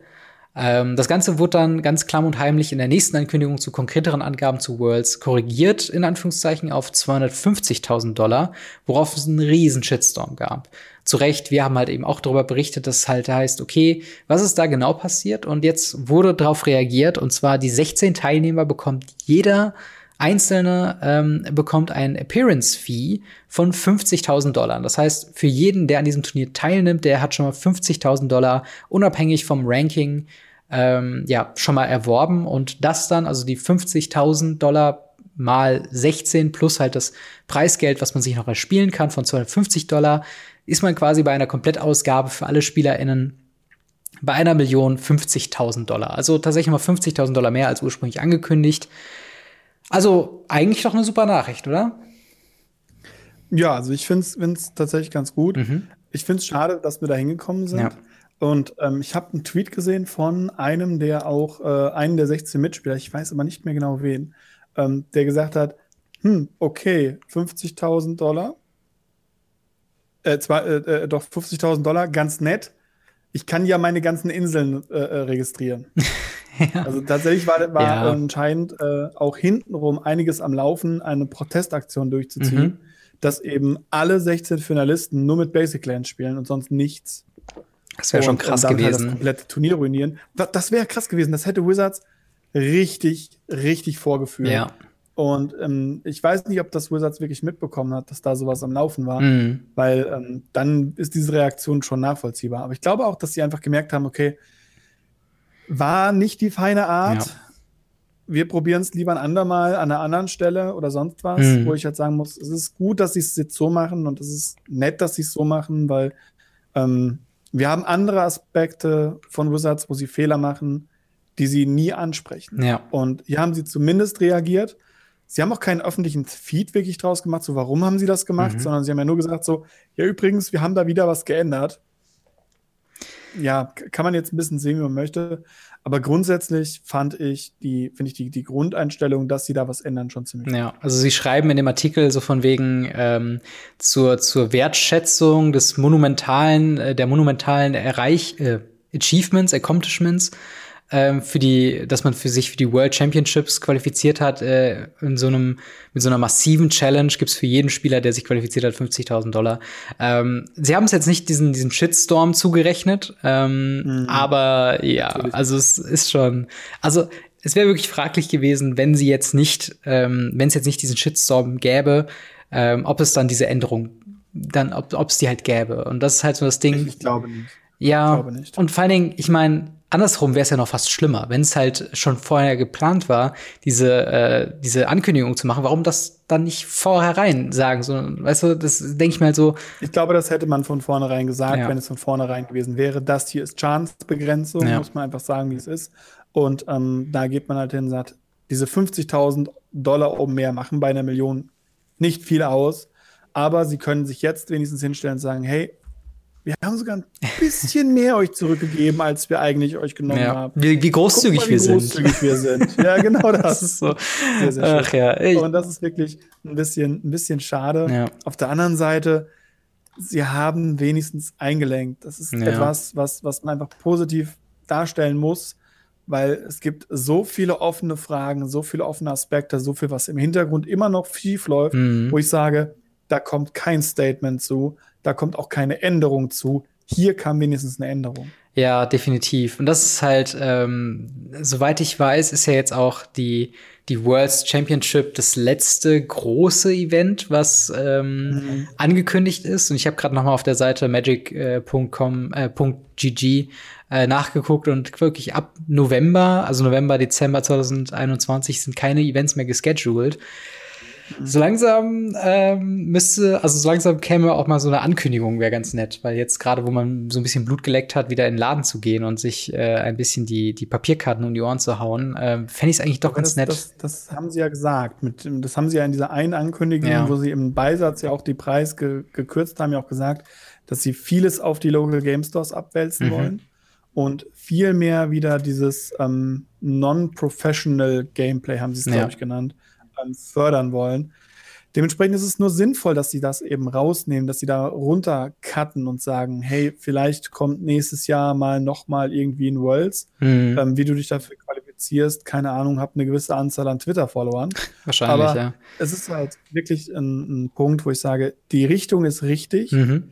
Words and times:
Ähm, 0.55 0.95
das 0.97 1.07
Ganze 1.07 1.39
wurde 1.39 1.51
dann 1.51 1.81
ganz 1.81 2.05
klamm 2.05 2.25
und 2.25 2.37
heimlich 2.37 2.71
in 2.71 2.79
der 2.79 2.89
nächsten 2.89 3.15
Ankündigung 3.15 3.59
zu 3.59 3.71
konkreteren 3.71 4.21
Angaben 4.21 4.59
zu 4.59 4.77
Worlds 4.79 5.19
korrigiert, 5.21 5.87
in 5.87 6.03
Anführungszeichen, 6.03 6.71
auf 6.71 6.91
250.000 6.91 8.13
Dollar, 8.13 8.53
worauf 8.85 9.15
es 9.15 9.25
einen 9.25 9.39
riesen 9.39 9.83
Shitstorm 9.83 10.35
gab. 10.35 10.67
Zu 11.05 11.17
Recht, 11.17 11.49
wir 11.49 11.63
haben 11.63 11.77
halt 11.77 11.89
eben 11.89 12.03
auch 12.03 12.19
darüber 12.19 12.43
berichtet, 12.43 12.87
dass 12.87 12.97
es 12.97 13.07
halt 13.07 13.29
heißt, 13.29 13.61
okay, 13.61 14.03
was 14.27 14.41
ist 14.41 14.57
da 14.57 14.65
genau 14.65 14.93
passiert? 14.93 15.45
Und 15.45 15.63
jetzt 15.63 16.09
wurde 16.09 16.33
darauf 16.33 16.65
reagiert, 16.65 17.17
und 17.17 17.31
zwar 17.31 17.57
die 17.57 17.69
16 17.69 18.13
Teilnehmer 18.13 18.65
bekommt 18.65 19.05
jeder 19.25 19.73
Einzelne 20.19 20.99
ähm, 21.01 21.45
bekommt 21.53 21.91
ein 21.91 22.17
Appearance-Fee 22.17 23.21
von 23.47 23.71
50.000 23.71 24.51
Dollar. 24.51 24.79
Das 24.81 24.97
heißt, 24.97 25.31
für 25.39 25.47
jeden, 25.47 25.87
der 25.87 25.99
an 25.99 26.05
diesem 26.05 26.23
Turnier 26.23 26.51
teilnimmt, 26.51 27.05
der 27.05 27.21
hat 27.21 27.33
schon 27.33 27.45
mal 27.45 27.53
50.000 27.53 28.27
Dollar 28.27 28.65
unabhängig 28.89 29.45
vom 29.45 29.63
Ranking 29.65 30.27
ähm, 30.69 31.23
ja 31.25 31.53
schon 31.55 31.75
mal 31.75 31.85
erworben 31.85 32.45
und 32.45 32.83
das 32.83 33.07
dann, 33.07 33.25
also 33.25 33.45
die 33.45 33.57
50.000 33.57 34.57
Dollar 34.57 35.09
mal 35.37 35.87
16 35.89 36.51
plus 36.51 36.81
halt 36.81 36.95
das 36.95 37.13
Preisgeld, 37.47 38.01
was 38.01 38.13
man 38.13 38.21
sich 38.21 38.35
noch 38.35 38.47
erspielen 38.47 38.91
kann 38.91 39.11
von 39.11 39.23
250 39.23 39.87
Dollar, 39.87 40.25
ist 40.65 40.83
man 40.83 40.95
quasi 40.95 41.23
bei 41.23 41.31
einer 41.31 41.47
Komplettausgabe 41.47 42.29
für 42.29 42.45
alle 42.45 42.61
SpielerInnen 42.61 43.39
bei 44.21 44.33
einer 44.33 44.53
Million 44.53 44.97
50.000 44.97 45.85
Dollar. 45.85 46.17
Also 46.17 46.37
tatsächlich 46.39 46.71
mal 46.71 46.77
50.000 46.77 47.31
Dollar 47.31 47.51
mehr 47.51 47.69
als 47.69 47.81
ursprünglich 47.81 48.19
angekündigt. 48.19 48.89
Also 49.89 50.45
eigentlich 50.47 50.83
doch 50.83 50.93
eine 50.93 51.03
super 51.03 51.25
Nachricht, 51.25 51.67
oder? 51.67 51.99
Ja, 53.49 53.75
also 53.75 53.91
ich 53.91 54.05
finde 54.05 54.25
es 54.53 54.73
tatsächlich 54.75 55.11
ganz 55.11 55.33
gut. 55.33 55.57
Mhm. 55.57 55.87
Ich 56.11 56.25
finde 56.25 56.39
es 56.39 56.45
schade, 56.45 56.79
dass 56.81 57.01
wir 57.01 57.07
da 57.07 57.15
hingekommen 57.15 57.67
sind. 57.67 57.79
Ja. 57.79 57.91
Und 58.39 58.73
ähm, 58.79 59.01
ich 59.01 59.15
habe 59.15 59.33
einen 59.33 59.43
Tweet 59.43 59.71
gesehen 59.71 60.05
von 60.05 60.49
einem, 60.49 60.99
der 60.99 61.25
auch 61.25 61.59
äh, 61.59 61.91
einen 61.93 62.15
der 62.15 62.25
16 62.25 62.61
Mitspieler, 62.61 62.95
ich 62.95 63.13
weiß 63.13 63.33
aber 63.33 63.43
nicht 63.43 63.65
mehr 63.65 63.73
genau 63.73 64.01
wen, 64.01 64.33
ähm, 64.77 65.05
der 65.13 65.25
gesagt 65.25 65.57
hat, 65.57 65.75
hm, 66.21 66.47
okay, 66.59 67.17
50.000 67.31 68.15
Dollar, 68.15 68.55
äh, 70.23 70.39
zwar, 70.39 70.65
äh, 70.65 71.03
äh 71.03 71.07
doch 71.07 71.23
50.000 71.23 71.83
Dollar, 71.83 72.07
ganz 72.07 72.39
nett. 72.39 72.71
Ich 73.31 73.45
kann 73.45 73.65
ja 73.65 73.77
meine 73.77 74.01
ganzen 74.01 74.29
Inseln 74.29 74.83
äh, 74.89 74.97
äh 74.97 75.19
registrieren. 75.21 75.87
ja. 76.57 76.83
Also 76.83 77.01
tatsächlich 77.01 77.47
war, 77.47 77.73
war 77.73 77.83
ja. 77.83 78.11
anscheinend 78.11 78.73
äh, 78.79 79.09
auch 79.15 79.37
hintenrum 79.37 79.99
einiges 79.99 80.41
am 80.41 80.53
Laufen, 80.53 81.01
eine 81.01 81.25
Protestaktion 81.25 82.09
durchzuziehen, 82.09 82.61
mhm. 82.61 82.77
dass 83.21 83.39
eben 83.39 83.77
alle 83.89 84.19
16 84.19 84.59
Finalisten 84.59 85.25
nur 85.25 85.37
mit 85.37 85.51
Basic 85.51 85.85
Land 85.85 86.07
spielen 86.07 86.37
und 86.37 86.47
sonst 86.47 86.71
nichts. 86.71 87.25
Das 87.97 88.13
wäre 88.13 88.23
schon 88.23 88.37
krass 88.37 88.63
und 88.63 88.71
gewesen. 88.71 88.85
Halt 88.85 88.95
das 88.95 89.07
komplette 89.07 89.47
Turnier 89.47 89.75
ruinieren. 89.75 90.19
Das, 90.35 90.51
das 90.51 90.71
wäre 90.71 90.85
krass 90.85 91.09
gewesen. 91.09 91.31
Das 91.31 91.45
hätte 91.45 91.65
Wizards 91.67 92.01
richtig, 92.53 93.31
richtig 93.49 93.99
vorgeführt. 93.99 94.49
Ja. 94.49 94.67
Und 95.15 95.53
ähm, 95.59 95.99
ich 96.05 96.23
weiß 96.23 96.47
nicht, 96.47 96.61
ob 96.61 96.71
das 96.71 96.91
Wizards 96.91 97.19
wirklich 97.19 97.43
mitbekommen 97.43 97.93
hat, 97.93 98.09
dass 98.09 98.21
da 98.21 98.37
sowas 98.37 98.63
am 98.63 98.71
Laufen 98.71 99.05
war, 99.05 99.19
mhm. 99.19 99.65
weil 99.75 100.09
ähm, 100.13 100.43
dann 100.53 100.93
ist 100.95 101.13
diese 101.13 101.33
Reaktion 101.33 101.81
schon 101.81 101.99
nachvollziehbar. 101.99 102.63
Aber 102.63 102.71
ich 102.71 102.79
glaube 102.79 103.05
auch, 103.05 103.17
dass 103.17 103.33
sie 103.33 103.41
einfach 103.41 103.59
gemerkt 103.59 103.91
haben, 103.91 104.05
okay, 104.05 104.37
war 105.69 106.11
nicht 106.11 106.41
die 106.41 106.51
feine 106.51 106.87
Art. 106.87 107.25
Ja. 107.25 107.33
Wir 108.27 108.47
probieren 108.47 108.81
es 108.81 108.93
lieber 108.93 109.11
ein 109.13 109.17
andermal 109.17 109.75
an 109.75 109.91
einer 109.91 110.01
anderen 110.01 110.27
Stelle 110.27 110.75
oder 110.75 110.91
sonst 110.91 111.23
was, 111.23 111.39
mhm. 111.39 111.65
wo 111.65 111.73
ich 111.73 111.85
halt 111.85 111.95
sagen 111.95 112.15
muss, 112.15 112.37
es 112.37 112.49
ist 112.49 112.75
gut, 112.75 112.99
dass 112.99 113.13
sie 113.13 113.19
es 113.19 113.35
jetzt 113.35 113.55
so 113.55 113.69
machen 113.69 114.05
und 114.05 114.19
es 114.19 114.29
ist 114.29 114.57
nett, 114.67 115.01
dass 115.01 115.15
sie 115.15 115.23
es 115.23 115.33
so 115.33 115.43
machen, 115.43 115.89
weil 115.89 116.13
ähm, 116.75 117.19
wir 117.51 117.69
haben 117.69 117.83
andere 117.85 118.21
Aspekte 118.21 119.19
von 119.29 119.51
Wizards, 119.51 119.89
wo 119.89 119.95
sie 119.95 120.05
Fehler 120.05 120.37
machen, 120.37 120.89
die 121.39 121.47
sie 121.47 121.65
nie 121.65 121.93
ansprechen. 121.93 122.61
Ja. 122.61 122.81
Und 122.91 123.23
hier 123.25 123.39
haben 123.39 123.55
sie 123.55 123.63
zumindest 123.63 124.21
reagiert 124.21 124.77
Sie 125.31 125.43
haben 125.43 125.53
auch 125.53 125.59
keinen 125.59 125.79
öffentlichen 125.79 126.25
Feed 126.25 126.73
wirklich 126.73 126.97
draus 126.97 127.21
gemacht, 127.21 127.43
so 127.43 127.53
warum 127.53 127.85
haben 127.85 127.99
sie 127.99 128.07
das 128.07 128.25
gemacht, 128.25 128.55
mhm. 128.55 128.59
sondern 128.61 128.83
sie 128.83 128.89
haben 128.89 128.97
ja 128.97 129.05
nur 129.05 129.15
gesagt 129.15 129.45
so, 129.45 129.63
ja 129.95 130.03
übrigens, 130.05 130.51
wir 130.51 130.61
haben 130.61 130.73
da 130.73 130.87
wieder 130.87 131.07
was 131.07 131.23
geändert. 131.23 131.81
Ja, 133.39 133.73
kann 133.91 134.03
man 134.03 134.13
jetzt 134.13 134.33
ein 134.33 134.37
bisschen 134.37 134.59
sehen, 134.59 134.77
wie 134.77 134.83
man 134.83 134.93
möchte. 134.93 135.43
Aber 135.83 136.01
grundsätzlich 136.01 136.81
fand 136.83 137.19
ich 137.19 137.53
die, 137.61 137.91
finde 137.95 138.09
ich 138.09 138.13
die, 138.13 138.29
die 138.29 138.43
Grundeinstellung, 138.43 139.27
dass 139.27 139.45
sie 139.45 139.53
da 139.53 139.67
was 139.67 139.81
ändern, 139.81 140.09
schon 140.09 140.25
ziemlich. 140.25 140.53
Ja, 140.53 140.73
also 140.81 140.97
sie 140.97 141.11
schreiben 141.11 141.49
in 141.49 141.57
dem 141.57 141.67
Artikel 141.67 142.11
so 142.11 142.19
von 142.19 142.43
wegen 142.43 142.91
ähm, 142.93 143.39
zur, 143.77 144.17
zur 144.17 144.51
Wertschätzung 144.51 145.51
des 145.51 145.77
monumentalen, 145.77 146.77
äh, 146.77 146.95
der 146.95 147.07
monumentalen 147.07 147.73
Erreich, 147.75 148.39
äh, 148.39 148.59
Achievements, 148.93 149.53
Accomplishments 149.53 150.31
ähm, 150.91 151.21
für 151.21 151.39
die, 151.39 151.87
dass 151.87 152.03
man 152.03 152.13
für 152.13 152.29
sich 152.29 152.51
für 152.51 152.57
die 152.57 152.71
World 152.71 152.95
Championships 152.95 153.61
qualifiziert 153.61 154.21
hat. 154.21 154.41
Äh, 154.41 154.87
in 155.01 155.17
so 155.17 155.27
einem, 155.27 155.59
mit 155.93 156.03
so 156.03 156.09
einer 156.09 156.17
massiven 156.17 156.69
Challenge 156.69 157.11
gibt's 157.17 157.35
für 157.35 157.45
jeden 157.45 157.69
Spieler, 157.69 158.01
der 158.01 158.13
sich 158.13 158.25
qualifiziert 158.25 158.65
hat, 158.65 158.73
50.000 158.73 159.31
Dollar. 159.31 159.59
Ähm, 159.99 160.45
sie 160.55 160.75
haben 160.75 160.85
es 160.85 160.91
jetzt 160.91 161.07
nicht 161.07 161.29
diesen, 161.29 161.53
diesen 161.53 161.71
Shitstorm 161.71 162.33
zugerechnet, 162.33 163.15
ähm, 163.23 163.83
mhm. 163.83 164.05
aber 164.09 164.83
ja, 164.83 165.07
Natürlich. 165.07 165.33
also 165.33 165.55
es 165.55 165.77
ist 165.77 166.11
schon, 166.11 166.47
also 166.81 167.09
es 167.41 167.55
wäre 167.55 167.67
wirklich 167.67 167.87
fraglich 167.87 168.29
gewesen, 168.29 168.77
wenn 168.77 168.95
sie 168.95 169.07
jetzt 169.07 169.33
nicht, 169.33 169.77
ähm, 169.85 170.31
wenn 170.33 170.47
es 170.47 170.53
jetzt 170.53 170.65
nicht 170.65 170.81
diesen 170.81 170.97
Shitstorm 170.97 171.57
gäbe, 171.57 172.07
ähm, 172.51 172.85
ob 172.85 172.99
es 172.99 173.13
dann 173.13 173.27
diese 173.27 173.47
Änderung 173.47 173.91
dann, 174.33 174.73
ob 174.73 175.09
es 175.09 175.17
die 175.17 175.27
halt 175.27 175.43
gäbe. 175.43 175.85
Und 175.85 176.01
das 176.01 176.17
ist 176.17 176.23
halt 176.23 176.35
so 176.35 176.45
das 176.45 176.59
Ding. 176.59 176.87
Ich, 176.87 176.99
glaube 176.99 177.29
nicht. 177.29 177.49
Ja, 177.79 178.15
ich 178.15 178.21
glaube 178.21 178.37
nicht. 178.37 178.57
und 178.57 178.71
vor 178.71 178.83
allen 178.83 178.91
Dingen, 178.91 179.13
ich 179.17 179.29
meine, 179.29 179.71
andersrum 179.89 180.35
wäre 180.35 180.43
es 180.43 180.49
ja 180.49 180.57
noch 180.57 180.67
fast 180.67 180.91
schlimmer, 180.91 181.25
wenn 181.29 181.41
es 181.41 181.55
halt 181.55 181.89
schon 181.93 182.17
vorher 182.17 182.57
geplant 182.57 183.09
war, 183.09 183.33
diese, 183.65 184.05
äh, 184.05 184.53
diese 184.59 184.87
Ankündigung 184.87 185.35
zu 185.35 185.47
machen. 185.47 185.63
Warum 185.63 185.83
das 185.83 186.25
dann 186.27 186.43
nicht 186.43 186.65
vorherein 186.65 187.51
sagen? 187.51 187.83
So, 187.83 187.93
weißt 187.95 188.43
du, 188.43 188.55
das 188.55 188.79
denke 188.79 189.15
ich 189.15 189.19
mir 189.19 189.27
halt 189.27 189.35
so. 189.35 189.55
Ich 189.81 189.91
glaube, 189.91 190.13
das 190.13 190.29
hätte 190.29 190.45
man 190.45 190.63
von 190.63 190.81
vornherein 190.81 191.27
gesagt, 191.27 191.57
ja. 191.57 191.67
wenn 191.67 191.77
es 191.77 191.87
von 191.87 191.97
vornherein 191.97 192.47
gewesen 192.47 192.77
wäre. 192.77 193.01
Das 193.01 193.29
hier 193.29 193.43
ist 193.43 193.57
Chance-Begrenzung, 193.57 194.67
ja. 194.67 194.77
muss 194.77 194.93
man 194.93 195.05
einfach 195.05 195.19
sagen, 195.19 195.49
wie 195.51 195.55
es 195.55 195.67
ist. 195.67 195.91
Und 196.31 196.65
ähm, 196.67 197.09
da 197.11 197.27
geht 197.27 197.47
man 197.47 197.57
halt 197.57 197.71
hin 197.71 197.85
und 197.85 197.89
sagt, 197.89 198.15
diese 198.49 198.65
50.000 198.65 199.49
Dollar 199.71 200.19
oben 200.19 200.35
mehr 200.35 200.53
machen 200.53 200.79
bei 200.79 200.89
einer 200.89 201.03
Million 201.03 201.49
nicht 201.97 202.23
viel 202.23 202.43
aus. 202.43 202.89
Aber 203.33 203.65
sie 203.65 203.77
können 203.77 204.05
sich 204.05 204.21
jetzt 204.21 204.49
wenigstens 204.49 204.81
hinstellen 204.81 205.13
und 205.13 205.19
sagen, 205.19 205.43
hey, 205.43 205.71
wir 206.43 206.55
haben 206.63 206.77
sogar 206.77 206.97
ein 206.97 207.05
bisschen 207.39 207.93
mehr 207.93 208.15
euch 208.15 208.31
zurückgegeben, 208.31 209.01
als 209.01 209.29
wir 209.29 209.39
eigentlich 209.39 209.77
euch 209.77 209.93
genommen 209.93 210.21
ja. 210.21 210.35
haben. 210.35 210.53
Wie, 210.55 210.81
wie 210.81 210.89
großzügig, 210.89 211.41
mal, 211.41 211.49
wie 211.49 211.59
wir, 211.59 211.73
großzügig 211.73 212.13
sind. 212.13 212.21
wir 212.21 212.37
sind. 212.37 212.77
Ja, 212.77 212.97
genau 213.01 213.31
das. 213.31 213.41
das 213.41 213.61
ist 213.63 213.79
so. 213.79 213.95
Sehr, 214.39 214.51
sehr 214.51 214.65
schön. 214.65 214.79
Ach 214.79 214.93
ja. 214.93 215.21
Ich. 215.21 215.37
Und 215.37 215.51
das 215.51 215.67
ist 215.67 215.81
wirklich 215.81 216.19
ein 216.45 216.55
bisschen, 216.55 217.01
ein 217.03 217.11
bisschen 217.11 217.39
schade. 217.39 217.87
Ja. 217.91 218.05
Auf 218.25 218.37
der 218.37 218.49
anderen 218.49 218.77
Seite, 218.77 219.27
sie 219.97 220.23
haben 220.23 220.79
wenigstens 220.79 221.33
eingelenkt. 221.37 222.05
Das 222.05 222.19
ist 222.19 222.31
ja. 222.31 222.39
etwas, 222.39 222.95
was, 222.95 223.23
was 223.23 223.43
man 223.43 223.59
einfach 223.61 223.77
positiv 223.77 224.37
darstellen 224.65 225.17
muss, 225.17 225.57
weil 226.07 226.33
es 226.47 226.61
gibt 226.61 226.87
so 226.89 227.23
viele 227.23 227.59
offene 227.59 227.97
Fragen, 227.97 228.47
so 228.47 228.63
viele 228.63 228.85
offene 228.85 229.11
Aspekte, 229.11 229.59
so 229.59 229.73
viel, 229.73 229.89
was 229.91 230.07
im 230.07 230.17
Hintergrund 230.17 230.67
immer 230.67 230.89
noch 230.89 231.13
schief 231.13 231.47
läuft, 231.47 231.75
mhm. 231.75 232.11
wo 232.11 232.17
ich 232.17 232.29
sage, 232.29 232.75
da 233.07 233.19
kommt 233.19 233.53
kein 233.53 233.81
Statement 233.81 234.41
zu, 234.41 234.77
da 235.03 235.13
kommt 235.13 235.37
auch 235.37 235.49
keine 235.49 235.81
Änderung 235.81 236.31
zu. 236.31 236.65
Hier 236.85 237.15
kam 237.15 237.39
wenigstens 237.39 237.79
eine 237.79 237.89
Änderung. 237.91 238.31
Ja, 238.55 238.85
definitiv. 238.85 239.59
Und 239.59 239.67
das 239.67 239.85
ist 239.85 240.01
halt, 240.01 240.35
ähm, 240.39 241.07
soweit 241.41 241.81
ich 241.81 241.99
weiß, 241.99 242.33
ist 242.33 242.45
ja 242.45 242.53
jetzt 242.53 242.73
auch 242.73 243.05
die, 243.05 243.53
die 243.87 244.03
World's 244.03 244.47
Championship 244.47 245.13
das 245.13 245.35
letzte 245.35 246.01
große 246.01 246.73
Event, 246.73 247.29
was 247.29 247.71
ähm, 247.75 248.29
mhm. 248.29 248.67
angekündigt 248.77 249.45
ist. 249.45 249.69
Und 249.69 249.77
ich 249.77 249.85
habe 249.87 249.95
gerade 249.95 250.15
noch 250.15 250.23
mal 250.23 250.33
auf 250.33 250.43
der 250.43 250.55
Seite 250.55 250.87
magic.com 250.87 252.33
äh, 252.33 252.49
.gg 252.95 253.49
äh, 253.91 254.07
nachgeguckt 254.07 254.67
und 254.67 254.99
wirklich 254.99 255.35
ab 255.35 255.53
November, 255.67 256.45
also 256.45 256.63
November, 256.63 256.97
Dezember 256.97 257.41
2021 257.41 258.61
sind 258.61 258.75
keine 258.75 259.01
Events 259.01 259.35
mehr 259.35 259.45
gescheduled. 259.45 260.19
So 261.23 261.39
langsam 261.39 262.15
ähm, 262.21 262.85
müsste, 262.85 263.43
also 263.43 263.57
so 263.57 263.69
langsam 263.69 263.99
käme 263.99 264.33
auch 264.33 264.47
mal 264.47 264.59
so 264.59 264.67
eine 264.67 264.81
Ankündigung, 264.81 265.39
wäre 265.39 265.51
ganz 265.51 265.73
nett, 265.73 265.99
weil 266.03 266.15
jetzt 266.15 266.39
gerade, 266.39 266.65
wo 266.65 266.71
man 266.71 267.09
so 267.09 267.19
ein 267.19 267.23
bisschen 267.23 267.45
Blut 267.45 267.63
geleckt 267.63 267.95
hat, 267.95 268.09
wieder 268.09 268.27
in 268.27 268.35
den 268.35 268.39
Laden 268.39 268.63
zu 268.63 268.79
gehen 268.79 269.03
und 269.03 269.19
sich 269.19 269.53
äh, 269.53 269.75
ein 269.75 269.97
bisschen 269.97 270.25
die, 270.25 270.53
die 270.53 270.65
Papierkarten 270.65 271.25
um 271.25 271.33
die 271.33 271.41
Ohren 271.41 271.59
zu 271.59 271.79
hauen, 271.79 272.15
äh, 272.15 272.47
fände 272.47 272.71
ich 272.71 272.77
es 272.77 272.81
eigentlich 272.81 272.99
doch 272.99 273.13
ganz 273.13 273.29
das, 273.29 273.35
nett. 273.37 273.49
Das, 273.49 273.75
das, 273.77 274.11
haben 274.11 274.29
sie 274.29 274.39
ja 274.39 274.49
gesagt. 274.49 275.03
Mit, 275.03 275.27
das 275.29 275.57
haben 275.57 275.69
sie 275.69 275.77
ja 275.77 275.85
in 275.85 275.91
dieser 275.91 276.11
einen 276.11 276.33
Ankündigung, 276.33 276.89
ja. 276.89 277.09
wo 277.09 277.15
sie 277.15 277.31
im 277.31 277.53
Beisatz 277.53 278.01
ja 278.01 278.11
auch 278.11 278.21
die 278.21 278.33
Preis 278.33 278.75
ge 278.75 279.03
gekürzt 279.13 279.59
haben, 279.59 279.73
ja 279.73 279.79
auch 279.79 279.87
gesagt, 279.87 280.27
dass 280.65 280.83
sie 280.83 280.93
vieles 280.93 281.39
auf 281.39 281.59
die 281.59 281.69
Local 281.69 282.01
Game 282.01 282.23
Stores 282.23 282.53
abwälzen 282.53 283.07
mhm. 283.07 283.11
wollen. 283.11 283.41
und 283.93 284.27
viel 284.33 284.73
mehr 284.73 285.11
wieder 285.11 285.39
dieses 285.39 285.93
ähm, 285.99 286.45
Non-Professional 286.61 288.07
Gameplay, 288.13 288.59
haben 288.59 288.73
sie 288.75 288.81
es, 288.81 288.85
ja. 288.85 288.93
glaube 288.93 289.11
ich, 289.11 289.17
genannt, 289.17 289.55
fördern 290.15 290.71
wollen. 290.71 291.13
Dementsprechend 291.75 292.15
ist 292.15 292.23
es 292.23 292.39
nur 292.39 292.49
sinnvoll, 292.49 292.95
dass 292.95 293.11
sie 293.11 293.19
das 293.19 293.41
eben 293.41 293.67
rausnehmen, 293.67 294.25
dass 294.25 294.39
sie 294.39 294.47
da 294.47 294.65
runtercutten 294.65 295.87
und 295.87 296.01
sagen, 296.01 296.41
hey, 296.41 296.73
vielleicht 296.75 297.29
kommt 297.29 297.61
nächstes 297.61 298.07
Jahr 298.07 298.33
mal 298.33 298.59
noch 298.59 298.87
mal 298.87 299.13
irgendwie 299.13 299.49
ein 299.51 299.59
Worlds, 299.59 300.07
mhm. 300.19 300.57
ähm, 300.57 300.77
wie 300.77 300.85
du 300.85 300.95
dich 300.95 301.09
dafür 301.09 301.37
qualifizierst, 301.37 302.25
keine 302.25 302.51
Ahnung, 302.51 302.79
hab 302.79 302.95
eine 302.95 303.05
gewisse 303.05 303.35
Anzahl 303.35 303.67
an 303.67 303.77
Twitter-Followern. 303.77 304.49
Wahrscheinlich, 304.85 305.27
Aber 305.27 305.39
ja. 305.39 305.53
Es 305.77 305.93
ist 305.93 306.09
halt 306.09 306.39
wirklich 306.51 306.89
ein, 306.89 307.45
ein, 307.45 307.49
Punkt, 307.51 307.85
wo 307.85 307.91
ich 307.91 307.99
sage, 307.99 308.33
die 308.51 308.65
Richtung 308.65 309.05
ist 309.05 309.21
richtig 309.21 309.71
mhm. 309.71 310.11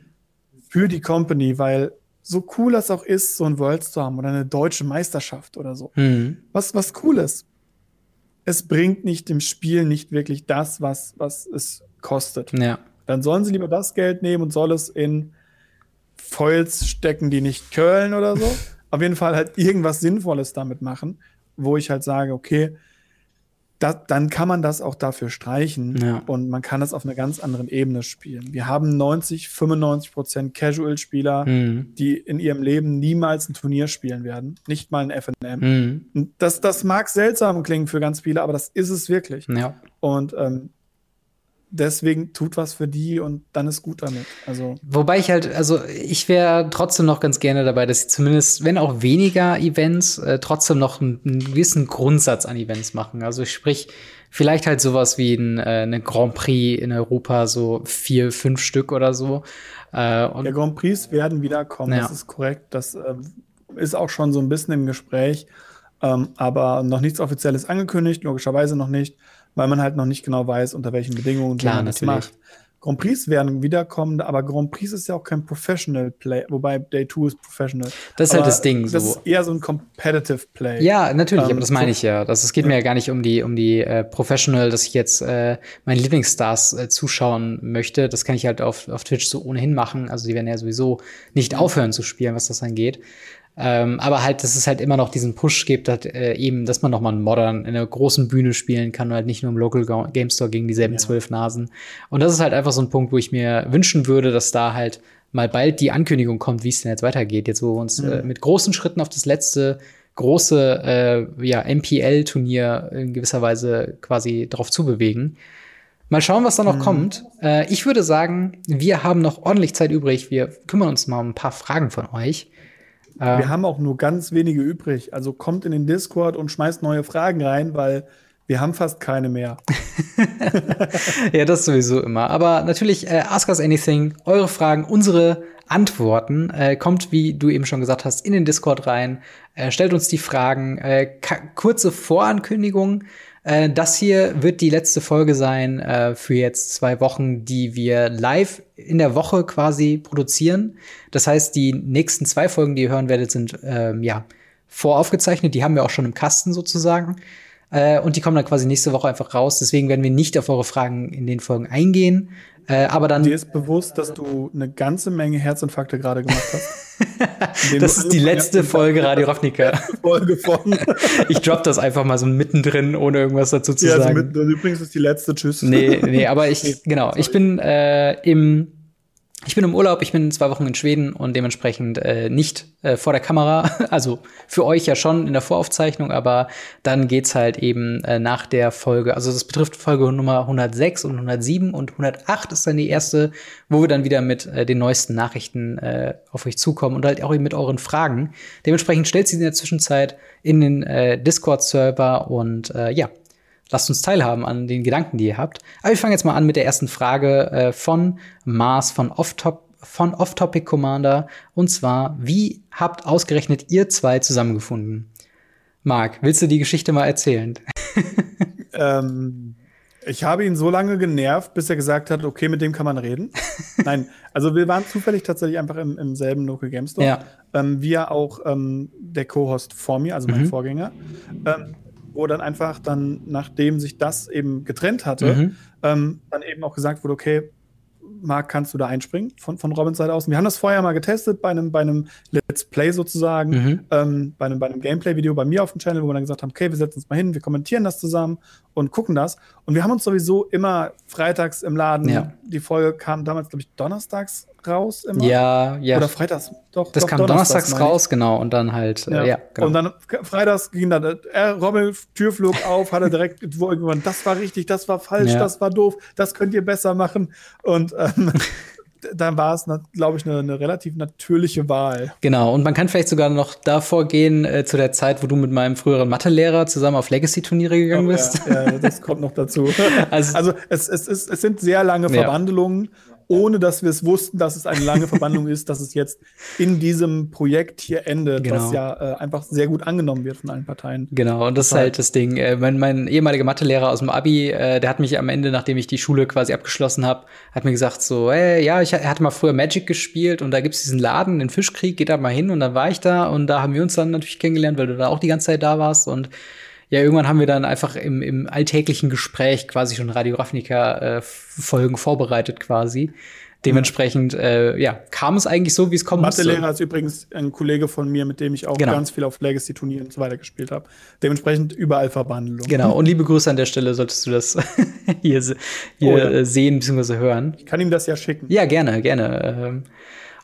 für 0.69 0.87
die 0.87 1.01
Company, 1.01 1.57
weil 1.57 1.91
so 2.21 2.45
cool 2.57 2.73
das 2.73 2.91
auch 2.91 3.03
ist, 3.03 3.35
so 3.35 3.45
ein 3.45 3.57
Worlds 3.57 3.91
zu 3.91 4.03
haben 4.03 4.19
oder 4.19 4.29
eine 4.29 4.45
deutsche 4.45 4.83
Meisterschaft 4.83 5.57
oder 5.57 5.75
so. 5.75 5.91
Mhm. 5.95 6.37
Was, 6.51 6.75
was 6.75 6.93
cool 7.03 7.17
ist 7.17 7.47
es 8.47 8.65
bringt 8.65 9.03
nicht 9.03 9.27
dem 9.27 9.41
Spiel 9.41 9.83
nicht 9.83 10.13
wirklich 10.13 10.45
das, 10.45 10.79
was, 10.79 11.13
was 11.17 11.45
es 11.45 11.83
kostet. 11.99 12.57
Ja. 12.57 12.79
Dann 13.05 13.21
sollen 13.21 13.43
sie 13.43 13.51
lieber 13.51 13.67
das 13.67 13.93
Geld 13.93 14.21
nehmen 14.21 14.41
und 14.41 14.53
soll 14.53 14.71
es 14.71 14.87
in 14.87 15.33
Foils 16.15 16.87
stecken, 16.87 17.29
die 17.29 17.41
nicht 17.41 17.73
curlen 17.73 18.13
oder 18.13 18.37
so. 18.37 18.45
Auf 18.89 19.01
jeden 19.01 19.17
Fall 19.17 19.35
halt 19.35 19.57
irgendwas 19.57 19.99
Sinnvolles 19.99 20.53
damit 20.53 20.81
machen, 20.81 21.19
wo 21.57 21.75
ich 21.75 21.89
halt 21.89 22.03
sage, 22.03 22.31
okay, 22.31 22.77
das, 23.79 23.97
dann 24.07 24.29
kann 24.29 24.47
man 24.47 24.61
das 24.61 24.81
auch 24.81 24.95
dafür 24.95 25.29
streichen 25.29 25.95
ja. 25.97 26.23
und 26.25 26.49
man 26.49 26.61
kann 26.61 26.79
das 26.79 26.93
auf 26.93 27.05
einer 27.05 27.15
ganz 27.15 27.39
anderen 27.39 27.67
Ebene 27.67 28.01
spielen. 28.01 28.53
Wir 28.53 28.67
haben 28.67 28.97
90, 28.97 29.49
95 29.49 30.11
Prozent 30.11 30.53
Casual-Spieler, 30.55 31.45
mhm. 31.45 31.93
die 31.95 32.17
in 32.17 32.39
ihrem 32.39 32.63
Leben 32.63 32.99
niemals 32.99 33.49
ein 33.49 33.53
Turnier 33.53 33.87
spielen 33.87 34.23
werden, 34.23 34.55
nicht 34.67 34.91
mal 34.91 35.07
ein 35.07 35.21
FNM. 35.21 35.59
Mhm. 36.13 36.33
Das, 36.37 36.59
das 36.61 36.83
mag 36.83 37.09
seltsam 37.09 37.61
klingen 37.63 37.87
für 37.87 37.99
ganz 37.99 38.21
viele, 38.21 38.41
aber 38.41 38.53
das 38.53 38.69
ist 38.69 38.89
es 38.89 39.09
wirklich. 39.09 39.47
Ja. 39.47 39.75
Und 39.99 40.33
ähm, 40.37 40.69
deswegen 41.69 42.33
tut 42.33 42.57
was 42.57 42.73
für 42.73 42.87
die 42.87 43.19
und 43.19 43.43
dann 43.53 43.67
ist 43.67 43.81
gut 43.81 44.01
damit. 44.01 44.25
Also 44.45 44.75
Wobei 44.81 45.19
ich 45.19 45.29
halt, 45.29 45.53
also 45.53 45.83
ich 45.85 46.29
wäre 46.29 46.69
trotzdem 46.69 47.05
noch 47.05 47.19
ganz 47.19 47.39
gerne 47.39 47.63
dabei, 47.65 47.85
dass 47.85 48.01
sie 48.01 48.07
zumindest, 48.07 48.63
wenn 48.63 48.77
auch 48.77 49.01
weniger 49.01 49.59
Events, 49.59 50.17
äh, 50.17 50.39
trotzdem 50.39 50.79
noch 50.79 51.01
einen, 51.01 51.19
einen, 51.25 51.39
gewissen 51.39 51.87
Grundsatz 51.87 52.45
an 52.45 52.55
Events 52.55 52.93
machen. 52.93 53.23
Also 53.23 53.45
sprich, 53.45 53.89
vielleicht 54.29 54.67
halt 54.67 54.81
sowas 54.81 55.17
wie 55.17 55.35
ein, 55.35 55.59
äh, 55.59 55.61
eine 55.61 56.01
Grand 56.01 56.35
Prix 56.35 56.81
in 56.81 56.91
Europa, 56.91 57.47
so 57.47 57.81
vier, 57.85 58.31
fünf 58.31 58.59
Stück 58.59 58.91
oder 58.91 59.13
so. 59.13 59.43
Äh, 59.91 60.25
und 60.27 60.45
Der 60.45 60.53
Grand 60.53 60.75
Prix 60.75 61.11
werden 61.11 61.41
wieder 61.41 61.65
kommen, 61.65 61.93
ja. 61.93 61.99
das 61.99 62.11
ist 62.11 62.27
korrekt. 62.27 62.67
Das 62.69 62.95
äh, 62.95 63.15
ist 63.75 63.95
auch 63.95 64.09
schon 64.09 64.31
so 64.33 64.39
ein 64.39 64.49
bisschen 64.49 64.73
im 64.73 64.85
Gespräch. 64.85 65.47
Ähm, 66.01 66.29
aber 66.37 66.83
noch 66.83 67.01
nichts 67.01 67.19
Offizielles 67.19 67.67
angekündigt, 67.67 68.23
logischerweise 68.23 68.75
noch 68.75 68.87
nicht 68.87 69.17
weil 69.57 69.67
man 69.67 69.81
halt 69.81 69.95
noch 69.95 70.05
nicht 70.05 70.23
genau 70.23 70.45
weiß, 70.45 70.75
unter 70.75 70.93
welchen 70.93 71.15
Bedingungen 71.15 71.57
Klar, 71.57 71.77
man 71.77 71.87
das 71.87 72.01
macht. 72.01 72.31
Grand 72.79 72.99
Prix 72.99 73.27
werden 73.27 73.63
wiederkommen, 73.63 74.21
aber 74.21 74.43
Grand 74.43 74.69
Prix 74.69 74.93
ist 74.93 75.07
ja 75.07 75.15
auch 75.15 75.23
kein 75.23 75.43
Professional 75.43 76.11
Play, 76.11 76.45
wobei 76.49 76.77
Day 76.77 77.07
2 77.07 77.27
ist 77.27 77.41
Professional. 77.41 77.89
Das 78.15 78.29
ist 78.29 78.33
halt 78.33 78.41
aber 78.41 78.45
halt 78.45 78.53
das 78.53 78.61
Ding. 78.61 78.83
Das 78.83 78.91
so. 78.91 79.09
ist 79.09 79.21
eher 79.25 79.43
so 79.43 79.51
ein 79.51 79.59
Competitive 79.59 80.41
Play. 80.53 80.83
Ja, 80.83 81.11
natürlich, 81.11 81.45
ähm, 81.45 81.51
aber 81.51 81.59
das 81.59 81.71
meine 81.71 81.89
ich 81.89 82.03
ja. 82.03 82.23
Das, 82.23 82.43
es 82.43 82.53
geht 82.53 82.65
ja. 82.65 82.67
mir 82.67 82.75
ja 82.75 82.81
gar 82.81 82.93
nicht 82.93 83.09
um 83.09 83.23
die, 83.23 83.41
um 83.41 83.55
die 83.55 83.81
äh, 83.81 84.03
Professional, 84.03 84.69
dass 84.69 84.83
ich 84.85 84.93
jetzt 84.93 85.21
äh, 85.23 85.57
meinen 85.85 85.97
Lieblingsstars 85.97 86.73
äh, 86.73 86.87
zuschauen 86.87 87.57
möchte. 87.63 88.09
Das 88.09 88.25
kann 88.25 88.35
ich 88.35 88.45
halt 88.45 88.61
auf, 88.61 88.87
auf 88.89 89.03
Twitch 89.03 89.27
so 89.27 89.41
ohnehin 89.41 89.73
machen. 89.73 90.09
Also 90.09 90.27
die 90.27 90.35
werden 90.35 90.47
ja 90.47 90.57
sowieso 90.57 91.01
nicht 91.33 91.55
aufhören 91.55 91.91
zu 91.91 92.03
spielen, 92.03 92.35
was 92.35 92.47
das 92.47 92.61
angeht. 92.61 92.99
Ähm, 93.59 93.99
aber 93.99 94.23
halt, 94.23 94.43
dass 94.43 94.55
es 94.55 94.67
halt 94.67 94.81
immer 94.81 94.97
noch 94.97 95.09
diesen 95.09 95.33
Push 95.33 95.65
gibt, 95.65 95.87
dass, 95.87 96.05
äh, 96.05 96.33
eben, 96.33 96.65
dass 96.65 96.83
man 96.83 96.91
noch 96.91 97.01
mal 97.01 97.09
einen 97.09 97.23
Modern 97.23 97.65
in 97.65 97.75
einer 97.75 97.85
großen 97.85 98.27
Bühne 98.27 98.53
spielen 98.53 98.91
kann 98.91 99.07
und 99.07 99.15
halt 99.15 99.25
nicht 99.25 99.41
nur 99.41 99.51
im 99.51 99.57
Local 99.57 99.83
Game 100.13 100.29
Store 100.29 100.49
gegen 100.49 100.67
dieselben 100.67 100.93
ja. 100.93 100.99
zwölf 100.99 101.31
Nasen. 101.31 101.71
Und 102.09 102.21
das 102.21 102.33
ist 102.33 102.39
halt 102.39 102.53
einfach 102.53 102.71
so 102.71 102.81
ein 102.81 102.91
Punkt, 102.91 103.11
wo 103.11 103.17
ich 103.17 103.31
mir 103.31 103.65
wünschen 103.69 104.05
würde, 104.05 104.31
dass 104.31 104.51
da 104.51 104.73
halt 104.73 105.01
mal 105.31 105.49
bald 105.49 105.79
die 105.79 105.91
Ankündigung 105.91 106.37
kommt, 106.37 106.63
wie 106.63 106.69
es 106.69 106.81
denn 106.81 106.91
jetzt 106.91 107.01
weitergeht. 107.01 107.47
Jetzt, 107.47 107.63
wo 107.63 107.73
wir 107.73 107.81
uns 107.81 107.99
mhm. 107.99 108.11
äh, 108.11 108.21
mit 108.21 108.41
großen 108.41 108.73
Schritten 108.73 109.01
auf 109.01 109.09
das 109.09 109.25
letzte 109.25 109.79
große 110.15 110.81
äh, 111.39 111.45
ja, 111.45 111.63
MPL-Turnier 111.63 112.89
in 112.91 113.13
gewisser 113.13 113.41
Weise 113.41 113.97
quasi 114.01 114.47
drauf 114.49 114.69
zubewegen. 114.69 115.37
Mal 116.09 116.21
schauen, 116.21 116.45
was 116.45 116.55
da 116.55 116.63
noch 116.63 116.75
mhm. 116.75 116.81
kommt. 116.81 117.23
Äh, 117.41 117.71
ich 117.71 117.85
würde 117.85 118.03
sagen, 118.03 118.61
wir 118.67 119.03
haben 119.03 119.21
noch 119.21 119.43
ordentlich 119.43 119.73
Zeit 119.73 119.91
übrig. 119.91 120.29
Wir 120.29 120.47
kümmern 120.67 120.89
uns 120.89 121.07
mal 121.07 121.19
um 121.19 121.29
ein 121.29 121.35
paar 121.35 121.51
Fragen 121.51 121.89
von 121.89 122.07
euch. 122.07 122.49
Wir 123.19 123.27
ähm, 123.27 123.49
haben 123.49 123.65
auch 123.65 123.79
nur 123.79 123.97
ganz 123.97 124.31
wenige 124.31 124.61
übrig. 124.61 125.13
Also 125.13 125.33
kommt 125.33 125.65
in 125.65 125.71
den 125.71 125.87
Discord 125.87 126.35
und 126.35 126.51
schmeißt 126.51 126.83
neue 126.83 127.03
Fragen 127.03 127.41
rein, 127.41 127.73
weil 127.73 128.05
wir 128.45 128.61
haben 128.61 128.73
fast 128.73 128.99
keine 128.99 129.29
mehr. 129.29 129.57
ja, 131.33 131.45
das 131.45 131.65
sowieso 131.65 132.01
immer. 132.01 132.29
Aber 132.29 132.63
natürlich, 132.63 133.07
äh, 133.07 133.23
ask 133.27 133.49
us 133.49 133.59
anything. 133.59 134.13
Eure 134.25 134.47
Fragen, 134.47 134.85
unsere 134.85 135.43
Antworten. 135.67 136.49
Äh, 136.49 136.75
kommt, 136.75 137.11
wie 137.11 137.33
du 137.33 137.49
eben 137.49 137.65
schon 137.65 137.81
gesagt 137.81 138.05
hast, 138.05 138.25
in 138.25 138.33
den 138.33 138.45
Discord 138.45 138.87
rein. 138.87 139.21
Äh, 139.53 139.71
stellt 139.71 139.93
uns 139.93 140.07
die 140.07 140.17
Fragen. 140.17 140.77
Äh, 140.77 141.19
kurze 141.55 141.91
Vorankündigung. 141.91 143.03
Äh, 143.47 143.69
das 143.69 143.95
hier 143.95 144.43
wird 144.43 144.59
die 144.59 144.69
letzte 144.69 144.99
Folge 144.99 145.33
sein 145.33 145.79
äh, 145.79 146.15
für 146.15 146.35
jetzt 146.35 146.75
zwei 146.75 146.99
Wochen, 146.99 147.45
die 147.45 147.75
wir 147.75 148.09
live 148.09 148.61
in 148.75 148.97
der 148.97 149.15
Woche 149.15 149.45
quasi 149.45 149.97
produzieren. 149.97 150.77
Das 151.11 151.27
heißt, 151.27 151.55
die 151.55 151.71
nächsten 151.71 152.25
zwei 152.25 152.49
Folgen, 152.49 152.75
die 152.75 152.83
ihr 152.83 152.89
hören 152.89 153.07
werdet, 153.07 153.31
sind 153.31 153.57
ähm, 153.63 154.03
ja 154.03 154.25
voraufgezeichnet. 154.67 155.55
Die 155.55 155.63
haben 155.63 155.75
wir 155.75 155.85
auch 155.85 155.89
schon 155.89 156.03
im 156.03 156.13
Kasten 156.13 156.51
sozusagen. 156.51 157.15
Äh, 157.71 158.01
und 158.01 158.17
die 158.17 158.21
kommen 158.21 158.35
dann 158.35 158.43
quasi 158.43 158.65
nächste 158.67 158.91
Woche 158.91 159.07
einfach 159.07 159.33
raus. 159.33 159.59
Deswegen 159.59 159.87
werden 159.87 160.03
wir 160.03 160.11
nicht 160.11 160.37
auf 160.37 160.49
eure 160.49 160.65
Fragen 160.65 161.13
in 161.13 161.25
den 161.25 161.39
Folgen 161.39 161.67
eingehen. 161.67 162.31
Äh, 162.67 162.85
aber 162.85 163.07
dann. 163.07 163.23
Dir 163.23 163.35
ist 163.35 163.51
bewusst, 163.51 163.97
dass 163.97 164.13
du 164.13 164.51
eine 164.53 164.69
ganze 164.69 165.09
Menge 165.09 165.37
Herzinfarkte 165.37 165.99
gerade 165.99 166.21
gemacht 166.23 166.43
hast. 166.51 166.87
das 167.79 167.97
ist 167.97 168.09
die 168.09 168.19
letzte 168.19 168.63
Folge 168.63 169.03
Radio 169.03 169.27
Ravnica. 169.27 169.77
Folge 170.01 170.37
von. 170.37 170.77
ich 171.29 171.39
drop 171.41 171.63
das 171.63 171.79
einfach 171.79 172.03
mal 172.03 172.17
so 172.17 172.25
mittendrin, 172.25 172.95
ohne 172.95 173.19
irgendwas 173.19 173.51
dazu 173.51 173.73
zu 173.73 173.85
ja, 173.85 173.93
also 173.93 174.03
sagen. 174.03 174.31
Also 174.35 174.41
übrigens 174.41 174.81
ist 174.81 174.93
die 174.93 174.99
letzte. 174.99 175.33
Tschüss. 175.35 175.61
Nee, 175.61 176.01
nee, 176.03 176.27
aber 176.27 176.49
ich, 176.49 176.83
genau, 176.83 177.13
ich 177.15 177.31
bin 177.31 177.59
äh, 177.59 178.13
im 178.21 178.73
ich 179.45 179.53
bin 179.53 179.63
im 179.63 179.75
Urlaub, 179.75 180.01
ich 180.01 180.11
bin 180.11 180.31
zwei 180.31 180.49
Wochen 180.49 180.65
in 180.65 180.73
Schweden 180.73 181.13
und 181.13 181.35
dementsprechend 181.35 181.99
äh, 181.99 182.27
nicht 182.27 182.65
äh, 182.81 182.97
vor 182.97 183.13
der 183.13 183.21
Kamera. 183.21 183.69
Also 183.89 184.19
für 184.47 184.65
euch 184.65 184.85
ja 184.85 184.95
schon 184.95 185.27
in 185.27 185.33
der 185.33 185.41
Voraufzeichnung, 185.41 186.11
aber 186.11 186.47
dann 186.83 187.07
geht's 187.07 187.35
halt 187.35 187.57
eben 187.59 188.03
äh, 188.03 188.19
nach 188.19 188.45
der 188.47 188.71
Folge. 188.71 189.15
Also 189.15 189.31
das 189.31 189.45
betrifft 189.45 189.75
Folge 189.75 190.11
Nummer 190.11 190.41
106 190.41 191.05
und 191.05 191.13
107 191.13 191.73
und 191.73 191.91
108 191.91 192.51
ist 192.51 192.67
dann 192.67 192.77
die 192.77 192.89
erste, 192.89 193.31
wo 193.69 193.81
wir 193.81 193.87
dann 193.87 194.03
wieder 194.03 194.21
mit 194.21 194.47
äh, 194.47 194.65
den 194.65 194.79
neuesten 194.79 195.13
Nachrichten 195.13 195.77
äh, 195.77 196.15
auf 196.31 196.45
euch 196.45 196.57
zukommen 196.57 196.95
und 196.95 197.05
halt 197.05 197.23
auch 197.23 197.33
eben 197.33 197.43
mit 197.43 197.53
euren 197.53 197.77
Fragen. 197.77 198.33
Dementsprechend 198.65 199.07
stellt 199.07 199.27
sie 199.27 199.35
in 199.35 199.41
der 199.43 199.53
Zwischenzeit 199.53 200.17
in 200.41 200.59
den 200.59 200.83
äh, 200.83 201.21
Discord-Server 201.21 202.29
und 202.29 202.73
äh, 202.75 202.91
ja, 202.91 203.09
lasst 203.71 203.89
uns 203.89 204.01
teilhaben 204.01 204.45
an 204.45 204.67
den 204.67 204.83
Gedanken, 204.83 205.17
die 205.17 205.27
ihr 205.27 205.37
habt. 205.37 205.59
Aber 205.81 205.89
wir 205.89 205.97
fangen 205.97 206.13
jetzt 206.13 206.25
mal 206.25 206.35
an 206.35 206.45
mit 206.45 206.55
der 206.55 206.65
ersten 206.65 206.87
Frage 206.87 207.51
äh, 207.51 207.73
von 207.73 208.19
Mars 208.45 208.91
von 208.91 209.11
Off-Top 209.11 209.67
von 209.79 210.13
Off-Topic 210.13 210.65
Commander. 210.65 211.27
Und 211.53 211.69
zwar, 211.69 212.17
wie 212.19 212.63
habt 212.71 213.05
ausgerechnet 213.05 213.71
ihr 213.71 213.89
zwei 213.89 214.19
zusammengefunden? 214.19 215.11
Marc, 215.83 216.19
willst 216.21 216.41
du 216.41 216.47
die 216.47 216.59
Geschichte 216.59 216.91
mal 216.91 217.05
erzählen? 217.05 217.53
ähm, 218.73 219.55
ich 220.05 220.23
habe 220.23 220.45
ihn 220.45 220.55
so 220.55 220.69
lange 220.69 220.97
genervt, 220.97 221.53
bis 221.53 221.69
er 221.69 221.75
gesagt 221.75 222.11
hat, 222.11 222.23
okay, 222.23 222.49
mit 222.49 222.61
dem 222.61 222.71
kann 222.71 222.85
man 222.85 222.97
reden. 222.97 223.31
Nein, 223.85 224.09
also 224.33 224.55
wir 224.55 224.67
waren 224.67 224.85
zufällig 224.85 225.23
tatsächlich 225.23 225.59
einfach 225.59 225.75
im, 225.75 225.97
im 225.97 226.15
selben 226.15 226.45
Local 226.45 226.69
Game 226.69 226.87
Store. 226.87 227.05
Ja. 227.05 227.19
Ähm, 227.53 227.81
wir 227.81 228.11
auch 228.11 228.39
ähm, 228.45 228.89
der 228.99 229.25
Co-Host 229.25 229.73
vor 229.73 229.99
mir, 229.99 230.15
also 230.15 230.27
mein 230.27 230.41
mhm. 230.41 230.47
Vorgänger. 230.47 230.91
Ähm, 231.45 231.75
wo 232.17 232.25
dann 232.25 232.41
einfach 232.41 232.79
dann, 232.79 233.21
nachdem 233.27 233.79
sich 233.79 233.97
das 233.97 234.27
eben 234.27 234.65
getrennt 234.65 235.05
hatte, 235.05 235.35
mhm. 235.35 235.55
ähm, 235.83 236.21
dann 236.31 236.41
eben 236.41 236.63
auch 236.63 236.73
gesagt 236.73 237.03
wurde, 237.03 237.13
okay, 237.13 237.51
Marc, 238.21 238.49
kannst 238.49 238.73
du 238.73 238.77
da 238.77 238.87
einspringen 238.87 239.33
von, 239.37 239.57
von 239.57 239.71
Robins 239.71 239.97
Seite 239.97 240.13
aus? 240.13 240.27
wir 240.27 240.35
haben 240.35 240.45
das 240.45 240.57
vorher 240.57 240.81
mal 240.81 240.93
getestet 240.93 241.41
bei 241.41 241.49
einem, 241.49 241.71
bei 241.71 241.81
einem 241.81 242.07
Let's 242.31 242.63
Play 242.63 242.91
sozusagen, 242.91 243.51
mhm. 243.51 243.79
ähm, 243.91 244.33
bei 244.37 244.47
einem, 244.47 244.57
bei 244.59 244.65
einem 244.65 244.81
Gameplay-Video 244.81 245.35
bei 245.35 245.45
mir 245.45 245.61
auf 245.61 245.73
dem 245.73 245.79
Channel, 245.79 246.01
wo 246.01 246.07
wir 246.07 246.13
dann 246.13 246.23
gesagt 246.23 246.41
haben, 246.41 246.49
okay, 246.49 246.69
wir 246.71 246.77
setzen 246.77 246.99
uns 246.99 247.09
mal 247.09 247.17
hin, 247.17 247.35
wir 247.35 247.41
kommentieren 247.41 247.83
das 247.83 247.99
zusammen 247.99 248.39
und 248.73 248.91
gucken 248.91 249.13
das. 249.13 249.37
Und 249.65 249.75
wir 249.75 249.83
haben 249.83 249.91
uns 249.91 250.03
sowieso 250.03 250.45
immer 250.45 250.93
freitags 251.05 251.61
im 251.61 251.75
Laden, 251.75 252.09
ja. 252.09 252.33
die 252.43 252.59
Folge 252.59 252.97
kam 252.97 253.25
damals, 253.25 253.49
glaube 253.49 253.61
ich, 253.61 253.69
donnerstags 253.75 254.47
raus 254.67 255.03
immer. 255.05 255.23
Ja, 255.23 255.77
ja. 255.77 255.97
Oder 255.97 256.07
freitags, 256.07 256.51
doch. 256.71 256.91
Das 256.91 257.03
doch, 257.03 257.09
kam 257.09 257.19
donnerstags, 257.19 257.69
donnerstags 257.69 257.79
raus, 257.79 258.09
genau. 258.09 258.37
Und 258.39 258.51
dann 258.53 258.73
halt, 258.73 259.07
äh, 259.07 259.11
ja. 259.11 259.23
Äh, 259.23 259.27
ja 259.27 259.37
genau. 259.53 259.67
Und 259.67 259.73
dann 259.73 259.93
freitags 260.23 260.71
ging 260.71 260.89
dann, 260.89 261.19
äh, 261.31 261.41
Rommel, 261.49 261.93
Tür 262.15 262.31
flog 262.31 262.55
auf, 262.65 262.91
hatte 262.91 263.09
direkt 263.09 263.59
wo 263.59 263.69
irgendwann, 263.69 264.03
das 264.03 264.25
war 264.25 264.37
richtig, 264.37 264.65
das 264.65 264.87
war 264.87 264.99
falsch, 264.99 265.31
ja. 265.31 265.39
das 265.39 265.61
war 265.61 265.69
doof, 265.69 265.95
das 266.15 266.33
könnt 266.33 266.53
ihr 266.53 266.63
besser 266.63 266.93
machen. 266.93 267.33
Und 267.63 267.93
ähm, 267.97 268.31
da 269.13 269.35
war 269.37 269.53
es, 269.53 269.65
glaube 269.93 270.17
ich, 270.17 270.25
eine, 270.25 270.39
eine, 270.39 270.59
relativ 270.59 270.95
natürliche 270.95 271.67
Wahl. 271.69 272.13
Genau, 272.21 272.53
und 272.53 272.63
man 272.63 272.73
kann 272.73 272.87
vielleicht 272.87 273.09
sogar 273.09 273.29
noch 273.29 273.55
davor 273.55 274.07
gehen, 274.07 274.45
äh, 274.45 274.65
zu 274.65 274.77
der 274.77 274.91
Zeit, 274.91 275.21
wo 275.23 275.27
du 275.27 275.35
mit 275.35 275.51
meinem 275.51 275.75
früheren 275.75 276.09
Mathelehrer 276.09 276.65
zusammen 276.65 276.97
auf 276.97 277.09
Legacy-Turniere 277.09 277.77
gegangen 277.77 278.07
oh, 278.07 278.11
bist. 278.11 278.41
Ja, 278.47 278.63
ja, 278.63 278.79
das 278.79 279.01
kommt 279.01 279.21
noch 279.21 279.31
dazu. 279.31 279.69
also, 280.11 280.37
also 280.37 280.53
es, 280.69 280.89
es, 280.89 281.07
es, 281.07 281.27
es 281.27 281.41
sind 281.41 281.59
sehr 281.59 281.83
lange 281.83 282.09
Verwandlungen. 282.09 282.89
Ohne 283.29 283.59
dass 283.59 283.83
wir 283.83 283.89
es 283.89 284.05
wussten, 284.05 284.37
dass 284.37 284.55
es 284.55 284.65
eine 284.65 284.83
lange 284.83 285.07
Verbandlung 285.07 285.47
ist, 285.47 285.69
dass 285.69 285.81
es 285.81 285.93
jetzt 285.93 286.19
in 286.57 286.79
diesem 286.79 287.29
Projekt 287.29 287.81
hier 287.81 288.07
endet, 288.07 288.43
genau. 288.43 288.55
was 288.55 288.71
ja 288.71 288.93
äh, 288.93 289.15
einfach 289.17 289.43
sehr 289.43 289.67
gut 289.67 289.83
angenommen 289.83 290.23
wird 290.23 290.37
von 290.37 290.49
allen 290.49 290.65
Parteien. 290.65 291.07
Genau, 291.11 291.47
und 291.47 291.57
das, 291.57 291.69
das 291.69 291.77
ist 291.77 291.77
halt 291.77 291.99
das 291.99 292.11
Ding. 292.11 292.37
Äh, 292.37 292.55
mein, 292.55 292.79
mein 292.79 293.07
ehemaliger 293.07 293.43
Mathelehrer 293.43 293.89
aus 293.89 293.99
dem 293.99 294.09
Abi, 294.09 294.49
äh, 294.49 294.79
der 294.79 294.89
hat 294.89 294.99
mich 294.99 295.17
am 295.19 295.29
Ende, 295.29 295.51
nachdem 295.51 295.77
ich 295.77 295.87
die 295.87 295.97
Schule 295.97 296.25
quasi 296.25 296.53
abgeschlossen 296.53 297.05
habe, 297.05 297.25
hat 297.51 297.65
mir 297.65 297.71
gesagt 297.71 298.01
so, 298.01 298.31
ey, 298.31 298.63
ja, 298.63 298.81
ich 298.81 298.93
er 298.93 299.09
hatte 299.09 299.23
mal 299.23 299.31
früher 299.31 299.53
Magic 299.53 299.87
gespielt 299.87 300.41
und 300.41 300.51
da 300.51 300.61
gibt's 300.61 300.83
diesen 300.83 300.99
Laden, 300.99 301.39
den 301.39 301.49
Fischkrieg, 301.49 301.97
geht 301.97 302.09
da 302.09 302.17
mal 302.17 302.29
hin 302.29 302.49
und 302.49 302.59
dann 302.59 302.73
war 302.73 302.89
ich 302.89 302.99
da 302.99 303.27
und 303.27 303.47
da 303.47 303.61
haben 303.61 303.73
wir 303.73 303.83
uns 303.83 303.95
dann 303.95 304.11
natürlich 304.11 304.39
kennengelernt, 304.39 304.77
weil 304.77 304.87
du 304.87 304.97
da 304.97 305.07
auch 305.07 305.19
die 305.19 305.27
ganze 305.27 305.47
Zeit 305.47 305.63
da 305.63 305.79
warst 305.79 306.07
und 306.07 306.29
ja, 306.89 307.01
irgendwann 307.01 307.27
haben 307.27 307.39
wir 307.39 307.47
dann 307.47 307.65
einfach 307.65 307.95
im, 307.95 308.21
im 308.21 308.47
alltäglichen 308.47 309.09
Gespräch 309.09 309.67
quasi 309.67 309.95
schon 309.95 310.09
Radio 310.09 310.37
Ravnica-Folgen 310.37 311.95
äh, 311.95 311.97
vorbereitet 311.97 312.59
quasi. 312.59 313.11
Dementsprechend, 313.65 314.33
äh, 314.35 314.77
ja, 314.77 314.93
kam 315.11 315.35
es 315.35 315.47
eigentlich 315.47 315.73
so, 315.73 315.91
wie 315.91 315.95
es 315.95 316.05
kommen 316.05 316.23
musste. 316.23 316.43
Mathelehrer 316.43 316.71
ist 316.71 316.79
übrigens 316.79 317.27
ein 317.33 317.51
Kollege 317.51 317.87
von 317.87 318.07
mir, 318.07 318.23
mit 318.23 318.39
dem 318.39 318.53
ich 318.53 318.67
auch 318.67 318.77
genau. 318.77 318.93
ganz 318.93 319.09
viel 319.09 319.23
auf 319.23 319.41
Legacy-Turnieren 319.41 320.05
und 320.05 320.13
so 320.13 320.21
weiter 320.21 320.37
gespielt 320.37 320.71
habe. 320.71 320.85
Dementsprechend 321.23 321.73
überall 321.73 322.09
Verbandelung. 322.09 322.65
Genau, 322.67 322.93
und 322.93 323.05
liebe 323.05 323.23
Grüße 323.23 323.49
an 323.49 323.57
der 323.57 323.65
Stelle, 323.65 323.93
solltest 323.93 324.25
du 324.25 324.31
das 324.31 324.57
hier, 325.21 325.41
hier 325.41 325.57
oh, 326.01 326.17
ja. 326.17 326.29
Äh, 326.29 326.45
sehen 326.45 326.79
bzw. 326.79 327.17
hören. 327.17 327.55
Ich 327.57 327.65
kann 327.65 327.81
ihm 327.81 327.89
das 327.89 328.05
ja 328.05 328.15
schicken. 328.15 328.45
Ja, 328.47 328.65
gerne, 328.65 329.01
gerne. 329.01 329.57
Ähm, 329.67 329.83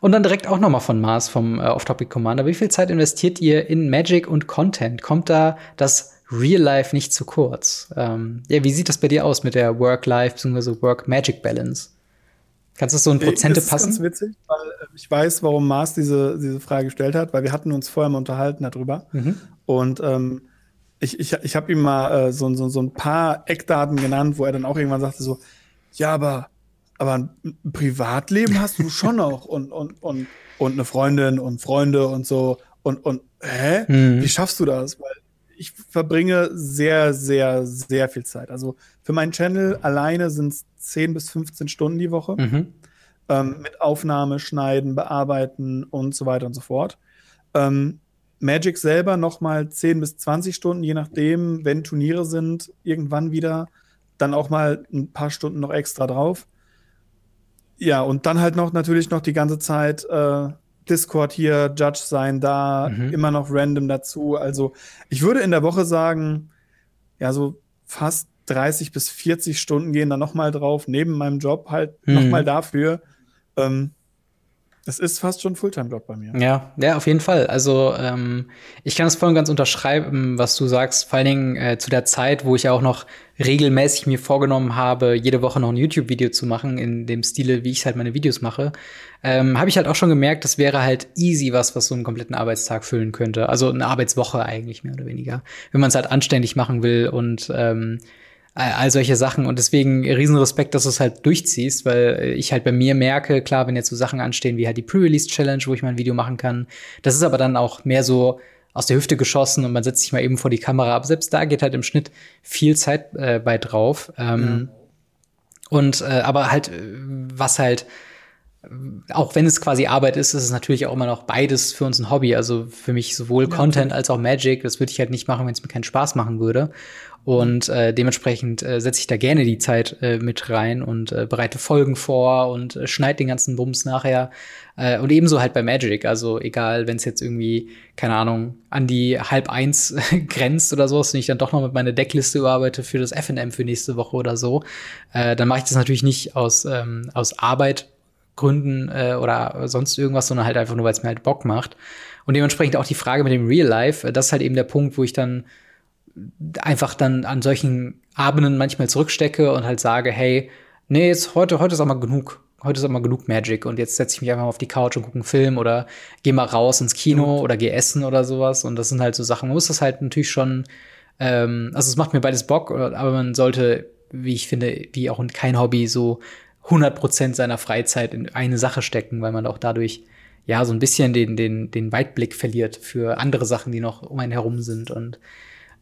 und 0.02 0.12
dann 0.12 0.24
direkt 0.24 0.48
auch 0.48 0.60
noch 0.60 0.70
mal 0.70 0.82
von 0.82 1.00
Mars 1.00 1.30
vom 1.30 1.60
äh, 1.60 1.64
Off-Topic 1.64 2.10
Commander. 2.10 2.46
Wie 2.46 2.54
viel 2.54 2.70
Zeit 2.70 2.90
investiert 2.90 3.40
ihr 3.40 3.70
in 3.70 3.90
Magic 3.90 4.28
und 4.28 4.48
Content? 4.48 5.02
Kommt 5.02 5.30
da 5.30 5.58
das 5.78 6.14
Real 6.32 6.62
Life 6.62 6.96
nicht 6.96 7.14
zu 7.14 7.26
kurz. 7.26 7.94
Ähm, 7.96 8.44
ja, 8.48 8.64
wie 8.64 8.72
sieht 8.72 8.90
das 8.90 8.98
bei 8.98 9.08
dir 9.08 9.26
aus 9.26 9.44
mit 9.44 9.56
der 9.56 9.80
Work-Life 9.80 10.36
bzw. 10.36 10.82
Work-Magic-Balance? 10.82 11.90
Kannst 12.76 12.96
du 12.96 13.00
so 13.00 13.12
in 13.12 13.20
Prozente 13.20 13.60
das 13.60 13.68
passen? 13.68 13.90
Das 13.90 13.96
ist 13.96 14.02
ganz 14.02 14.12
witzig, 14.22 14.36
weil 14.48 14.72
äh, 14.82 14.86
ich 14.96 15.10
weiß, 15.10 15.44
warum 15.44 15.68
Mars 15.68 15.94
diese, 15.94 16.38
diese 16.40 16.60
Frage 16.60 16.86
gestellt 16.86 17.16
hat, 17.16 17.34
weil 17.34 17.44
wir 17.44 17.52
hatten 17.52 17.72
uns 17.72 17.88
vorher 17.88 18.10
mal 18.10 18.18
unterhalten 18.18 18.64
darüber. 18.64 19.06
Mhm. 19.12 19.38
Und 19.66 20.00
ähm, 20.04 20.42
ich, 21.00 21.20
ich, 21.20 21.34
ich 21.34 21.56
habe 21.56 21.72
ihm 21.72 21.82
mal 21.82 22.30
äh, 22.30 22.32
so, 22.32 22.54
so, 22.56 22.70
so 22.70 22.82
ein 22.82 22.94
paar 22.94 23.44
Eckdaten 23.48 23.98
genannt, 23.98 24.38
wo 24.38 24.46
er 24.46 24.54
dann 24.54 24.66
auch 24.66 24.78
irgendwann 24.78 25.02
sagte 25.02 25.22
so, 25.22 25.40
ja, 25.94 26.14
aber, 26.14 26.50
aber 26.98 27.14
ein 27.14 27.30
Privatleben 27.72 28.60
hast 28.60 28.80
du 28.80 28.90
schon 28.90 29.16
noch 29.18 29.46
und, 29.46 29.72
und, 29.72 30.02
und, 30.02 30.28
und 30.58 30.74
eine 30.74 30.86
Freundin 30.86 31.38
und 31.38 31.62
Freunde 31.62 32.08
und 32.08 32.26
so. 32.26 32.58
Und, 32.82 33.06
und 33.06 33.22
hä? 33.42 33.86
Mhm. 33.88 34.22
Wie 34.24 34.30
schaffst 34.30 34.60
du 34.60 34.66
das? 34.66 35.00
Weil 35.00 35.12
ich 35.58 35.72
verbringe 35.72 36.50
sehr, 36.54 37.14
sehr, 37.14 37.66
sehr 37.66 38.10
viel 38.10 38.26
Zeit. 38.26 38.52
Also 38.52 38.76
für 39.02 39.14
meinen 39.14 39.32
Channel 39.32 39.78
alleine 39.82 40.30
sind 40.30 40.54
es 40.54 40.66
10 40.78 41.14
bis 41.14 41.30
15 41.30 41.68
Stunden 41.68 42.00
die 42.00 42.12
Woche. 42.12 42.36
Mhm. 42.38 42.74
Ähm, 43.30 43.62
mit 43.62 43.80
Aufnahme, 43.82 44.40
Schneiden, 44.40 44.96
Bearbeiten 44.96 45.84
und 45.86 46.14
so 46.14 46.26
weiter 46.26 46.46
und 46.46 46.54
so 46.54 46.62
fort. 46.62 46.98
Ähm, 47.54 48.00
Magic 48.40 48.78
selber 48.78 49.16
nochmal 49.16 49.70
10 49.70 50.02
bis 50.02 50.18
20 50.18 50.54
Stunden, 50.54 50.84
je 50.84 50.94
nachdem, 50.94 51.64
wenn 51.64 51.84
Turniere 51.84 52.26
sind, 52.26 52.74
irgendwann 52.84 53.32
wieder. 53.32 53.68
Dann 54.18 54.34
auch 54.34 54.50
mal 54.50 54.86
ein 54.92 55.12
paar 55.12 55.30
Stunden 55.30 55.62
noch 55.62 55.72
extra 55.72 56.08
drauf. 56.08 56.46
Ja, 57.78 58.02
und 58.02 58.26
dann 58.26 58.40
halt 58.40 58.56
noch 58.56 58.74
natürlich 58.74 59.10
noch 59.10 59.22
die 59.22 59.34
ganze 59.34 59.60
Zeit 59.60 60.06
äh, 60.06 60.50
Discord 60.90 61.32
hier, 61.32 61.74
Judge 61.78 62.02
sein 62.04 62.40
da, 62.40 62.90
mhm. 62.90 63.14
immer 63.14 63.32
noch 63.32 63.48
random 63.50 63.88
dazu. 63.88 64.36
Also 64.36 64.74
ich 65.10 65.22
würde 65.22 65.42
in 65.42 65.52
der 65.52 65.64
Woche 65.64 65.86
sagen, 65.86 66.50
ja, 67.20 67.34
so 67.34 67.62
fast 67.86 68.28
30 68.48 68.92
bis 68.92 69.10
40 69.10 69.60
Stunden 69.60 69.94
gehen 69.94 70.10
da 70.10 70.18
nochmal 70.18 70.52
drauf, 70.52 70.88
neben 70.88 71.12
meinem 71.14 71.40
Job 71.40 71.70
halt 71.70 71.96
mhm. 72.06 72.16
nochmal 72.16 72.44
dafür. 72.44 73.02
Ähm, 73.56 73.92
das 74.86 75.00
ist 75.00 75.20
fast 75.20 75.42
schon 75.42 75.56
Fulltime-Job 75.56 76.08
bei 76.08 76.18
mir. 76.18 76.34
Ja, 76.38 76.74
ja, 76.76 76.98
auf 76.98 77.08
jeden 77.08 77.22
Fall. 77.22 77.48
Also 77.48 77.96
ähm, 77.98 78.50
ich 78.84 78.96
kann 78.96 79.08
es 79.08 79.16
voll 79.16 79.30
und 79.30 79.36
ganz 79.36 79.50
unterschreiben, 79.50 80.38
was 80.38 80.58
du 80.58 80.68
sagst. 80.68 81.10
Vor 81.10 81.18
allen 81.18 81.26
Dingen 81.26 81.56
äh, 81.56 81.78
zu 81.78 81.90
der 81.90 82.04
Zeit, 82.04 82.44
wo 82.44 82.58
ich 82.58 82.64
ja 82.64 82.74
auch 82.74 82.82
noch 82.82 83.06
regelmäßig 83.40 84.08
mir 84.08 84.20
vorgenommen 84.20 84.76
habe, 84.76 85.16
jede 85.16 85.42
Woche 85.42 85.62
noch 85.62 85.70
ein 85.70 85.78
YouTube-Video 85.78 86.30
zu 86.30 86.46
machen, 86.46 86.78
in 86.78 87.06
dem 87.06 87.24
Stile, 87.24 87.64
wie 87.64 87.72
ich 87.72 87.86
halt 87.86 87.96
meine 87.96 88.14
Videos 88.14 88.42
mache, 88.42 88.74
ähm, 89.24 89.58
habe 89.58 89.70
ich 89.70 89.78
halt 89.78 89.88
auch 89.88 89.96
schon 89.96 90.10
gemerkt, 90.10 90.44
das 90.44 90.58
wäre 90.58 90.84
halt 90.84 91.08
easy 91.16 91.54
was, 91.54 91.78
was 91.78 91.88
so 91.88 91.96
einen 91.96 92.04
kompletten 92.04 92.36
Arbeitstag 92.36 92.84
füllen 92.84 93.14
könnte. 93.14 93.48
Also 93.48 93.70
eine 93.70 93.88
Arbeitswoche 93.88 94.44
eigentlich 94.44 94.84
mehr 94.84 94.94
oder 94.94 95.06
weniger. 95.06 95.44
Wenn 95.72 95.80
man 95.80 95.88
es 95.88 95.96
halt 95.96 96.12
anständig 96.12 96.58
machen 96.58 96.84
will 96.84 97.08
und 97.08 97.50
ähm, 97.56 98.00
all 98.56 98.92
solche 98.92 99.16
Sachen. 99.16 99.46
Und 99.46 99.58
deswegen 99.58 100.06
Riesenrespekt, 100.06 100.76
dass 100.76 100.84
du 100.84 100.90
es 100.90 101.00
halt 101.00 101.26
durchziehst, 101.26 101.86
weil 101.86 102.36
ich 102.38 102.52
halt 102.52 102.64
bei 102.64 102.72
mir 102.72 102.94
merke, 102.94 103.42
klar, 103.42 103.68
wenn 103.68 103.76
jetzt 103.76 103.90
so 103.90 103.96
Sachen 103.96 104.20
anstehen 104.20 104.58
wie 104.58 104.68
halt 104.68 104.78
die 104.78 104.84
Pre-Release-Challenge, 104.84 105.64
wo 105.66 105.74
ich 105.74 105.82
mein 105.82 105.98
Video 105.98 106.14
machen 106.14 106.38
kann, 106.38 106.68
das 107.02 107.16
ist 107.16 107.24
aber 107.24 107.38
dann 107.38 107.58
auch 107.58 107.84
mehr 107.84 108.04
so 108.04 108.40
aus 108.74 108.88
der 108.88 108.98
Hüfte 108.98 109.18
geschossen 109.18 109.66
und 109.66 109.72
man 109.72 109.84
setzt 109.84 110.02
sich 110.02 110.14
mal 110.14 110.24
eben 110.24 110.38
vor 110.38 110.50
die 110.50 110.60
Kamera. 110.60 110.96
Aber 110.96 111.06
selbst 111.06 111.34
da 111.34 111.46
geht 111.46 111.62
halt 111.62 111.74
im 111.74 111.84
Schnitt 111.84 112.12
viel 112.42 112.76
Zeit 112.76 113.14
äh, 113.16 113.40
bei 113.40 113.58
drauf. 113.58 114.12
Ähm, 114.18 114.70
ja. 114.70 114.76
Und 115.70 116.02
äh, 116.02 116.22
aber 116.22 116.52
halt, 116.52 116.72
was 117.34 117.60
halt 117.60 117.86
auch 119.10 119.36
wenn 119.36 119.46
es 119.46 119.60
quasi 119.60 119.88
Arbeit 119.88 120.16
ist, 120.16 120.34
ist 120.34 120.44
es 120.44 120.52
natürlich 120.52 120.86
auch 120.86 120.94
immer 120.94 121.06
noch 121.06 121.24
beides 121.24 121.74
für 121.74 121.86
uns 121.86 122.00
ein 122.00 122.10
Hobby. 122.10 122.36
Also 122.36 122.66
für 122.68 122.94
mich 122.94 123.16
sowohl 123.16 123.46
ja, 123.46 123.50
Content 123.50 123.92
als 123.92 124.10
auch 124.10 124.18
Magic. 124.18 124.64
Das 124.64 124.80
würde 124.80 124.92
ich 124.92 125.00
halt 125.00 125.10
nicht 125.10 125.28
machen, 125.28 125.46
wenn 125.46 125.54
es 125.54 125.62
mir 125.62 125.68
keinen 125.68 125.84
Spaß 125.84 126.16
machen 126.16 126.40
würde. 126.40 126.72
Und 127.26 127.70
äh, 127.70 127.94
dementsprechend 127.94 128.64
äh, 128.64 128.82
setze 128.82 129.00
ich 129.00 129.08
da 129.08 129.16
gerne 129.16 129.46
die 129.46 129.58
Zeit 129.58 129.98
äh, 130.02 130.18
mit 130.18 130.50
rein 130.50 130.82
und 130.82 131.14
äh, 131.14 131.26
bereite 131.26 131.58
Folgen 131.58 131.96
vor 131.96 132.50
und 132.50 132.76
äh, 132.76 132.86
schneide 132.86 133.18
den 133.18 133.28
ganzen 133.28 133.56
Bums 133.56 133.86
nachher. 133.86 134.30
Äh, 134.76 135.00
und 135.00 135.10
ebenso 135.10 135.40
halt 135.40 135.54
bei 135.54 135.64
Magic. 135.64 136.04
Also 136.04 136.40
egal, 136.40 136.86
wenn 136.88 136.98
es 136.98 137.06
jetzt 137.06 137.22
irgendwie, 137.22 137.70
keine 137.96 138.16
Ahnung, 138.16 138.56
an 138.70 138.88
die 138.88 139.20
halb 139.20 139.50
eins 139.50 139.96
grenzt 140.28 140.74
oder 140.74 140.90
so, 140.90 140.98
und 140.98 141.16
ich 141.16 141.28
dann 141.28 141.38
doch 141.38 141.54
noch 141.54 141.62
mit 141.62 141.74
meiner 141.74 141.94
Deckliste 141.94 142.40
überarbeite 142.40 142.84
für 142.84 143.00
das 143.00 143.14
FNM 143.14 143.52
für 143.52 143.64
nächste 143.64 143.96
Woche 143.96 144.18
oder 144.18 144.36
so, 144.36 144.64
äh, 145.14 145.38
dann 145.38 145.48
mache 145.48 145.60
ich 145.60 145.66
das 145.66 145.76
natürlich 145.76 146.04
nicht 146.04 146.36
aus, 146.36 146.66
ähm, 146.66 147.10
aus 147.14 147.40
Arbeit 147.40 147.93
Gründen 148.36 148.90
äh, 148.90 149.16
oder 149.20 149.68
sonst 149.68 149.98
irgendwas, 149.98 150.28
sondern 150.28 150.46
halt 150.46 150.58
einfach 150.58 150.76
nur, 150.76 150.86
weil 150.86 150.94
es 150.94 151.04
mir 151.04 151.10
halt 151.10 151.24
Bock 151.24 151.46
macht. 151.46 151.78
Und 152.26 152.36
dementsprechend 152.36 152.76
auch 152.78 152.86
die 152.86 152.96
Frage 152.96 153.24
mit 153.24 153.34
dem 153.34 153.48
Real 153.48 153.68
Life, 153.68 154.08
äh, 154.08 154.14
das 154.14 154.28
ist 154.28 154.32
halt 154.32 154.42
eben 154.42 154.56
der 154.56 154.64
Punkt, 154.64 154.98
wo 154.98 155.04
ich 155.04 155.14
dann 155.14 155.46
einfach 156.62 156.94
dann 156.94 157.26
an 157.26 157.42
solchen 157.42 158.02
Abenden 158.16 158.58
manchmal 158.58 158.90
zurückstecke 158.90 159.52
und 159.52 159.64
halt 159.64 159.80
sage, 159.80 160.12
hey, 160.12 160.50
nee, 160.88 161.08
jetzt 161.08 161.36
heute, 161.36 161.60
heute 161.60 161.74
ist 161.74 161.82
auch 161.82 161.86
mal 161.86 161.96
genug. 161.96 162.42
Heute 162.64 162.80
ist 162.80 162.86
auch 162.86 162.90
mal 162.90 163.02
genug 163.02 163.28
Magic 163.28 163.66
und 163.66 163.78
jetzt 163.78 163.98
setze 163.98 164.16
ich 164.16 164.22
mich 164.22 164.32
einfach 164.32 164.44
mal 164.44 164.50
auf 164.50 164.58
die 164.58 164.68
Couch 164.68 164.96
und 164.96 165.04
gucke 165.04 165.16
einen 165.16 165.26
Film 165.26 165.58
oder 165.58 165.86
gehe 166.22 166.32
mal 166.32 166.46
raus 166.46 166.80
ins 166.80 166.94
Kino 166.94 167.40
oder 167.42 167.58
gehe 167.58 167.74
essen 167.74 168.06
oder 168.06 168.24
sowas. 168.24 168.64
Und 168.64 168.78
das 168.78 168.90
sind 168.90 169.02
halt 169.02 169.16
so 169.16 169.24
Sachen. 169.24 169.50
Man 169.50 169.56
muss 169.56 169.68
das 169.68 169.82
halt 169.82 170.02
natürlich 170.02 170.32
schon, 170.32 170.64
ähm, 171.20 171.72
also 171.74 171.90
es 171.90 171.98
macht 171.98 172.14
mir 172.14 172.22
beides 172.22 172.48
Bock, 172.48 172.72
aber 172.72 173.12
man 173.12 173.34
sollte, 173.34 173.90
wie 174.12 174.34
ich 174.34 174.48
finde, 174.48 174.88
wie 174.94 175.10
auch 175.10 175.22
kein 175.34 175.60
Hobby, 175.60 175.88
so 175.88 176.22
100 176.66 176.96
Prozent 176.96 177.36
seiner 177.36 177.58
Freizeit 177.58 178.14
in 178.14 178.30
eine 178.30 178.58
Sache 178.58 178.82
stecken, 178.82 179.22
weil 179.22 179.32
man 179.32 179.46
auch 179.46 179.58
dadurch 179.58 180.04
ja 180.46 180.64
so 180.66 180.74
ein 180.74 180.80
bisschen 180.80 181.14
den, 181.14 181.36
den, 181.36 181.72
den 181.72 181.92
Weitblick 181.92 182.36
verliert 182.36 182.76
für 182.76 183.18
andere 183.18 183.46
Sachen, 183.46 183.72
die 183.72 183.80
noch 183.80 184.02
um 184.02 184.20
einen 184.20 184.32
herum 184.32 184.62
sind 184.62 184.92
und 184.92 185.20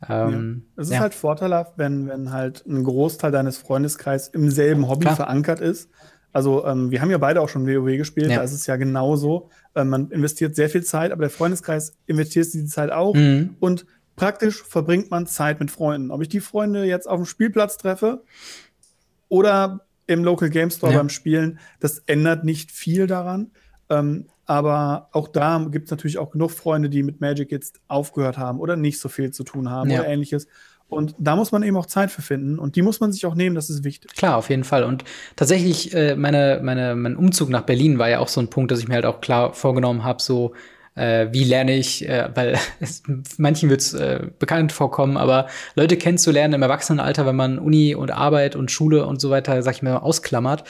ähm, 0.09 0.63
ja. 0.75 0.82
Es 0.82 0.88
ist 0.88 0.93
ja. 0.93 0.99
halt 0.99 1.13
vorteilhaft, 1.13 1.73
wenn, 1.77 2.07
wenn 2.07 2.32
halt 2.32 2.65
ein 2.65 2.84
Großteil 2.84 3.32
deines 3.32 3.57
Freundeskreises 3.57 4.29
im 4.29 4.49
selben 4.49 4.89
Hobby 4.89 5.01
Klar. 5.01 5.15
verankert 5.15 5.59
ist. 5.59 5.89
Also 6.34 6.65
ähm, 6.65 6.91
wir 6.91 7.01
haben 7.01 7.11
ja 7.11 7.17
beide 7.17 7.41
auch 7.41 7.49
schon 7.49 7.67
WoW 7.67 7.97
gespielt, 7.97 8.29
ja. 8.29 8.38
da 8.38 8.43
ist 8.43 8.53
es 8.53 8.65
ja 8.65 8.77
genauso. 8.77 9.49
Ähm, 9.75 9.89
man 9.89 10.09
investiert 10.09 10.55
sehr 10.55 10.69
viel 10.69 10.84
Zeit, 10.84 11.11
aber 11.11 11.21
der 11.21 11.29
Freundeskreis 11.29 11.95
investiert 12.07 12.45
diese 12.53 12.65
Zeit 12.65 12.91
auch. 12.91 13.13
Mhm. 13.13 13.57
Und 13.59 13.86
praktisch 14.15 14.63
verbringt 14.63 15.11
man 15.11 15.27
Zeit 15.27 15.59
mit 15.59 15.71
Freunden. 15.71 16.09
Ob 16.09 16.21
ich 16.21 16.29
die 16.29 16.39
Freunde 16.39 16.86
jetzt 16.86 17.07
auf 17.07 17.17
dem 17.17 17.25
Spielplatz 17.25 17.77
treffe 17.77 18.23
oder 19.27 19.82
im 20.12 20.24
Local 20.24 20.49
Game 20.49 20.70
Store 20.70 20.91
ja. 20.91 20.97
beim 20.97 21.09
Spielen, 21.09 21.59
das 21.80 21.99
ändert 21.99 22.43
nicht 22.43 22.72
viel 22.72 23.07
daran. 23.07 23.51
Ähm, 23.89 24.26
aber 24.45 25.09
auch 25.12 25.28
da 25.28 25.66
gibt 25.72 25.86
es 25.86 25.91
natürlich 25.91 26.18
auch 26.18 26.32
genug 26.32 26.51
Freunde, 26.51 26.89
die 26.89 27.03
mit 27.03 27.22
Magic 27.22 27.51
jetzt 27.51 27.80
aufgehört 27.88 28.38
haben 28.38 28.59
oder 28.59 28.76
nicht 28.76 28.99
so 28.99 29.07
viel 29.07 29.32
zu 29.32 29.43
tun 29.43 29.70
haben 29.70 29.89
ja. 29.89 29.99
oder 29.99 30.09
ähnliches. 30.09 30.47
Und 30.89 31.16
da 31.20 31.38
muss 31.38 31.53
man 31.53 31.64
eben 31.64 31.78
auch 31.78 31.86
Zeit 31.86 32.12
für 32.12 32.22
finden 32.22 32.59
und 32.59 32.76
die 32.76 32.82
muss 32.82 32.99
man 32.99 33.14
sich 33.14 33.26
auch 33.26 33.34
nehmen, 33.34 33.55
das 33.55 33.70
ist 33.70 33.86
wichtig. 33.86 34.14
Klar, 34.14 34.36
auf 34.36 34.49
jeden 34.49 34.66
Fall. 34.66 34.84
Und 34.84 35.05
tatsächlich, 35.38 35.93
äh, 35.93 36.18
meine, 36.18 36.59
meine, 36.62 36.95
mein 36.95 37.16
Umzug 37.16 37.49
nach 37.49 37.62
Berlin 37.62 37.97
war 37.97 38.09
ja 38.09 38.20
auch 38.20 38.28
so 38.28 38.41
ein 38.41 38.49
Punkt, 38.49 38.72
dass 38.72 38.80
ich 38.80 38.89
mir 38.89 38.95
halt 38.95 39.05
auch 39.05 39.22
klar 39.22 39.53
vorgenommen 39.53 40.03
habe, 40.03 40.22
so 40.22 40.53
äh, 40.95 41.27
wie 41.31 41.43
lerne 41.43 41.75
ich, 41.75 42.07
äh, 42.07 42.29
weil 42.33 42.57
es, 42.79 43.03
manchen 43.37 43.69
wird 43.69 43.81
es 43.81 43.93
äh, 43.93 44.27
bekannt 44.39 44.71
vorkommen, 44.71 45.17
aber 45.17 45.47
Leute 45.75 45.97
kennenzulernen 45.97 46.53
im 46.53 46.61
Erwachsenenalter, 46.61 47.25
wenn 47.25 47.35
man 47.35 47.59
Uni 47.59 47.95
und 47.95 48.11
Arbeit 48.11 48.55
und 48.55 48.71
Schule 48.71 49.05
und 49.05 49.21
so 49.21 49.29
weiter, 49.29 49.61
sag 49.63 49.75
ich 49.75 49.81
mal, 49.81 49.97
ausklammert, 49.97 50.63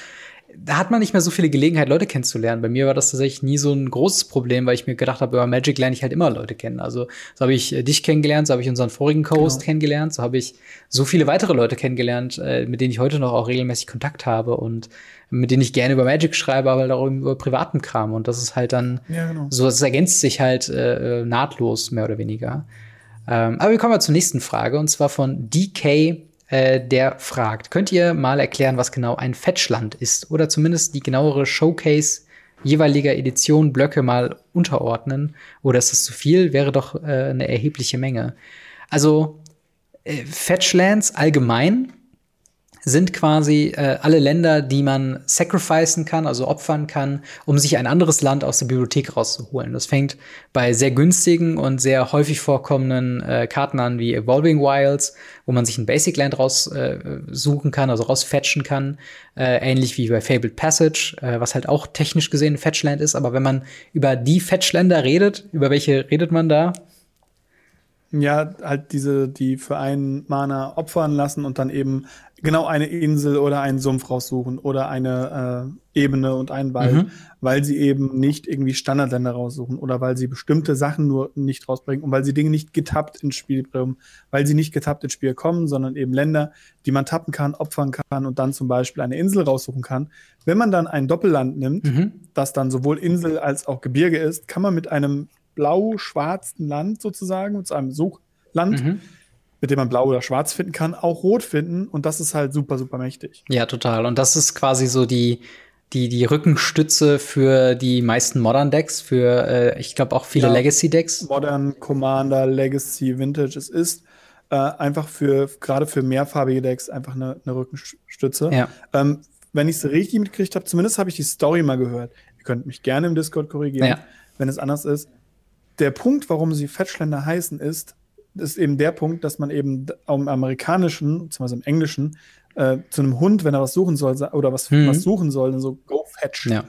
da 0.55 0.77
hat 0.77 0.91
man 0.91 0.99
nicht 0.99 1.13
mehr 1.13 1.21
so 1.21 1.31
viele 1.31 1.49
Gelegenheit, 1.49 1.89
Leute 1.89 2.05
kennenzulernen. 2.05 2.61
Bei 2.61 2.69
mir 2.69 2.87
war 2.87 2.93
das 2.93 3.11
tatsächlich 3.11 3.43
nie 3.43 3.57
so 3.57 3.73
ein 3.73 3.89
großes 3.89 4.25
Problem, 4.25 4.65
weil 4.65 4.75
ich 4.75 4.87
mir 4.87 4.95
gedacht 4.95 5.21
habe, 5.21 5.37
über 5.37 5.47
Magic 5.47 5.77
lerne 5.77 5.95
ich 5.95 6.01
halt 6.01 6.13
immer 6.13 6.29
Leute 6.29 6.55
kennen. 6.55 6.79
Also 6.79 7.07
so 7.35 7.43
habe 7.43 7.53
ich 7.53 7.73
äh, 7.73 7.83
dich 7.83 8.03
kennengelernt, 8.03 8.47
so 8.47 8.53
habe 8.53 8.61
ich 8.61 8.69
unseren 8.69 8.89
vorigen 8.89 9.23
Co-Host 9.23 9.59
genau. 9.59 9.65
kennengelernt, 9.65 10.13
so 10.13 10.23
habe 10.23 10.37
ich 10.37 10.55
so 10.89 11.05
viele 11.05 11.27
weitere 11.27 11.53
Leute 11.53 11.75
kennengelernt, 11.75 12.37
äh, 12.43 12.65
mit 12.65 12.81
denen 12.81 12.91
ich 12.91 12.99
heute 12.99 13.19
noch 13.19 13.33
auch 13.33 13.47
regelmäßig 13.47 13.87
Kontakt 13.87 14.25
habe 14.25 14.57
und 14.57 14.89
mit 15.31 15.49
denen 15.49 15.61
ich 15.61 15.73
gerne 15.73 15.93
über 15.93 16.03
Magic 16.03 16.35
schreibe, 16.35 16.69
aber 16.69 16.81
halt 16.81 16.91
auch 16.91 17.07
über 17.07 17.35
privaten 17.35 17.81
Kram. 17.81 18.13
Und 18.13 18.27
das 18.27 18.37
ist 18.37 18.55
halt 18.55 18.73
dann 18.73 18.99
ja, 19.07 19.29
genau. 19.29 19.47
so, 19.49 19.65
es 19.65 19.81
ergänzt 19.81 20.19
sich 20.19 20.39
halt 20.39 20.69
äh, 20.69 21.23
nahtlos, 21.25 21.89
mehr 21.91 22.03
oder 22.03 22.17
weniger. 22.17 22.65
Ähm, 23.27 23.59
aber 23.59 23.71
wir 23.71 23.77
kommen 23.77 23.93
mal 23.93 24.01
zur 24.01 24.13
nächsten 24.13 24.41
Frage, 24.41 24.77
und 24.77 24.89
zwar 24.89 25.09
von 25.09 25.49
DK 25.49 26.17
äh, 26.51 26.85
der 26.85 27.17
fragt, 27.17 27.71
könnt 27.71 27.93
ihr 27.93 28.13
mal 28.13 28.41
erklären, 28.41 28.75
was 28.75 28.91
genau 28.91 29.15
ein 29.15 29.33
Fetchland 29.33 29.95
ist 29.95 30.31
oder 30.31 30.49
zumindest 30.49 30.93
die 30.93 30.99
genauere 30.99 31.45
Showcase 31.45 32.23
jeweiliger 32.63 33.15
Edition 33.15 33.71
Blöcke 33.71 34.01
mal 34.03 34.35
unterordnen? 34.53 35.35
Oder 35.63 35.79
ist 35.79 35.93
das 35.93 36.03
zu 36.03 36.13
viel? 36.13 36.51
Wäre 36.51 36.73
doch 36.73 36.95
äh, 36.95 37.29
eine 37.29 37.47
erhebliche 37.47 37.97
Menge. 37.97 38.35
Also 38.89 39.39
äh, 40.03 40.25
Fetchlands 40.25 41.15
allgemein 41.15 41.93
sind 42.83 43.13
quasi 43.13 43.73
äh, 43.75 43.97
alle 44.01 44.19
Länder, 44.19 44.61
die 44.61 44.81
man 44.81 45.19
sacrificen 45.25 46.05
kann, 46.05 46.25
also 46.25 46.47
opfern 46.47 46.87
kann, 46.87 47.23
um 47.45 47.59
sich 47.59 47.77
ein 47.77 47.87
anderes 47.87 48.21
Land 48.21 48.43
aus 48.43 48.59
der 48.59 48.65
Bibliothek 48.65 49.15
rauszuholen. 49.15 49.73
Das 49.73 49.85
fängt 49.85 50.17
bei 50.51 50.73
sehr 50.73 50.91
günstigen 50.91 51.57
und 51.57 51.79
sehr 51.79 52.11
häufig 52.11 52.39
vorkommenden 52.39 53.21
äh, 53.21 53.47
Karten 53.47 53.79
an 53.79 53.99
wie 53.99 54.13
Evolving 54.13 54.59
Wilds, 54.59 55.15
wo 55.45 55.51
man 55.51 55.65
sich 55.65 55.77
ein 55.77 55.85
Basic 55.85 56.17
Land 56.17 56.39
raussuchen 56.39 57.69
äh, 57.69 57.71
kann, 57.71 57.89
also 57.89 58.03
rausfetchen 58.03 58.63
kann, 58.63 58.97
äh, 59.35 59.57
ähnlich 59.57 59.97
wie 59.97 60.09
bei 60.09 60.21
Fabled 60.21 60.55
Passage, 60.55 61.15
äh, 61.21 61.39
was 61.39 61.53
halt 61.53 61.69
auch 61.69 61.87
technisch 61.87 62.29
gesehen 62.29 62.55
ein 62.55 62.57
Fetchland 62.57 63.01
ist. 63.01 63.15
Aber 63.15 63.33
wenn 63.33 63.43
man 63.43 63.63
über 63.93 64.15
die 64.15 64.39
Fetchländer 64.39 65.03
redet, 65.03 65.45
über 65.51 65.69
welche 65.69 66.09
redet 66.09 66.31
man 66.31 66.49
da? 66.49 66.73
Ja, 68.11 68.53
halt 68.61 68.91
diese, 68.91 69.29
die 69.29 69.55
für 69.57 69.77
einen 69.77 70.25
Mana 70.27 70.75
opfern 70.77 71.13
lassen 71.13 71.45
und 71.45 71.59
dann 71.59 71.69
eben 71.69 72.07
genau 72.43 72.65
eine 72.65 72.87
Insel 72.87 73.37
oder 73.37 73.61
einen 73.61 73.79
Sumpf 73.79 74.09
raussuchen 74.09 74.59
oder 74.59 74.89
eine 74.89 75.73
äh, 75.93 76.01
Ebene 76.03 76.35
und 76.35 76.51
einen 76.51 76.73
Wald, 76.73 76.93
mhm. 76.93 77.11
weil 77.39 77.63
sie 77.63 77.77
eben 77.77 78.19
nicht 78.19 78.47
irgendwie 78.47 78.73
Standardländer 78.73 79.31
raussuchen 79.31 79.77
oder 79.77 80.01
weil 80.01 80.17
sie 80.17 80.27
bestimmte 80.27 80.75
Sachen 80.75 81.07
nur 81.07 81.31
nicht 81.35 81.67
rausbringen 81.69 82.03
und 82.03 82.11
weil 82.11 82.23
sie 82.23 82.33
Dinge 82.33 82.49
nicht 82.49 82.73
getappt 82.73 83.17
ins 83.23 83.35
Spiel 83.35 83.63
bringen, 83.63 83.97
weil 84.29 84.45
sie 84.47 84.53
nicht 84.53 84.73
getappt 84.73 85.03
ins 85.03 85.13
Spiel 85.13 85.33
kommen, 85.33 85.67
sondern 85.67 85.95
eben 85.95 86.13
Länder, 86.13 86.51
die 86.85 86.91
man 86.91 87.05
tappen 87.05 87.31
kann, 87.31 87.55
opfern 87.55 87.91
kann 87.91 88.25
und 88.25 88.39
dann 88.39 88.53
zum 88.53 88.67
Beispiel 88.67 89.03
eine 89.03 89.17
Insel 89.17 89.43
raussuchen 89.43 89.81
kann. 89.81 90.09
Wenn 90.45 90.57
man 90.57 90.71
dann 90.71 90.87
ein 90.87 91.07
Doppelland 91.07 91.57
nimmt, 91.57 91.83
mhm. 91.85 92.13
das 92.33 92.53
dann 92.53 92.71
sowohl 92.71 92.97
Insel 92.97 93.37
als 93.37 93.67
auch 93.67 93.81
Gebirge 93.81 94.17
ist, 94.17 94.47
kann 94.47 94.63
man 94.63 94.73
mit 94.73 94.91
einem 94.91 95.27
blau-schwarzen 95.55 96.67
Land 96.67 97.01
sozusagen, 97.01 97.57
mit 97.57 97.67
so 97.67 97.75
einem 97.75 97.91
Suchland, 97.91 98.83
mhm 98.83 99.01
mit 99.61 99.69
dem 99.69 99.77
man 99.77 99.89
blau 99.89 100.05
oder 100.05 100.21
schwarz 100.21 100.53
finden 100.53 100.71
kann, 100.71 100.95
auch 100.95 101.23
rot 101.23 101.43
finden. 101.43 101.87
Und 101.87 102.05
das 102.05 102.19
ist 102.19 102.33
halt 102.33 102.51
super, 102.51 102.79
super 102.79 102.97
mächtig. 102.97 103.45
Ja, 103.47 103.67
total. 103.67 104.07
Und 104.07 104.17
das 104.17 104.35
ist 104.35 104.55
quasi 104.55 104.87
so 104.87 105.05
die, 105.05 105.39
die, 105.93 106.09
die 106.09 106.25
Rückenstütze 106.25 107.19
für 107.19 107.75
die 107.75 108.01
meisten 108.01 108.39
Modern 108.39 108.71
Decks, 108.71 109.01
für, 109.01 109.47
äh, 109.47 109.79
ich 109.79 109.95
glaube, 109.95 110.15
auch 110.15 110.25
viele 110.25 110.47
ja, 110.47 110.53
Legacy 110.53 110.89
Decks. 110.89 111.27
Modern, 111.29 111.79
Commander, 111.79 112.47
Legacy, 112.47 113.19
Vintage. 113.19 113.57
Es 113.57 113.69
ist 113.69 114.03
äh, 114.49 114.55
einfach 114.55 115.07
für, 115.07 115.47
gerade 115.59 115.85
für 115.85 116.01
mehrfarbige 116.01 116.63
Decks, 116.63 116.89
einfach 116.89 117.13
eine, 117.13 117.39
eine 117.45 117.55
Rückenstütze. 117.55 118.49
Ja. 118.51 118.67
Ähm, 118.93 119.21
wenn 119.53 119.67
ich 119.67 119.75
es 119.75 119.85
richtig 119.85 120.19
mitgekriegt 120.19 120.55
habe, 120.55 120.65
zumindest 120.65 120.97
habe 120.97 121.09
ich 121.09 121.17
die 121.17 121.23
Story 121.23 121.61
mal 121.61 121.77
gehört. 121.77 122.13
Ihr 122.39 122.45
könnt 122.45 122.65
mich 122.65 122.81
gerne 122.81 123.05
im 123.05 123.13
Discord 123.13 123.49
korrigieren, 123.49 123.87
ja. 123.87 123.99
wenn 124.39 124.49
es 124.49 124.57
anders 124.57 124.85
ist. 124.85 125.07
Der 125.79 125.91
Punkt, 125.91 126.29
warum 126.29 126.53
sie 126.53 126.67
Fetchländer 126.67 127.25
heißen, 127.25 127.59
ist, 127.59 127.95
ist 128.35 128.57
eben 128.57 128.77
der 128.77 128.91
Punkt, 128.91 129.23
dass 129.23 129.39
man 129.39 129.49
eben 129.49 129.87
im 130.07 130.27
amerikanischen, 130.27 131.27
beziehungsweise 131.27 131.55
im 131.55 131.63
englischen, 131.63 132.17
äh, 132.55 132.79
zu 132.89 133.01
einem 133.01 133.19
Hund, 133.19 133.43
wenn 133.43 133.53
er 133.53 133.61
was 133.61 133.73
suchen 133.73 133.97
soll 133.97 134.15
oder 134.31 134.53
was, 134.53 134.71
mhm. 134.71 134.87
was 134.87 135.01
suchen 135.01 135.31
soll, 135.31 135.51
dann 135.51 135.61
so 135.61 135.75
go 135.85 136.05
fetch. 136.19 136.47
Ja. 136.47 136.65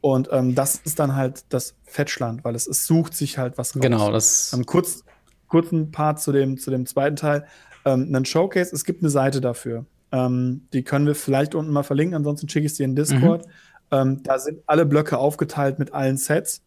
Und 0.00 0.28
ähm, 0.32 0.54
das 0.54 0.76
ist 0.84 0.98
dann 0.98 1.16
halt 1.16 1.46
das 1.48 1.74
Fetchland, 1.84 2.44
weil 2.44 2.54
es, 2.54 2.66
es 2.66 2.86
sucht 2.86 3.14
sich 3.14 3.38
halt 3.38 3.56
was 3.56 3.74
raus. 3.74 3.82
Genau, 3.82 4.12
das. 4.12 4.52
Ähm, 4.52 4.66
kurz, 4.66 5.02
kurzen 5.48 5.90
Part 5.92 6.20
zu 6.20 6.30
dem, 6.30 6.58
zu 6.58 6.70
dem 6.70 6.86
zweiten 6.86 7.16
Teil. 7.16 7.46
Ähm, 7.84 8.14
ein 8.14 8.24
Showcase, 8.24 8.74
es 8.74 8.84
gibt 8.84 9.02
eine 9.02 9.10
Seite 9.10 9.40
dafür. 9.40 9.86
Ähm, 10.12 10.68
die 10.72 10.82
können 10.82 11.06
wir 11.06 11.14
vielleicht 11.14 11.54
unten 11.54 11.72
mal 11.72 11.82
verlinken, 11.82 12.14
ansonsten 12.14 12.48
schicke 12.48 12.66
ich 12.66 12.72
es 12.72 12.78
dir 12.78 12.84
in 12.84 12.94
Discord. 12.94 13.46
Mhm. 13.46 13.52
Ähm, 13.90 14.22
da 14.22 14.38
sind 14.38 14.62
alle 14.66 14.86
Blöcke 14.86 15.18
aufgeteilt 15.18 15.78
mit 15.78 15.92
allen 15.92 16.16
Sets. 16.16 16.62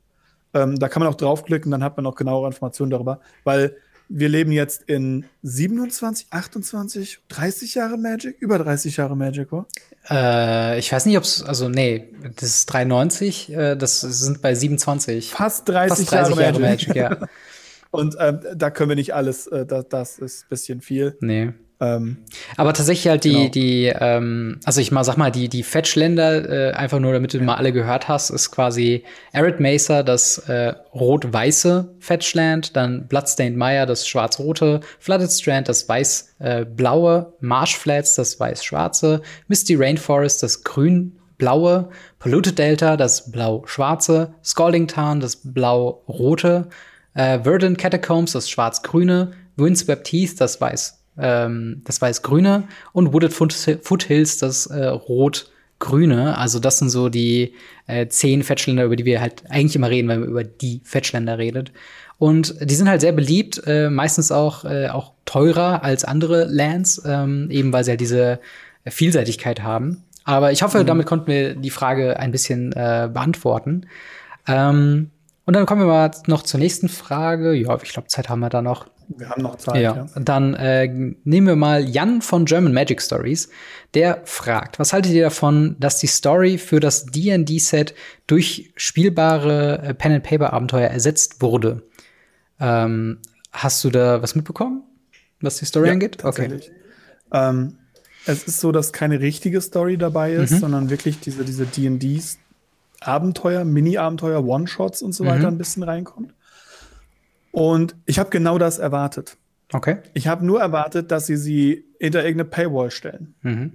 Ähm, 0.54 0.78
da 0.80 0.90
kann 0.90 1.02
man 1.02 1.12
auch 1.12 1.16
draufklicken, 1.16 1.72
dann 1.72 1.84
hat 1.84 1.98
man 1.98 2.06
auch 2.06 2.16
genauere 2.16 2.48
Informationen 2.48 2.92
darüber, 2.92 3.20
weil 3.44 3.76
wir 4.10 4.30
leben 4.30 4.52
jetzt 4.52 4.84
in 4.84 5.26
27, 5.44 6.28
28, 6.30 7.20
30 7.28 7.76
Jahre 7.76 7.98
Magic, 7.98 8.38
über 8.40 8.58
30 8.58 8.98
Jahre 8.98 9.18
Magic, 9.18 9.52
oder? 9.52 9.66
Äh, 10.10 10.80
ich 10.80 10.92
weiß 10.92 11.06
nicht, 11.06 11.18
ob 11.18 11.24
es, 11.24 11.44
also 11.44 11.68
nee, 11.68 12.14
das 12.36 12.50
ist 12.50 12.66
93, 12.68 13.54
äh, 13.54 13.76
das 13.76 14.02
sind 14.02 14.42
bei 14.42 14.56
27. 14.56 15.32
Fast 15.32 15.68
30, 15.68 16.08
Fast 16.08 16.12
30 16.12 16.36
Jahre, 16.36 16.42
Jahre 16.42 16.60
Magic. 16.60 16.88
Magic 16.90 16.96
ja. 16.96 17.28
Und 17.92 18.16
ähm, 18.20 18.40
da 18.56 18.70
können 18.70 18.90
wir 18.90 18.96
nicht 18.96 19.14
alles, 19.14 19.48
äh, 19.48 19.66
das, 19.66 19.88
das 19.90 20.20
ist 20.20 20.44
ein 20.44 20.50
bisschen 20.50 20.82
viel. 20.82 21.18
Nee. 21.22 21.54
Ähm, 21.80 22.18
Aber 22.56 22.74
tatsächlich 22.74 23.08
halt 23.08 23.24
die, 23.24 23.34
genau. 23.34 23.50
die, 23.50 23.86
ähm, 24.00 24.60
also 24.66 24.82
ich 24.82 24.92
mal 24.92 25.04
sag 25.04 25.18
mal, 25.18 25.32
die, 25.32 25.48
die 25.48 25.62
Fetchländer, 25.62 26.72
äh, 26.72 26.74
einfach 26.74 27.00
nur 27.00 27.14
damit 27.14 27.34
du 27.34 27.38
ja. 27.38 27.44
mal 27.44 27.56
alle 27.56 27.72
gehört 27.72 28.08
hast, 28.08 28.32
ist 28.32 28.50
quasi 28.50 29.04
Arid 29.32 29.60
Mesa, 29.60 30.02
das 30.02 30.40
äh, 30.50 30.74
rot-weiße 30.94 31.94
Fetchland, 32.00 32.76
dann 32.76 33.08
Bloodstained 33.08 33.58
Mire, 33.58 33.86
das 33.86 34.08
schwarz-rote, 34.08 34.80
Flooded 35.00 35.32
Strand, 35.32 35.70
das 35.70 35.88
weiß-blaue, 35.88 37.34
Marsh 37.42 37.78
Flats, 37.78 38.16
das 38.16 38.40
weiß-schwarze, 38.40 39.22
Misty 39.48 39.76
Rainforest, 39.76 40.42
das 40.42 40.64
grün-blaue, 40.64 41.90
Polluted 42.18 42.58
Delta, 42.58 42.98
das 42.98 43.32
blau-schwarze, 43.32 44.34
Scalding 44.44 44.88
Tarn, 44.88 45.20
das 45.20 45.36
blau-rote, 45.44 46.70
äh, 47.14 47.40
Verdant 47.44 47.78
Catacombs, 47.78 48.32
das 48.32 48.50
schwarz-grüne, 48.50 49.34
Windswept 49.58 50.12
Heath, 50.12 50.42
das 50.42 50.60
weiß 50.60 50.97
ähm, 51.20 51.82
das 51.86 52.02
weiß-grüne 52.02 52.64
und 52.94 53.14
Wooded 53.14 53.34
Foothills 53.34 54.38
das 54.38 54.68
äh, 54.68 54.86
rot-grüne. 54.86 56.38
Also 56.38 56.60
das 56.60 56.80
sind 56.80 56.90
so 56.90 57.10
die 57.10 57.54
äh, 57.88 58.08
zehn 58.08 58.44
Fetchländer, 58.44 58.86
über 58.86 58.96
die 58.96 59.06
wir 59.06 59.22
halt 59.22 59.44
eigentlich 59.50 59.76
immer 59.76 59.90
reden, 59.90 60.08
wenn 60.10 60.22
man 60.22 60.30
über 60.30 60.44
die 60.44 60.82
Fetchländer 60.84 61.38
redet. 61.38 61.72
Und 62.20 62.56
die 62.62 62.76
sind 62.76 62.90
halt 62.90 63.02
sehr 63.02 63.12
beliebt, 63.12 63.62
äh, 63.68 63.90
meistens 63.90 64.32
auch, 64.32 64.66
äh, 64.66 64.88
auch 64.90 65.14
teurer 65.26 65.84
als 65.84 66.04
andere 66.04 66.46
Lands, 66.46 67.02
ähm, 67.06 67.50
eben 67.52 67.72
weil 67.72 67.84
sie 67.84 67.92
halt 67.92 68.02
diese 68.02 68.40
Vielseitigkeit 68.86 69.62
haben. 69.62 70.04
Aber 70.24 70.52
ich 70.52 70.62
hoffe, 70.64 70.80
mhm. 70.80 70.88
damit 70.88 71.06
konnten 71.06 71.28
wir 71.28 71.56
die 71.56 71.70
Frage 71.70 72.20
ein 72.20 72.32
bisschen 72.32 72.74
äh, 72.74 73.10
beantworten. 73.12 73.86
Ähm, 74.48 75.12
und 75.46 75.56
dann 75.56 75.66
kommen 75.66 75.82
wir 75.82 75.88
mal 75.88 76.12
noch 76.28 76.42
zur 76.42 76.60
nächsten 76.60 76.90
Frage. 76.90 77.54
Ja, 77.54 77.78
ich 77.82 77.94
glaube, 77.94 78.10
Zeit 78.10 78.28
haben 78.28 78.42
wir 78.42 78.50
da 78.50 78.62
noch. 78.62 78.88
Wir 79.10 79.30
haben 79.30 79.42
noch 79.42 79.56
Zeit. 79.56 79.82
Ja. 79.82 79.96
ja. 79.96 80.08
Dann 80.20 80.54
äh, 80.56 80.88
nehmen 81.24 81.48
wir 81.48 81.56
mal 81.56 81.88
Jan 81.88 82.22
von 82.22 82.46
German 82.46 82.74
Magic 82.74 83.02
Stories. 83.02 83.50
Der 83.94 84.22
fragt, 84.26 84.80
was 84.80 84.94
haltet 84.94 85.14
ihr 85.14 85.24
davon, 85.24 85.76
dass 85.80 86.00
die 86.00 86.08
Story 86.08 86.58
für 86.58 86.80
das 86.80 87.06
D&D-Set 87.06 87.96
durch 88.28 88.72
spielbare 88.76 89.82
äh, 89.82 89.94
Pen-and-Paper-Abenteuer 89.94 90.90
ersetzt 90.90 91.42
wurde? 91.42 91.84
Ähm, 92.60 93.20
hast 93.52 93.84
du 93.84 93.90
da 93.90 94.22
was 94.22 94.36
mitbekommen, 94.36 94.84
was 95.42 95.58
die 95.58 95.66
Story 95.66 95.88
ja, 95.88 95.94
angeht? 95.94 96.24
Okay. 96.24 96.60
Ähm, 97.32 97.78
es 98.26 98.44
ist 98.44 98.60
so, 98.60 98.72
dass 98.72 98.92
keine 98.92 99.22
richtige 99.22 99.62
Story 99.62 99.98
dabei 99.98 100.34
ist, 100.34 100.52
mhm. 100.52 100.60
sondern 100.60 100.90
wirklich 100.90 101.20
diese, 101.20 101.46
diese 101.46 101.66
D&Ds 101.66 102.40
Abenteuer, 103.00 103.64
Mini-Abenteuer, 103.64 104.44
One-Shots 104.44 105.02
und 105.02 105.14
so 105.14 105.24
mhm. 105.24 105.28
weiter 105.30 105.48
ein 105.48 105.58
bisschen 105.58 105.84
reinkommt. 105.84 106.34
Und 107.52 107.96
ich 108.06 108.20
habe 108.20 108.30
genau 108.30 108.58
das 108.58 108.78
erwartet. 108.78 109.38
Okay. 109.74 109.98
Ich 110.14 110.28
habe 110.28 110.46
nur 110.46 110.62
erwartet, 110.62 111.12
dass 111.12 111.26
sie 111.26 111.38
sie 111.38 111.86
hinter 112.00 112.24
irgendeine 112.24 112.50
Paywall 112.50 112.92
stellen. 112.92 113.36
Mhm. 113.42 113.74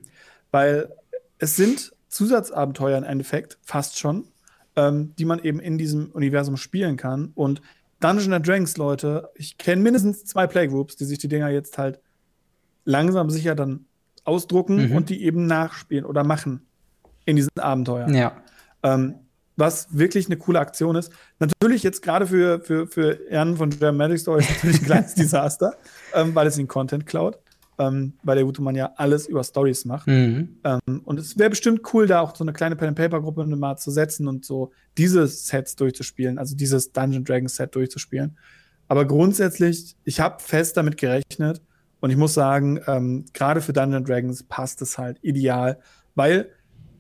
Weil 0.51 0.91
es 1.39 1.57
sind 1.57 1.93
Zusatzabenteuer 2.09 2.99
im 2.99 3.05
Endeffekt, 3.05 3.59
fast 3.63 3.99
schon, 3.99 4.29
ähm, 4.77 5.15
die 5.19 5.25
man 5.25 5.39
eben 5.41 5.61
in 5.61 5.79
diesem 5.79 6.11
Universum 6.11 6.57
spielen 6.57 6.97
kann. 6.97 7.33
Und 7.35 7.61
Dungeon 8.01 8.43
Dragons, 8.43 8.77
Leute, 8.77 9.31
ich 9.35 9.59
kenne 9.59 9.83
mindestens 9.83 10.25
zwei 10.25 10.47
Playgroups, 10.47 10.97
die 10.97 11.05
sich 11.05 11.19
die 11.19 11.29
Dinger 11.29 11.49
jetzt 11.49 11.79
halt 11.79 12.01
langsam 12.85 13.31
sicher 13.31 13.55
dann 13.55 13.87
ausdrucken 14.25 14.89
mhm. 14.89 14.97
und 14.97 15.09
die 15.09 15.23
eben 15.25 15.47
nachspielen 15.47 16.05
oder 16.05 16.25
machen 16.25 16.67
in 17.25 17.37
diesen 17.37 17.51
Abenteuern. 17.59 18.15
Ja. 18.15 18.43
Ähm, 18.83 19.15
was 19.57 19.89
wirklich 19.97 20.27
eine 20.27 20.37
coole 20.37 20.61
Aktion 20.61 20.97
ist. 20.97 21.13
Natürlich 21.39 21.83
jetzt 21.83 22.03
gerade 22.03 22.27
für, 22.27 22.61
für, 22.61 22.87
für 22.87 23.19
Jan 23.31 23.57
von 23.57 23.71
German 23.71 23.97
Magic 23.97 24.19
Story 24.19 24.41
ist 24.43 24.51
natürlich 24.51 24.81
ein 24.81 24.87
kleines 24.87 25.15
Desaster, 25.17 25.75
ähm, 26.15 26.35
weil 26.35 26.47
es 26.47 26.57
den 26.57 26.69
Content 26.69 27.07
klaut. 27.07 27.39
ähm, 27.79 28.15
weil 28.23 28.37
der 28.37 28.45
gute 28.45 28.63
Mann 28.63 28.75
ja 28.75 28.93
alles 28.97 29.27
über 29.27 29.43
Stories 29.45 29.85
macht. 29.85 30.07
Mhm. 30.07 30.57
Ähm, 30.65 31.01
und 31.05 31.19
es 31.19 31.39
wäre 31.39 31.51
bestimmt 31.51 31.81
cool, 31.93 32.07
da 32.07 32.21
auch 32.21 32.37
so 32.37 32.45
eine 32.45 32.53
kleine 32.53 32.77
Pen-and-Paper-Gruppe 32.77 33.47
mal 33.47 33.77
zu 33.77 33.91
setzen 33.91 34.29
und 34.29 34.45
so 34.45 34.73
diese 34.99 35.27
Sets 35.27 35.77
durchzuspielen, 35.77 36.39
also 36.39 36.55
dieses 36.55 36.93
Dungeon 36.93 37.25
Dragon 37.25 37.49
Set 37.49 37.75
durchzuspielen. 37.75 38.37
Aber 38.89 39.07
grundsätzlich, 39.07 39.97
ich 40.05 40.21
habe 40.21 40.43
fest 40.43 40.77
damit 40.77 40.99
gerechnet 40.99 41.63
und 42.01 42.11
ich 42.11 42.17
muss 42.17 42.35
sagen, 42.35 42.81
ähm, 42.87 43.25
gerade 43.33 43.61
für 43.61 43.73
Dungeon 43.73 44.05
Dragons 44.05 44.43
passt 44.43 44.83
es 44.83 44.99
halt 44.99 45.19
ideal, 45.23 45.79
weil 46.15 46.51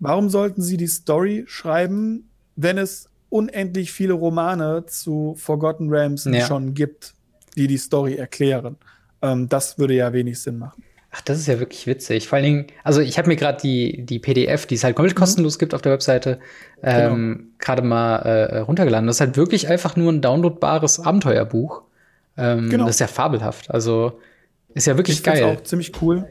warum 0.00 0.30
sollten 0.30 0.62
sie 0.62 0.76
die 0.76 0.86
Story 0.86 1.44
schreiben, 1.46 2.30
wenn 2.56 2.78
es 2.78 3.08
unendlich 3.28 3.92
viele 3.92 4.12
Romane 4.12 4.84
zu 4.86 5.34
Forgotten 5.38 5.88
Realms 5.88 6.24
ja. 6.24 6.46
schon 6.46 6.74
gibt, 6.74 7.14
die 7.56 7.66
die 7.66 7.78
Story 7.78 8.16
erklären? 8.16 8.76
Ähm, 9.22 9.48
das 9.48 9.78
würde 9.78 9.94
ja 9.94 10.12
wenig 10.12 10.40
Sinn 10.40 10.58
machen. 10.58 10.82
Ach, 11.14 11.20
das 11.20 11.38
ist 11.38 11.46
ja 11.46 11.58
wirklich 11.58 11.86
witzig. 11.86 12.26
Vor 12.26 12.36
allen 12.36 12.44
Dingen, 12.44 12.66
also 12.84 13.00
ich 13.00 13.18
habe 13.18 13.28
mir 13.28 13.36
gerade 13.36 13.60
die, 13.60 14.04
die 14.04 14.18
PDF, 14.18 14.64
die 14.64 14.76
es 14.76 14.84
halt 14.84 14.96
komplett 14.96 15.14
mhm. 15.14 15.20
kostenlos 15.20 15.58
gibt 15.58 15.74
auf 15.74 15.82
der 15.82 15.92
Webseite, 15.92 16.40
ähm, 16.82 17.36
genau. 17.36 17.50
gerade 17.58 17.82
mal 17.82 18.16
äh, 18.16 18.58
runtergeladen. 18.60 19.06
Das 19.06 19.16
ist 19.16 19.20
halt 19.20 19.36
wirklich 19.36 19.68
einfach 19.68 19.94
nur 19.94 20.10
ein 20.10 20.22
downloadbares 20.22 21.00
Abenteuerbuch. 21.00 21.82
Ähm, 22.38 22.70
genau. 22.70 22.86
Das 22.86 22.96
ist 22.96 23.00
ja 23.00 23.08
fabelhaft. 23.08 23.70
Also 23.70 24.20
ist 24.74 24.86
ja 24.86 24.96
wirklich 24.96 25.18
ich 25.18 25.22
geil. 25.22 25.44
auch 25.44 25.62
ziemlich 25.62 26.00
cool. 26.00 26.26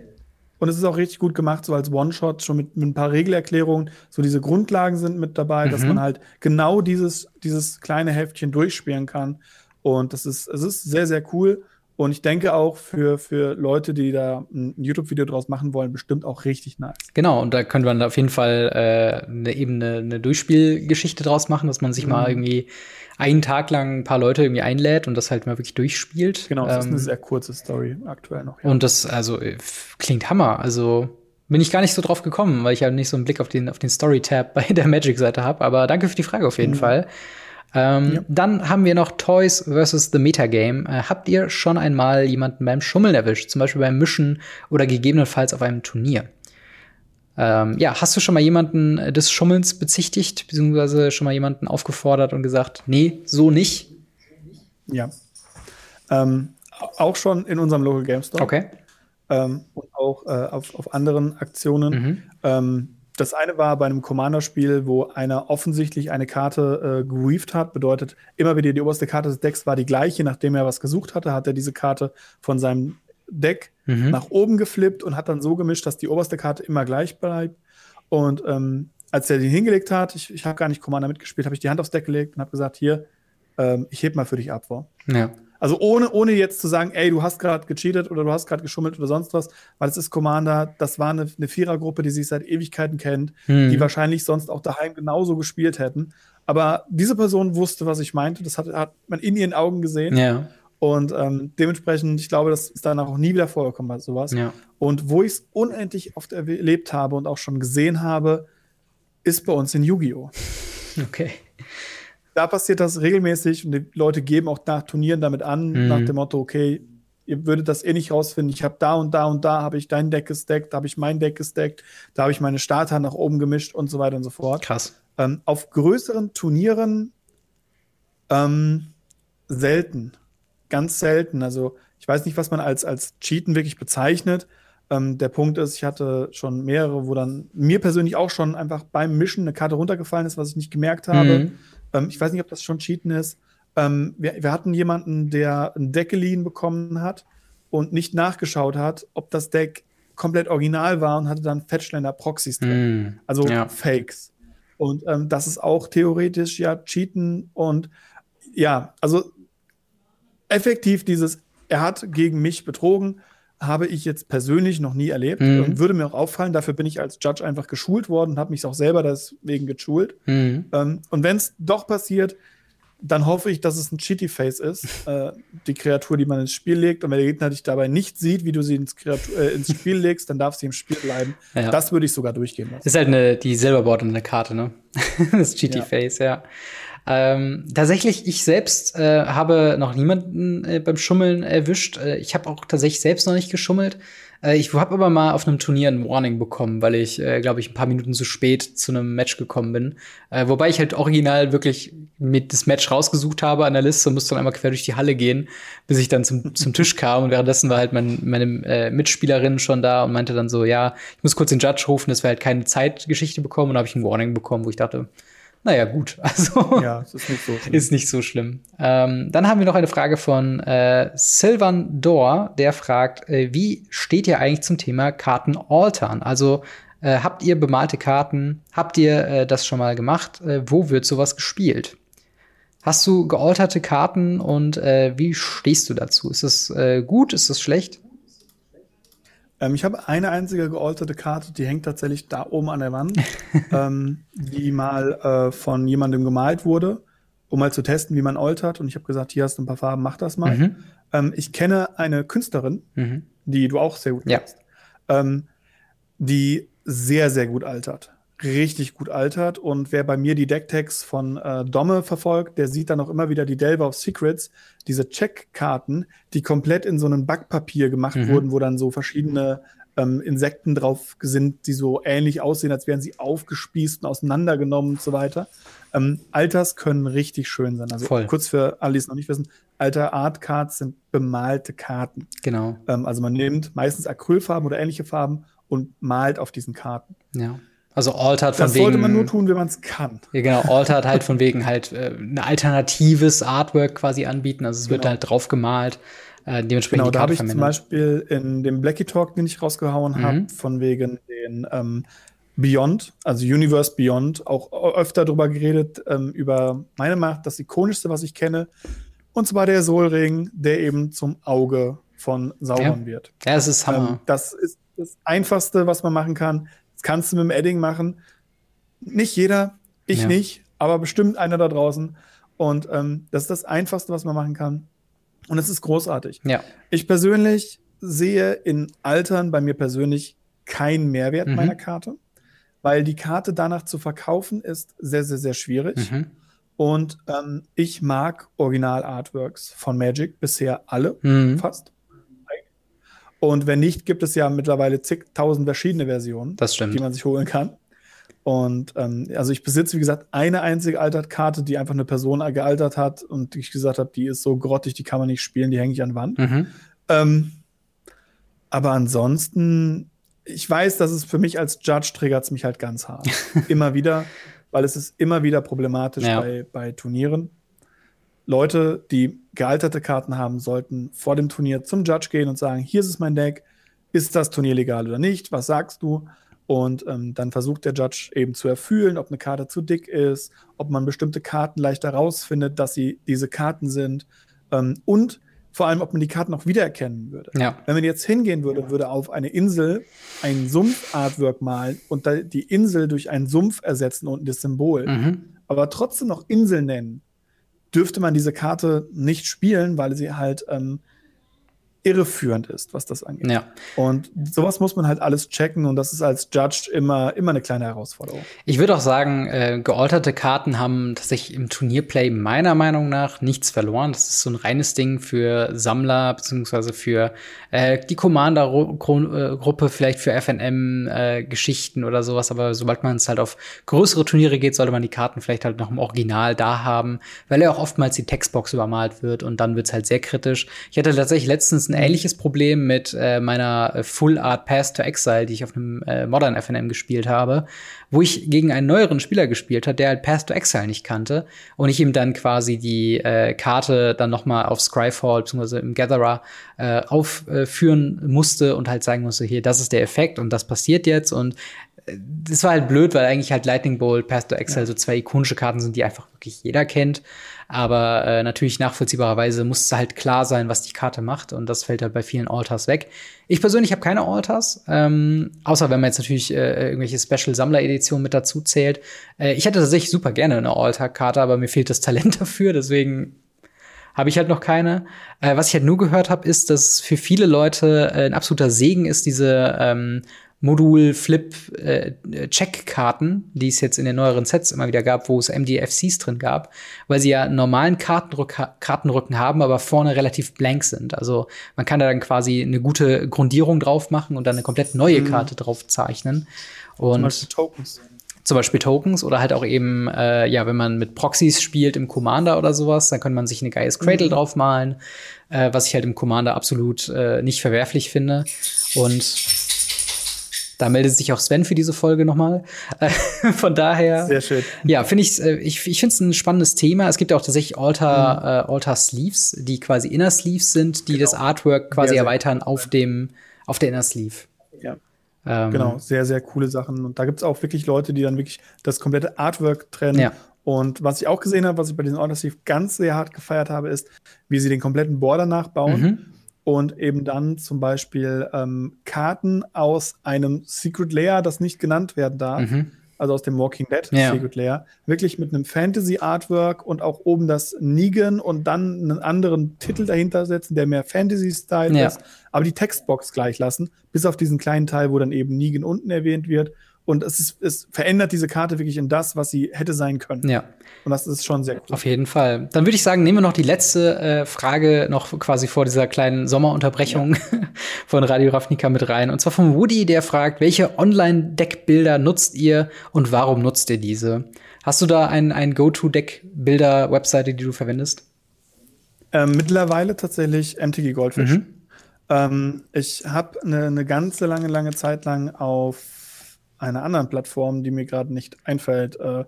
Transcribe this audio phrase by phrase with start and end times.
[0.61, 3.11] Und es ist auch richtig gut gemacht, so als One-Shot, schon mit, mit, ein paar
[3.11, 3.89] Regelerklärungen.
[4.11, 5.71] So diese Grundlagen sind mit dabei, mhm.
[5.71, 9.39] dass man halt genau dieses, dieses kleine Heftchen durchspielen kann.
[9.81, 11.63] Und das ist, es ist sehr, sehr cool.
[12.01, 16.25] Und ich denke auch für, für Leute, die da ein YouTube-Video draus machen wollen, bestimmt
[16.25, 16.95] auch richtig nice.
[17.13, 21.47] Genau, und da könnte man auf jeden Fall äh, eine, eben eine, eine Durchspielgeschichte draus
[21.47, 22.11] machen, dass man sich mhm.
[22.11, 22.65] mal irgendwie
[23.19, 26.49] einen Tag lang ein paar Leute irgendwie einlädt und das halt mal wirklich durchspielt.
[26.49, 28.63] Genau, das ähm, ist eine ähm, sehr kurze Story aktuell noch.
[28.63, 28.71] Ja.
[28.71, 29.59] Und das, also, äh,
[29.99, 30.59] klingt Hammer.
[30.59, 31.07] Also,
[31.49, 33.47] bin ich gar nicht so drauf gekommen, weil ich ja nicht so einen Blick auf
[33.47, 35.63] den, auf den Story-Tab bei der Magic-Seite habe.
[35.63, 36.77] Aber danke für die Frage auf jeden mhm.
[36.77, 37.07] Fall.
[37.73, 38.21] Ähm, ja.
[38.27, 40.83] Dann haben wir noch Toys versus the Metagame.
[40.87, 43.49] Äh, habt ihr schon einmal jemanden beim Schummeln erwischt?
[43.49, 46.25] Zum Beispiel beim Mischen oder gegebenenfalls auf einem Turnier?
[47.37, 52.33] Ähm, ja, hast du schon mal jemanden des Schummelns bezichtigt, beziehungsweise schon mal jemanden aufgefordert
[52.33, 53.89] und gesagt, nee, so nicht?
[54.87, 55.09] Ja.
[56.09, 56.49] Ähm,
[56.97, 58.43] auch schon in unserem Local Game Store.
[58.43, 58.65] Okay.
[59.29, 61.93] Ähm, und auch äh, auf, auf anderen Aktionen.
[61.93, 62.23] Mhm.
[63.21, 67.73] Das eine war bei einem Commander-Spiel, wo einer offensichtlich eine Karte äh, geweaved hat.
[67.73, 70.23] Bedeutet, immer wieder die oberste Karte des Decks war die gleiche.
[70.23, 72.97] Nachdem er was gesucht hatte, hat er diese Karte von seinem
[73.29, 74.09] Deck mhm.
[74.09, 77.55] nach oben geflippt und hat dann so gemischt, dass die oberste Karte immer gleich bleibt.
[78.09, 81.55] Und ähm, als er den hingelegt hat, ich, ich habe gar nicht Commander mitgespielt, habe
[81.55, 83.05] ich die Hand aufs Deck gelegt und habe gesagt, hier,
[83.57, 84.87] ähm, ich heb mal für dich ab, vor.
[85.07, 85.31] Ja.
[85.61, 88.63] Also ohne, ohne jetzt zu sagen, ey, du hast gerade gecheatet oder du hast gerade
[88.63, 89.47] geschummelt oder sonst was,
[89.77, 93.69] weil es ist Commander, das war eine, eine Vierergruppe, die sich seit Ewigkeiten kennt, mhm.
[93.69, 96.13] die wahrscheinlich sonst auch daheim genauso gespielt hätten.
[96.47, 100.17] Aber diese Person wusste, was ich meinte, das hat, hat man in ihren Augen gesehen.
[100.17, 100.49] Ja.
[100.79, 104.31] Und ähm, dementsprechend, ich glaube, das ist danach auch nie wieder vorgekommen bei sowas.
[104.31, 104.51] Ja.
[104.79, 108.47] Und wo ich es unendlich oft erlebt habe und auch schon gesehen habe,
[109.23, 110.31] ist bei uns in Yu-Gi-Oh!
[111.01, 111.31] Okay.
[112.33, 115.87] Da passiert das regelmäßig und die Leute geben auch nach Turnieren damit an, mhm.
[115.87, 116.81] nach dem Motto, okay,
[117.25, 118.53] ihr würdet das eh nicht rausfinden.
[118.53, 120.97] Ich habe da und da und da habe ich dein Deck gesteckt, da habe ich
[120.97, 124.23] mein Deck gesteckt, da habe ich meine Starter nach oben gemischt und so weiter und
[124.23, 124.61] so fort.
[124.61, 125.01] Krass.
[125.17, 127.11] Ähm, auf größeren Turnieren
[128.29, 128.87] ähm,
[129.47, 130.13] selten
[130.71, 131.43] ganz selten.
[131.43, 134.47] Also ich weiß nicht, was man als, als Cheaten wirklich bezeichnet.
[134.89, 138.83] Ähm, der Punkt ist, ich hatte schon mehrere, wo dann mir persönlich auch schon einfach
[138.83, 141.39] beim Mischen eine Karte runtergefallen ist, was ich nicht gemerkt habe.
[141.39, 141.59] Mhm.
[141.93, 143.37] Ähm, ich weiß nicht, ob das schon Cheaten ist.
[143.75, 147.25] Ähm, wir, wir, hatten jemanden, der ein Deck geliehen bekommen hat
[147.69, 149.83] und nicht nachgeschaut hat, ob das Deck
[150.15, 153.03] komplett original war und hatte dann Fetchländer Proxys drin.
[153.03, 153.19] Mhm.
[153.27, 153.67] Also ja.
[153.69, 154.33] Fakes.
[154.77, 157.89] Und ähm, das ist auch theoretisch ja Cheaten und
[158.53, 159.31] ja, also
[160.49, 163.21] effektiv dieses, er hat gegen mich betrogen,
[163.61, 165.63] habe ich jetzt persönlich noch nie erlebt mhm.
[165.63, 166.51] und würde mir auch auffallen.
[166.51, 170.15] Dafür bin ich als Judge einfach geschult worden und habe mich auch selber deswegen geschult.
[170.25, 170.65] Mhm.
[170.73, 172.35] Ähm, und wenn es doch passiert,
[173.03, 175.31] dann hoffe ich, dass es ein Cheaty Face ist, äh,
[175.67, 177.03] die Kreatur, die man ins Spiel legt.
[177.03, 179.71] Und wenn der Gegner dich dabei nicht sieht, wie du sie ins, Kreatur, äh, ins
[179.71, 181.35] Spiel legst, dann darf sie im Spiel bleiben.
[181.53, 181.69] Ja.
[181.69, 182.87] Das würde ich sogar durchgehen lassen.
[182.87, 184.71] Ist halt eine, die Silberboard eine Karte, ne?
[185.31, 186.25] das Cheaty Face, ja.
[186.25, 186.43] ja.
[187.07, 191.97] Ähm, tatsächlich, ich selbst äh, habe noch niemanden äh, beim Schummeln erwischt.
[191.97, 193.97] Äh, ich habe auch tatsächlich selbst noch nicht geschummelt.
[194.43, 197.59] Äh, ich habe aber mal auf einem Turnier ein Warning bekommen, weil ich, äh, glaube
[197.59, 199.95] ich, ein paar Minuten zu spät zu einem Match gekommen bin.
[200.29, 204.15] Äh, wobei ich halt original wirklich mit das Match rausgesucht habe an der Liste und
[204.15, 205.49] musste dann einmal quer durch die Halle gehen,
[205.87, 207.23] bis ich dann zum, zum Tisch kam.
[207.23, 210.95] Und währenddessen war halt mein, meine äh, Mitspielerin schon da und meinte dann so, ja,
[211.17, 213.71] ich muss kurz den Judge rufen, dass wir halt keine Zeitgeschichte bekommen.
[213.71, 215.07] Und habe ich ein Warning bekommen, wo ich dachte,
[215.63, 216.17] naja, gut.
[216.21, 217.73] Also ja, es ist nicht so schlimm.
[217.73, 218.59] Ist nicht so schlimm.
[218.79, 223.85] Ähm, dann haben wir noch eine Frage von äh, Silvan Dor, der fragt, äh, wie
[223.89, 226.23] steht ihr eigentlich zum Thema Karten altern?
[226.23, 226.63] Also
[227.01, 228.61] äh, habt ihr bemalte Karten?
[228.73, 230.41] Habt ihr äh, das schon mal gemacht?
[230.41, 231.97] Äh, wo wird sowas gespielt?
[232.83, 236.31] Hast du gealterte Karten und äh, wie stehst du dazu?
[236.31, 236.73] Ist das
[237.05, 237.31] gut?
[237.31, 238.00] Ist das schlecht?
[239.61, 243.17] Ähm, ich habe eine einzige gealterte Karte, die hängt tatsächlich da oben an der Wand,
[243.71, 247.03] ähm, die mal äh, von jemandem gemalt wurde,
[247.47, 248.81] um mal zu testen, wie man altert.
[248.81, 250.57] Und ich habe gesagt, hier hast du ein paar Farben, mach das mal.
[250.57, 250.75] Mhm.
[251.13, 253.27] Ähm, ich kenne eine Künstlerin, mhm.
[253.45, 254.57] die du auch sehr gut kennst,
[255.07, 255.19] ja.
[255.19, 255.47] ähm,
[256.17, 258.11] die sehr, sehr gut altert.
[258.43, 259.57] Richtig gut altert.
[259.57, 263.29] Und wer bei mir die Decktags von äh, Domme verfolgt, der sieht dann auch immer
[263.29, 264.51] wieder die Delver of Secrets,
[264.87, 268.29] diese Checkkarten, die komplett in so einem Backpapier gemacht mhm.
[268.29, 269.61] wurden, wo dann so verschiedene
[269.97, 275.01] ähm, Insekten drauf sind, die so ähnlich aussehen, als wären sie aufgespießt und auseinandergenommen und
[275.01, 275.47] so weiter.
[275.93, 277.91] Ähm, Alters können richtig schön sein.
[277.91, 278.25] Also Voll.
[278.25, 282.27] kurz für alle, die es noch nicht wissen, Alter Art Cards sind bemalte Karten.
[282.43, 282.77] Genau.
[282.87, 287.15] Ähm, also man nimmt meistens Acrylfarben oder ähnliche Farben und malt auf diesen Karten.
[287.33, 287.59] Ja.
[287.93, 288.85] Also Altered von das wegen.
[288.85, 290.21] Das sollte man nur tun, wenn man es kann.
[290.31, 290.61] Ja, genau.
[290.61, 294.65] Altered halt von wegen halt äh, ein alternatives Artwork quasi anbieten.
[294.65, 294.97] Also es genau.
[294.97, 295.99] wird halt drauf gemalt.
[296.45, 300.13] Äh, dementsprechend genau, da habe ich zum Beispiel in dem Blackie Talk, den ich rausgehauen
[300.13, 300.23] mhm.
[300.23, 302.05] habe, von wegen den ähm,
[302.55, 308.23] Beyond, also Universe Beyond, auch öfter darüber geredet, ähm, über meine Macht, das ikonischste, was
[308.23, 308.67] ich kenne.
[309.33, 313.05] Und zwar der Solring, der eben zum Auge von Sauron ja.
[313.05, 313.31] wird.
[313.45, 314.09] Ja, es ist Hammer.
[314.09, 316.67] Ähm, das ist das Einfachste, was man machen kann.
[317.01, 318.19] Das kannst du mit dem Edding machen.
[318.99, 320.27] Nicht jeder, ich ja.
[320.27, 322.15] nicht, aber bestimmt einer da draußen.
[322.57, 324.87] Und ähm, das ist das Einfachste, was man machen kann.
[325.47, 326.41] Und es ist großartig.
[326.43, 326.63] Ja.
[326.91, 331.55] Ich persönlich sehe in Altern bei mir persönlich keinen Mehrwert mhm.
[331.55, 332.17] meiner Karte,
[332.83, 336.11] weil die Karte danach zu verkaufen ist sehr, sehr, sehr schwierig.
[336.11, 336.27] Mhm.
[336.77, 341.57] Und ähm, ich mag Original-Artworks von Magic bisher alle, mhm.
[341.57, 341.91] fast.
[343.41, 347.71] Und wenn nicht, gibt es ja mittlerweile zigtausend verschiedene Versionen, die man sich holen kann.
[348.43, 352.97] Und ähm, also ich besitze, wie gesagt, eine einzige Altert-Karte, die einfach eine Person gealtert
[352.97, 355.79] hat und ich gesagt habe, die ist so grottig, die kann man nicht spielen, die
[355.79, 356.37] hänge ich an Wand.
[356.37, 356.67] Mhm.
[357.09, 357.51] Ähm,
[358.69, 360.11] aber ansonsten,
[360.45, 363.27] ich weiß, dass es für mich als Judge triggert es mich halt ganz hart.
[363.69, 364.25] immer wieder,
[364.69, 366.41] weil es ist immer wieder problematisch ja.
[366.41, 367.49] bei, bei Turnieren.
[368.45, 373.01] Leute, die gealterte Karten haben, sollten vor dem Turnier zum Judge gehen und sagen, hier
[373.01, 373.63] ist es mein Deck,
[374.11, 376.27] ist das Turnier legal oder nicht, was sagst du?
[376.67, 380.51] Und ähm, dann versucht der Judge eben zu erfüllen, ob eine Karte zu dick ist,
[380.77, 384.25] ob man bestimmte Karten leichter rausfindet, dass sie diese Karten sind.
[384.71, 385.41] Ähm, und
[385.73, 387.51] vor allem, ob man die Karten auch wiedererkennen würde.
[387.57, 387.77] Ja.
[387.85, 390.05] Wenn man jetzt hingehen würde, würde auf eine Insel
[390.41, 395.43] ein Sumpf-Artwork malen und die Insel durch einen Sumpf ersetzen und das Symbol, mhm.
[395.67, 397.21] aber trotzdem noch Insel nennen,
[397.93, 400.99] dürfte man diese Karte nicht spielen, weil sie halt ähm,
[402.03, 403.49] irreführend ist, was das angeht.
[403.51, 403.65] Ja.
[403.95, 407.61] Und sowas muss man halt alles checken und das ist als Judge immer, immer eine
[407.61, 408.41] kleine Herausforderung.
[408.65, 413.69] Ich würde auch sagen, äh, gealterte Karten haben tatsächlich im Turnierplay meiner Meinung nach nichts
[413.69, 414.13] verloren.
[414.13, 417.33] Das ist so ein reines Ding für Sammler beziehungsweise für
[417.69, 422.49] äh, die Commander-Gruppe, vielleicht für FNM-Geschichten äh, oder sowas.
[422.49, 425.77] Aber sobald man es halt auf größere Turniere geht, sollte man die Karten vielleicht halt
[425.77, 429.75] noch im Original da haben, weil ja auch oftmals die Textbox übermalt wird und dann
[429.75, 430.65] wird's halt sehr kritisch.
[430.89, 435.03] Ich hatte tatsächlich letztens ein ähnliches Problem mit äh, meiner äh, Full Art Pass to
[435.03, 437.65] Exile, die ich auf einem äh, Modern FNM gespielt habe,
[438.09, 441.45] wo ich gegen einen neueren Spieler gespielt hat, der halt Path to Exile nicht kannte
[441.77, 445.79] und ich ihm dann quasi die äh, Karte dann noch mal auf Scryfall bzw.
[445.79, 446.41] im Gatherer
[446.77, 451.07] äh, aufführen musste und halt sagen musste, hier, das ist der Effekt und das passiert
[451.07, 451.55] jetzt und
[452.05, 454.85] äh, das war halt blöd, weil eigentlich halt Lightning Bolt, Path to Exile ja.
[454.87, 457.21] so zwei ikonische Karten sind, die einfach wirklich jeder kennt.
[457.73, 461.53] Aber äh, natürlich nachvollziehbarerweise muss halt klar sein, was die Karte macht.
[461.53, 463.07] Und das fällt halt bei vielen Altars weg.
[463.47, 468.33] Ich persönlich habe keine Altars, ähm, außer wenn man jetzt natürlich äh, irgendwelche Special-Sammler-Editionen mit
[468.33, 468.99] dazu zählt.
[469.39, 472.73] Äh, ich hätte tatsächlich super gerne eine Altar-Karte, aber mir fehlt das Talent dafür.
[472.73, 473.37] Deswegen
[474.15, 475.05] habe ich halt noch keine.
[475.39, 478.69] Äh, was ich halt nur gehört habe, ist, dass für viele Leute äh, ein absoluter
[478.69, 480.23] Segen ist, diese ähm,
[480.61, 486.19] Modul-Flip-Check-Karten, äh, die es jetzt in den neueren Sets immer wieder gab, wo es MDFCs
[486.19, 486.71] drin gab,
[487.07, 491.17] weil sie ja normalen Kartenrück Kartenrücken haben, aber vorne relativ blank sind.
[491.17, 494.93] Also man kann da dann quasi eine gute Grundierung drauf machen und dann eine komplett
[494.93, 495.31] neue mhm.
[495.31, 496.47] Karte drauf zeichnen.
[496.97, 498.01] Und zum Beispiel Tokens.
[498.43, 502.07] Zum Beispiel Tokens oder halt auch eben, äh, ja, wenn man mit Proxys spielt im
[502.07, 504.31] Commander oder sowas, dann kann man sich eine Gaius Cradle mhm.
[504.31, 504.95] draufmalen,
[505.49, 508.43] äh, was ich halt im Commander absolut äh, nicht verwerflich finde.
[508.95, 509.21] Und
[510.81, 512.63] da meldet sich auch Sven für diese Folge nochmal.
[513.55, 514.25] Von daher.
[514.25, 514.63] Sehr schön.
[514.83, 517.07] Ja, finde ich, äh, ich, ich finde es ein spannendes Thema.
[517.07, 518.69] Es gibt ja auch tatsächlich Alter, mhm.
[518.69, 521.23] äh, Alter Sleeves, die quasi Inner Sleeves sind, die genau.
[521.23, 523.29] das Artwork quasi sehr, erweitern auf dem,
[523.67, 524.35] auf der Inner Sleeve.
[524.81, 524.97] Ja.
[525.45, 527.05] Ähm, genau, sehr, sehr coole Sachen.
[527.05, 530.19] Und da gibt es auch wirklich Leute, die dann wirklich das komplette Artwork trennen.
[530.19, 530.31] Ja.
[530.63, 533.33] Und was ich auch gesehen habe, was ich bei diesen Alter Sleeve ganz sehr hart
[533.33, 534.07] gefeiert habe, ist,
[534.49, 536.01] wie sie den kompletten Border nachbauen.
[536.01, 536.30] Mhm
[536.63, 542.37] und eben dann zum Beispiel ähm, Karten aus einem Secret Layer, das nicht genannt werden
[542.37, 542.91] darf, mhm.
[543.17, 544.31] also aus dem Walking Dead ja.
[544.31, 549.79] Secret Lair, wirklich mit einem Fantasy-Artwork und auch oben das Negan und dann einen anderen
[549.79, 552.07] Titel dahinter setzen, der mehr Fantasy-Style Ja.
[552.07, 552.19] ist,
[552.51, 556.11] aber die Textbox gleich lassen, bis auf diesen kleinen Teil, wo dann eben Negan unten
[556.11, 556.71] erwähnt wird.
[557.11, 560.47] Und es, ist, es verändert diese Karte wirklich in das, was sie hätte sein können.
[560.47, 560.63] Ja.
[561.03, 561.81] Und das ist schon sehr cool.
[561.89, 562.69] Auf jeden Fall.
[562.71, 566.07] Dann würde ich sagen, nehmen wir noch die letzte äh, Frage noch quasi vor dieser
[566.07, 567.35] kleinen Sommerunterbrechung
[568.07, 569.29] von Radio Ravnica mit rein.
[569.29, 574.45] Und zwar von Woody, der fragt, welche Online-Deckbilder nutzt ihr und warum nutzt ihr diese?
[574.85, 578.23] Hast du da ein, ein Go-To-Deckbilder-Webseite, die du verwendest?
[579.33, 581.51] Ähm, mittlerweile tatsächlich MTG Goldfish.
[581.51, 581.65] Mhm.
[582.29, 586.20] Ähm, ich habe eine ne ganze lange, lange Zeit lang auf
[586.81, 589.45] einer anderen Plattform, die mir gerade nicht einfällt, äh,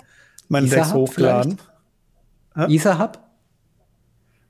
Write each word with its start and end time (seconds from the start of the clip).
meine 0.47 0.67
Decks 0.67 0.93
hochgeladen. 0.93 1.57
Hä? 2.55 2.73
Etherhub? 2.75 3.19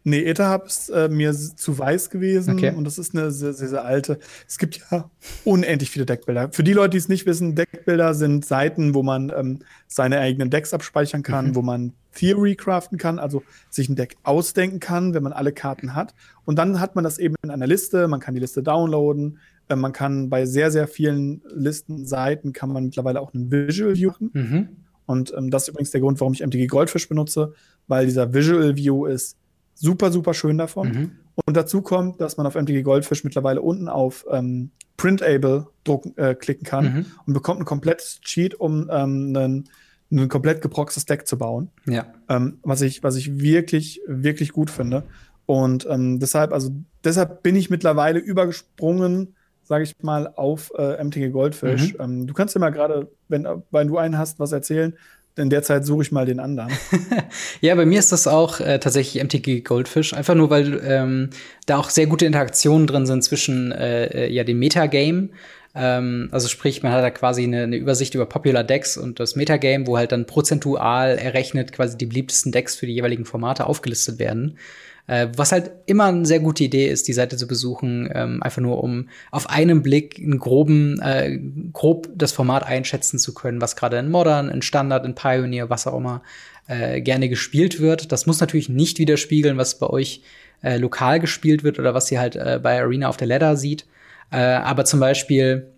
Nee, 0.06 0.22
Etherhub 0.26 0.66
ist 0.66 0.90
äh, 0.90 1.08
mir 1.08 1.34
zu 1.34 1.80
weiß 1.80 2.10
gewesen 2.10 2.56
Okay. 2.56 2.74
und 2.76 2.84
das 2.84 2.98
ist 2.98 3.16
eine 3.16 3.32
sehr, 3.32 3.54
sehr, 3.54 3.70
sehr 3.70 3.86
alte. 3.86 4.20
Es 4.46 4.58
gibt 4.58 4.82
ja 4.92 5.10
unendlich 5.46 5.90
viele 5.92 6.06
Deckbilder. 6.06 6.50
Für 6.52 6.64
die 6.66 6.74
Leute, 6.74 6.90
die 6.90 6.98
es 6.98 7.08
nicht 7.08 7.26
wissen, 7.26 7.56
Deckbilder 7.56 8.14
sind 8.14 8.44
Seiten, 8.46 8.94
wo 8.96 9.02
man 9.02 9.32
ähm, 9.34 9.60
seine 9.88 10.20
eigenen 10.20 10.50
Decks 10.50 10.74
abspeichern 10.74 11.24
kann, 11.24 11.48
Mhm. 11.48 11.56
wo 11.56 11.62
man 11.62 11.94
Theory 12.16 12.56
craften 12.58 12.98
kann, 12.98 13.18
also 13.18 13.44
sich 13.70 13.88
ein 13.88 13.96
Deck 13.96 14.18
ausdenken 14.24 14.82
kann, 14.82 15.14
wenn 15.14 15.24
man 15.24 15.32
alle 15.32 15.54
Karten 15.54 15.96
hat. 15.96 16.14
Und 16.44 16.58
dann 16.60 16.82
hat 16.82 16.96
man 16.96 17.06
das 17.06 17.18
eben 17.18 17.36
in 17.42 17.50
einer 17.50 17.66
Liste, 17.66 18.10
man 18.10 18.20
kann 18.20 18.34
die 18.34 18.42
Liste 18.42 18.62
downloaden, 18.62 19.40
äh, 19.70 19.76
man 19.76 19.94
kann 19.94 20.30
bei 20.30 20.46
sehr, 20.46 20.72
sehr 20.72 20.88
vielen 20.88 21.42
Listen, 21.54 22.06
Seiten, 22.06 22.54
kann 22.54 22.72
man 22.72 22.86
mittlerweile 22.86 23.22
auch 23.22 23.34
einen 23.34 23.52
Visual 23.52 23.96
View 23.96 24.12
machen. 24.12 24.32
Mhm. 24.34 24.68
Und 25.06 25.34
ähm, 25.38 25.50
das 25.50 25.64
ist 25.64 25.70
übrigens 25.70 25.92
der 25.92 26.02
Grund, 26.02 26.20
warum 26.20 26.34
ich 26.34 26.46
MTG 26.46 26.68
Goldfish 26.68 27.10
benutze, 27.10 27.54
weil 27.88 28.06
dieser 28.06 28.34
Visual 28.34 28.76
View 28.76 29.06
ist 29.06 29.38
super, 29.76 30.12
super 30.12 30.34
schön 30.34 30.58
davon. 30.58 30.88
Mhm. 30.88 31.12
Und 31.46 31.58
dazu 31.58 31.82
kommt, 31.82 32.22
dass 32.22 32.38
man 32.38 32.46
auf 32.46 32.56
MTG 32.56 32.84
Goldfish 32.84 33.24
mittlerweile 33.24 33.62
unten 33.62 33.90
auf 33.90 34.26
ähm, 34.30 34.72
Printable 34.98 35.68
drucken, 35.84 36.16
äh, 36.18 36.36
klicken 36.36 36.64
kann 36.64 36.86
Mhm. 36.86 37.06
und 37.26 37.34
bekommt 37.34 37.60
ein 37.60 37.66
komplettes 37.66 38.22
Cheat, 38.22 38.56
um 38.56 38.90
ähm, 38.92 39.36
ein, 39.36 39.70
ein 40.12 40.30
komplett 40.30 40.62
geproxtes 40.62 41.06
Deck 41.06 41.28
zu 41.28 41.38
bauen. 41.38 41.70
Ja. 41.88 42.06
Ähm, 42.30 42.60
was, 42.62 42.82
ich, 42.82 43.02
was 43.04 43.16
ich 43.16 43.40
wirklich, 43.40 44.02
wirklich 44.08 44.52
gut 44.54 44.70
finde. 44.70 45.04
Und 45.46 45.88
ähm, 45.90 46.20
deshalb, 46.20 46.54
also 46.54 46.72
deshalb 47.04 47.44
bin 47.44 47.56
ich 47.56 47.70
mittlerweile 47.70 48.20
übergesprungen, 48.20 49.36
sage 49.64 49.84
ich 49.84 49.94
mal, 50.02 50.32
auf 50.36 50.72
äh, 50.78 51.04
MTG 51.04 51.30
Goldfish. 51.30 51.94
Mhm. 51.94 52.00
Ähm, 52.00 52.28
du 52.28 52.34
kannst 52.34 52.56
dir 52.56 52.60
mal 52.60 52.72
gerade, 52.72 53.08
wenn, 53.28 53.48
wenn 53.72 53.88
du 53.88 53.98
einen 53.98 54.18
hast, 54.18 54.40
was 54.40 54.52
erzählen. 54.52 54.96
In 55.36 55.50
der 55.50 55.64
Zeit 55.64 55.84
suche 55.84 56.04
ich 56.04 56.12
mal 56.12 56.26
den 56.26 56.40
anderen. 56.40 56.72
Ja, 57.62 57.74
bei 57.74 57.86
mir 57.86 57.98
ist 57.98 58.12
das 58.12 58.28
auch 58.28 58.60
äh, 58.60 58.78
tatsächlich 58.78 59.24
MTG 59.24 59.62
Goldfish, 59.62 60.14
einfach 60.14 60.36
nur 60.36 60.50
weil 60.50 60.82
ähm, 60.86 61.30
da 61.66 61.78
auch 61.78 61.90
sehr 61.90 62.06
gute 62.06 62.26
Interaktionen 62.26 62.86
drin 62.86 63.06
sind 63.06 63.24
zwischen 63.24 63.72
äh, 63.72 64.06
äh, 64.06 64.32
ja 64.32 64.44
dem 64.44 64.60
Metagame. 64.60 65.30
Ähm, 65.76 66.30
also 66.32 66.48
sprich, 66.48 66.84
man 66.84 66.92
hat 66.92 67.04
da 67.04 67.10
quasi 67.10 67.44
eine, 67.44 67.64
eine 67.64 67.78
Übersicht 67.78 68.14
über 68.14 68.28
Popular 68.28 68.64
Decks 68.64 68.98
und 68.98 69.20
das 69.20 69.36
Metagame, 69.36 69.88
wo 69.88 69.98
halt 69.98 70.12
dann 70.12 70.28
prozentual 70.28 71.18
errechnet 71.18 71.72
quasi 71.72 71.98
die 71.98 72.06
beliebtesten 72.06 72.52
Decks 72.52 72.76
für 72.76 72.86
die 72.86 72.94
jeweiligen 72.94 73.26
Formate 73.26 73.66
aufgelistet 73.66 74.20
werden. 74.20 74.58
Äh, 75.06 75.28
was 75.36 75.52
halt 75.52 75.72
immer 75.86 76.06
eine 76.06 76.26
sehr 76.26 76.40
gute 76.40 76.64
Idee 76.64 76.88
ist, 76.88 77.08
die 77.08 77.14
Seite 77.14 77.36
zu 77.36 77.46
besuchen, 77.46 78.10
ähm, 78.14 78.42
einfach 78.42 78.62
nur 78.62 78.82
um 78.82 79.10
auf 79.32 79.50
einen 79.50 79.84
Blick 79.84 80.18
einen 80.18 80.40
groben, 80.40 81.00
äh, 81.02 81.40
grob 81.74 82.08
das 82.16 82.32
Format 82.32 82.66
einschätzen 82.66 83.20
zu 83.20 83.34
können, 83.34 83.60
was 83.60 83.76
gerade 83.76 83.98
in 83.98 84.10
Modern, 84.10 84.50
in 84.50 84.62
Standard, 84.62 85.06
in 85.06 85.14
Pioneer, 85.14 85.70
was 85.70 85.88
auch 85.88 85.98
immer 85.98 86.24
äh, 86.68 87.02
gerne 87.02 87.28
gespielt 87.28 87.82
wird. 87.82 88.14
Das 88.14 88.26
muss 88.26 88.40
natürlich 88.40 88.70
nicht 88.70 88.98
widerspiegeln, 88.98 89.58
was 89.58 89.78
bei 89.78 89.88
euch 89.88 90.22
äh, 90.64 90.78
lokal 90.78 91.20
gespielt 91.20 91.66
wird 91.66 91.80
oder 91.80 91.94
was 91.94 92.10
ihr 92.10 92.22
halt 92.22 92.38
äh, 92.38 92.60
bei 92.64 92.82
Arena 92.82 93.10
auf 93.10 93.18
der 93.18 93.28
Ladder 93.28 93.58
sieht. 93.58 93.86
Äh, 94.32 94.38
aber 94.38 94.86
zum 94.86 95.02
Beispiel 95.02 95.73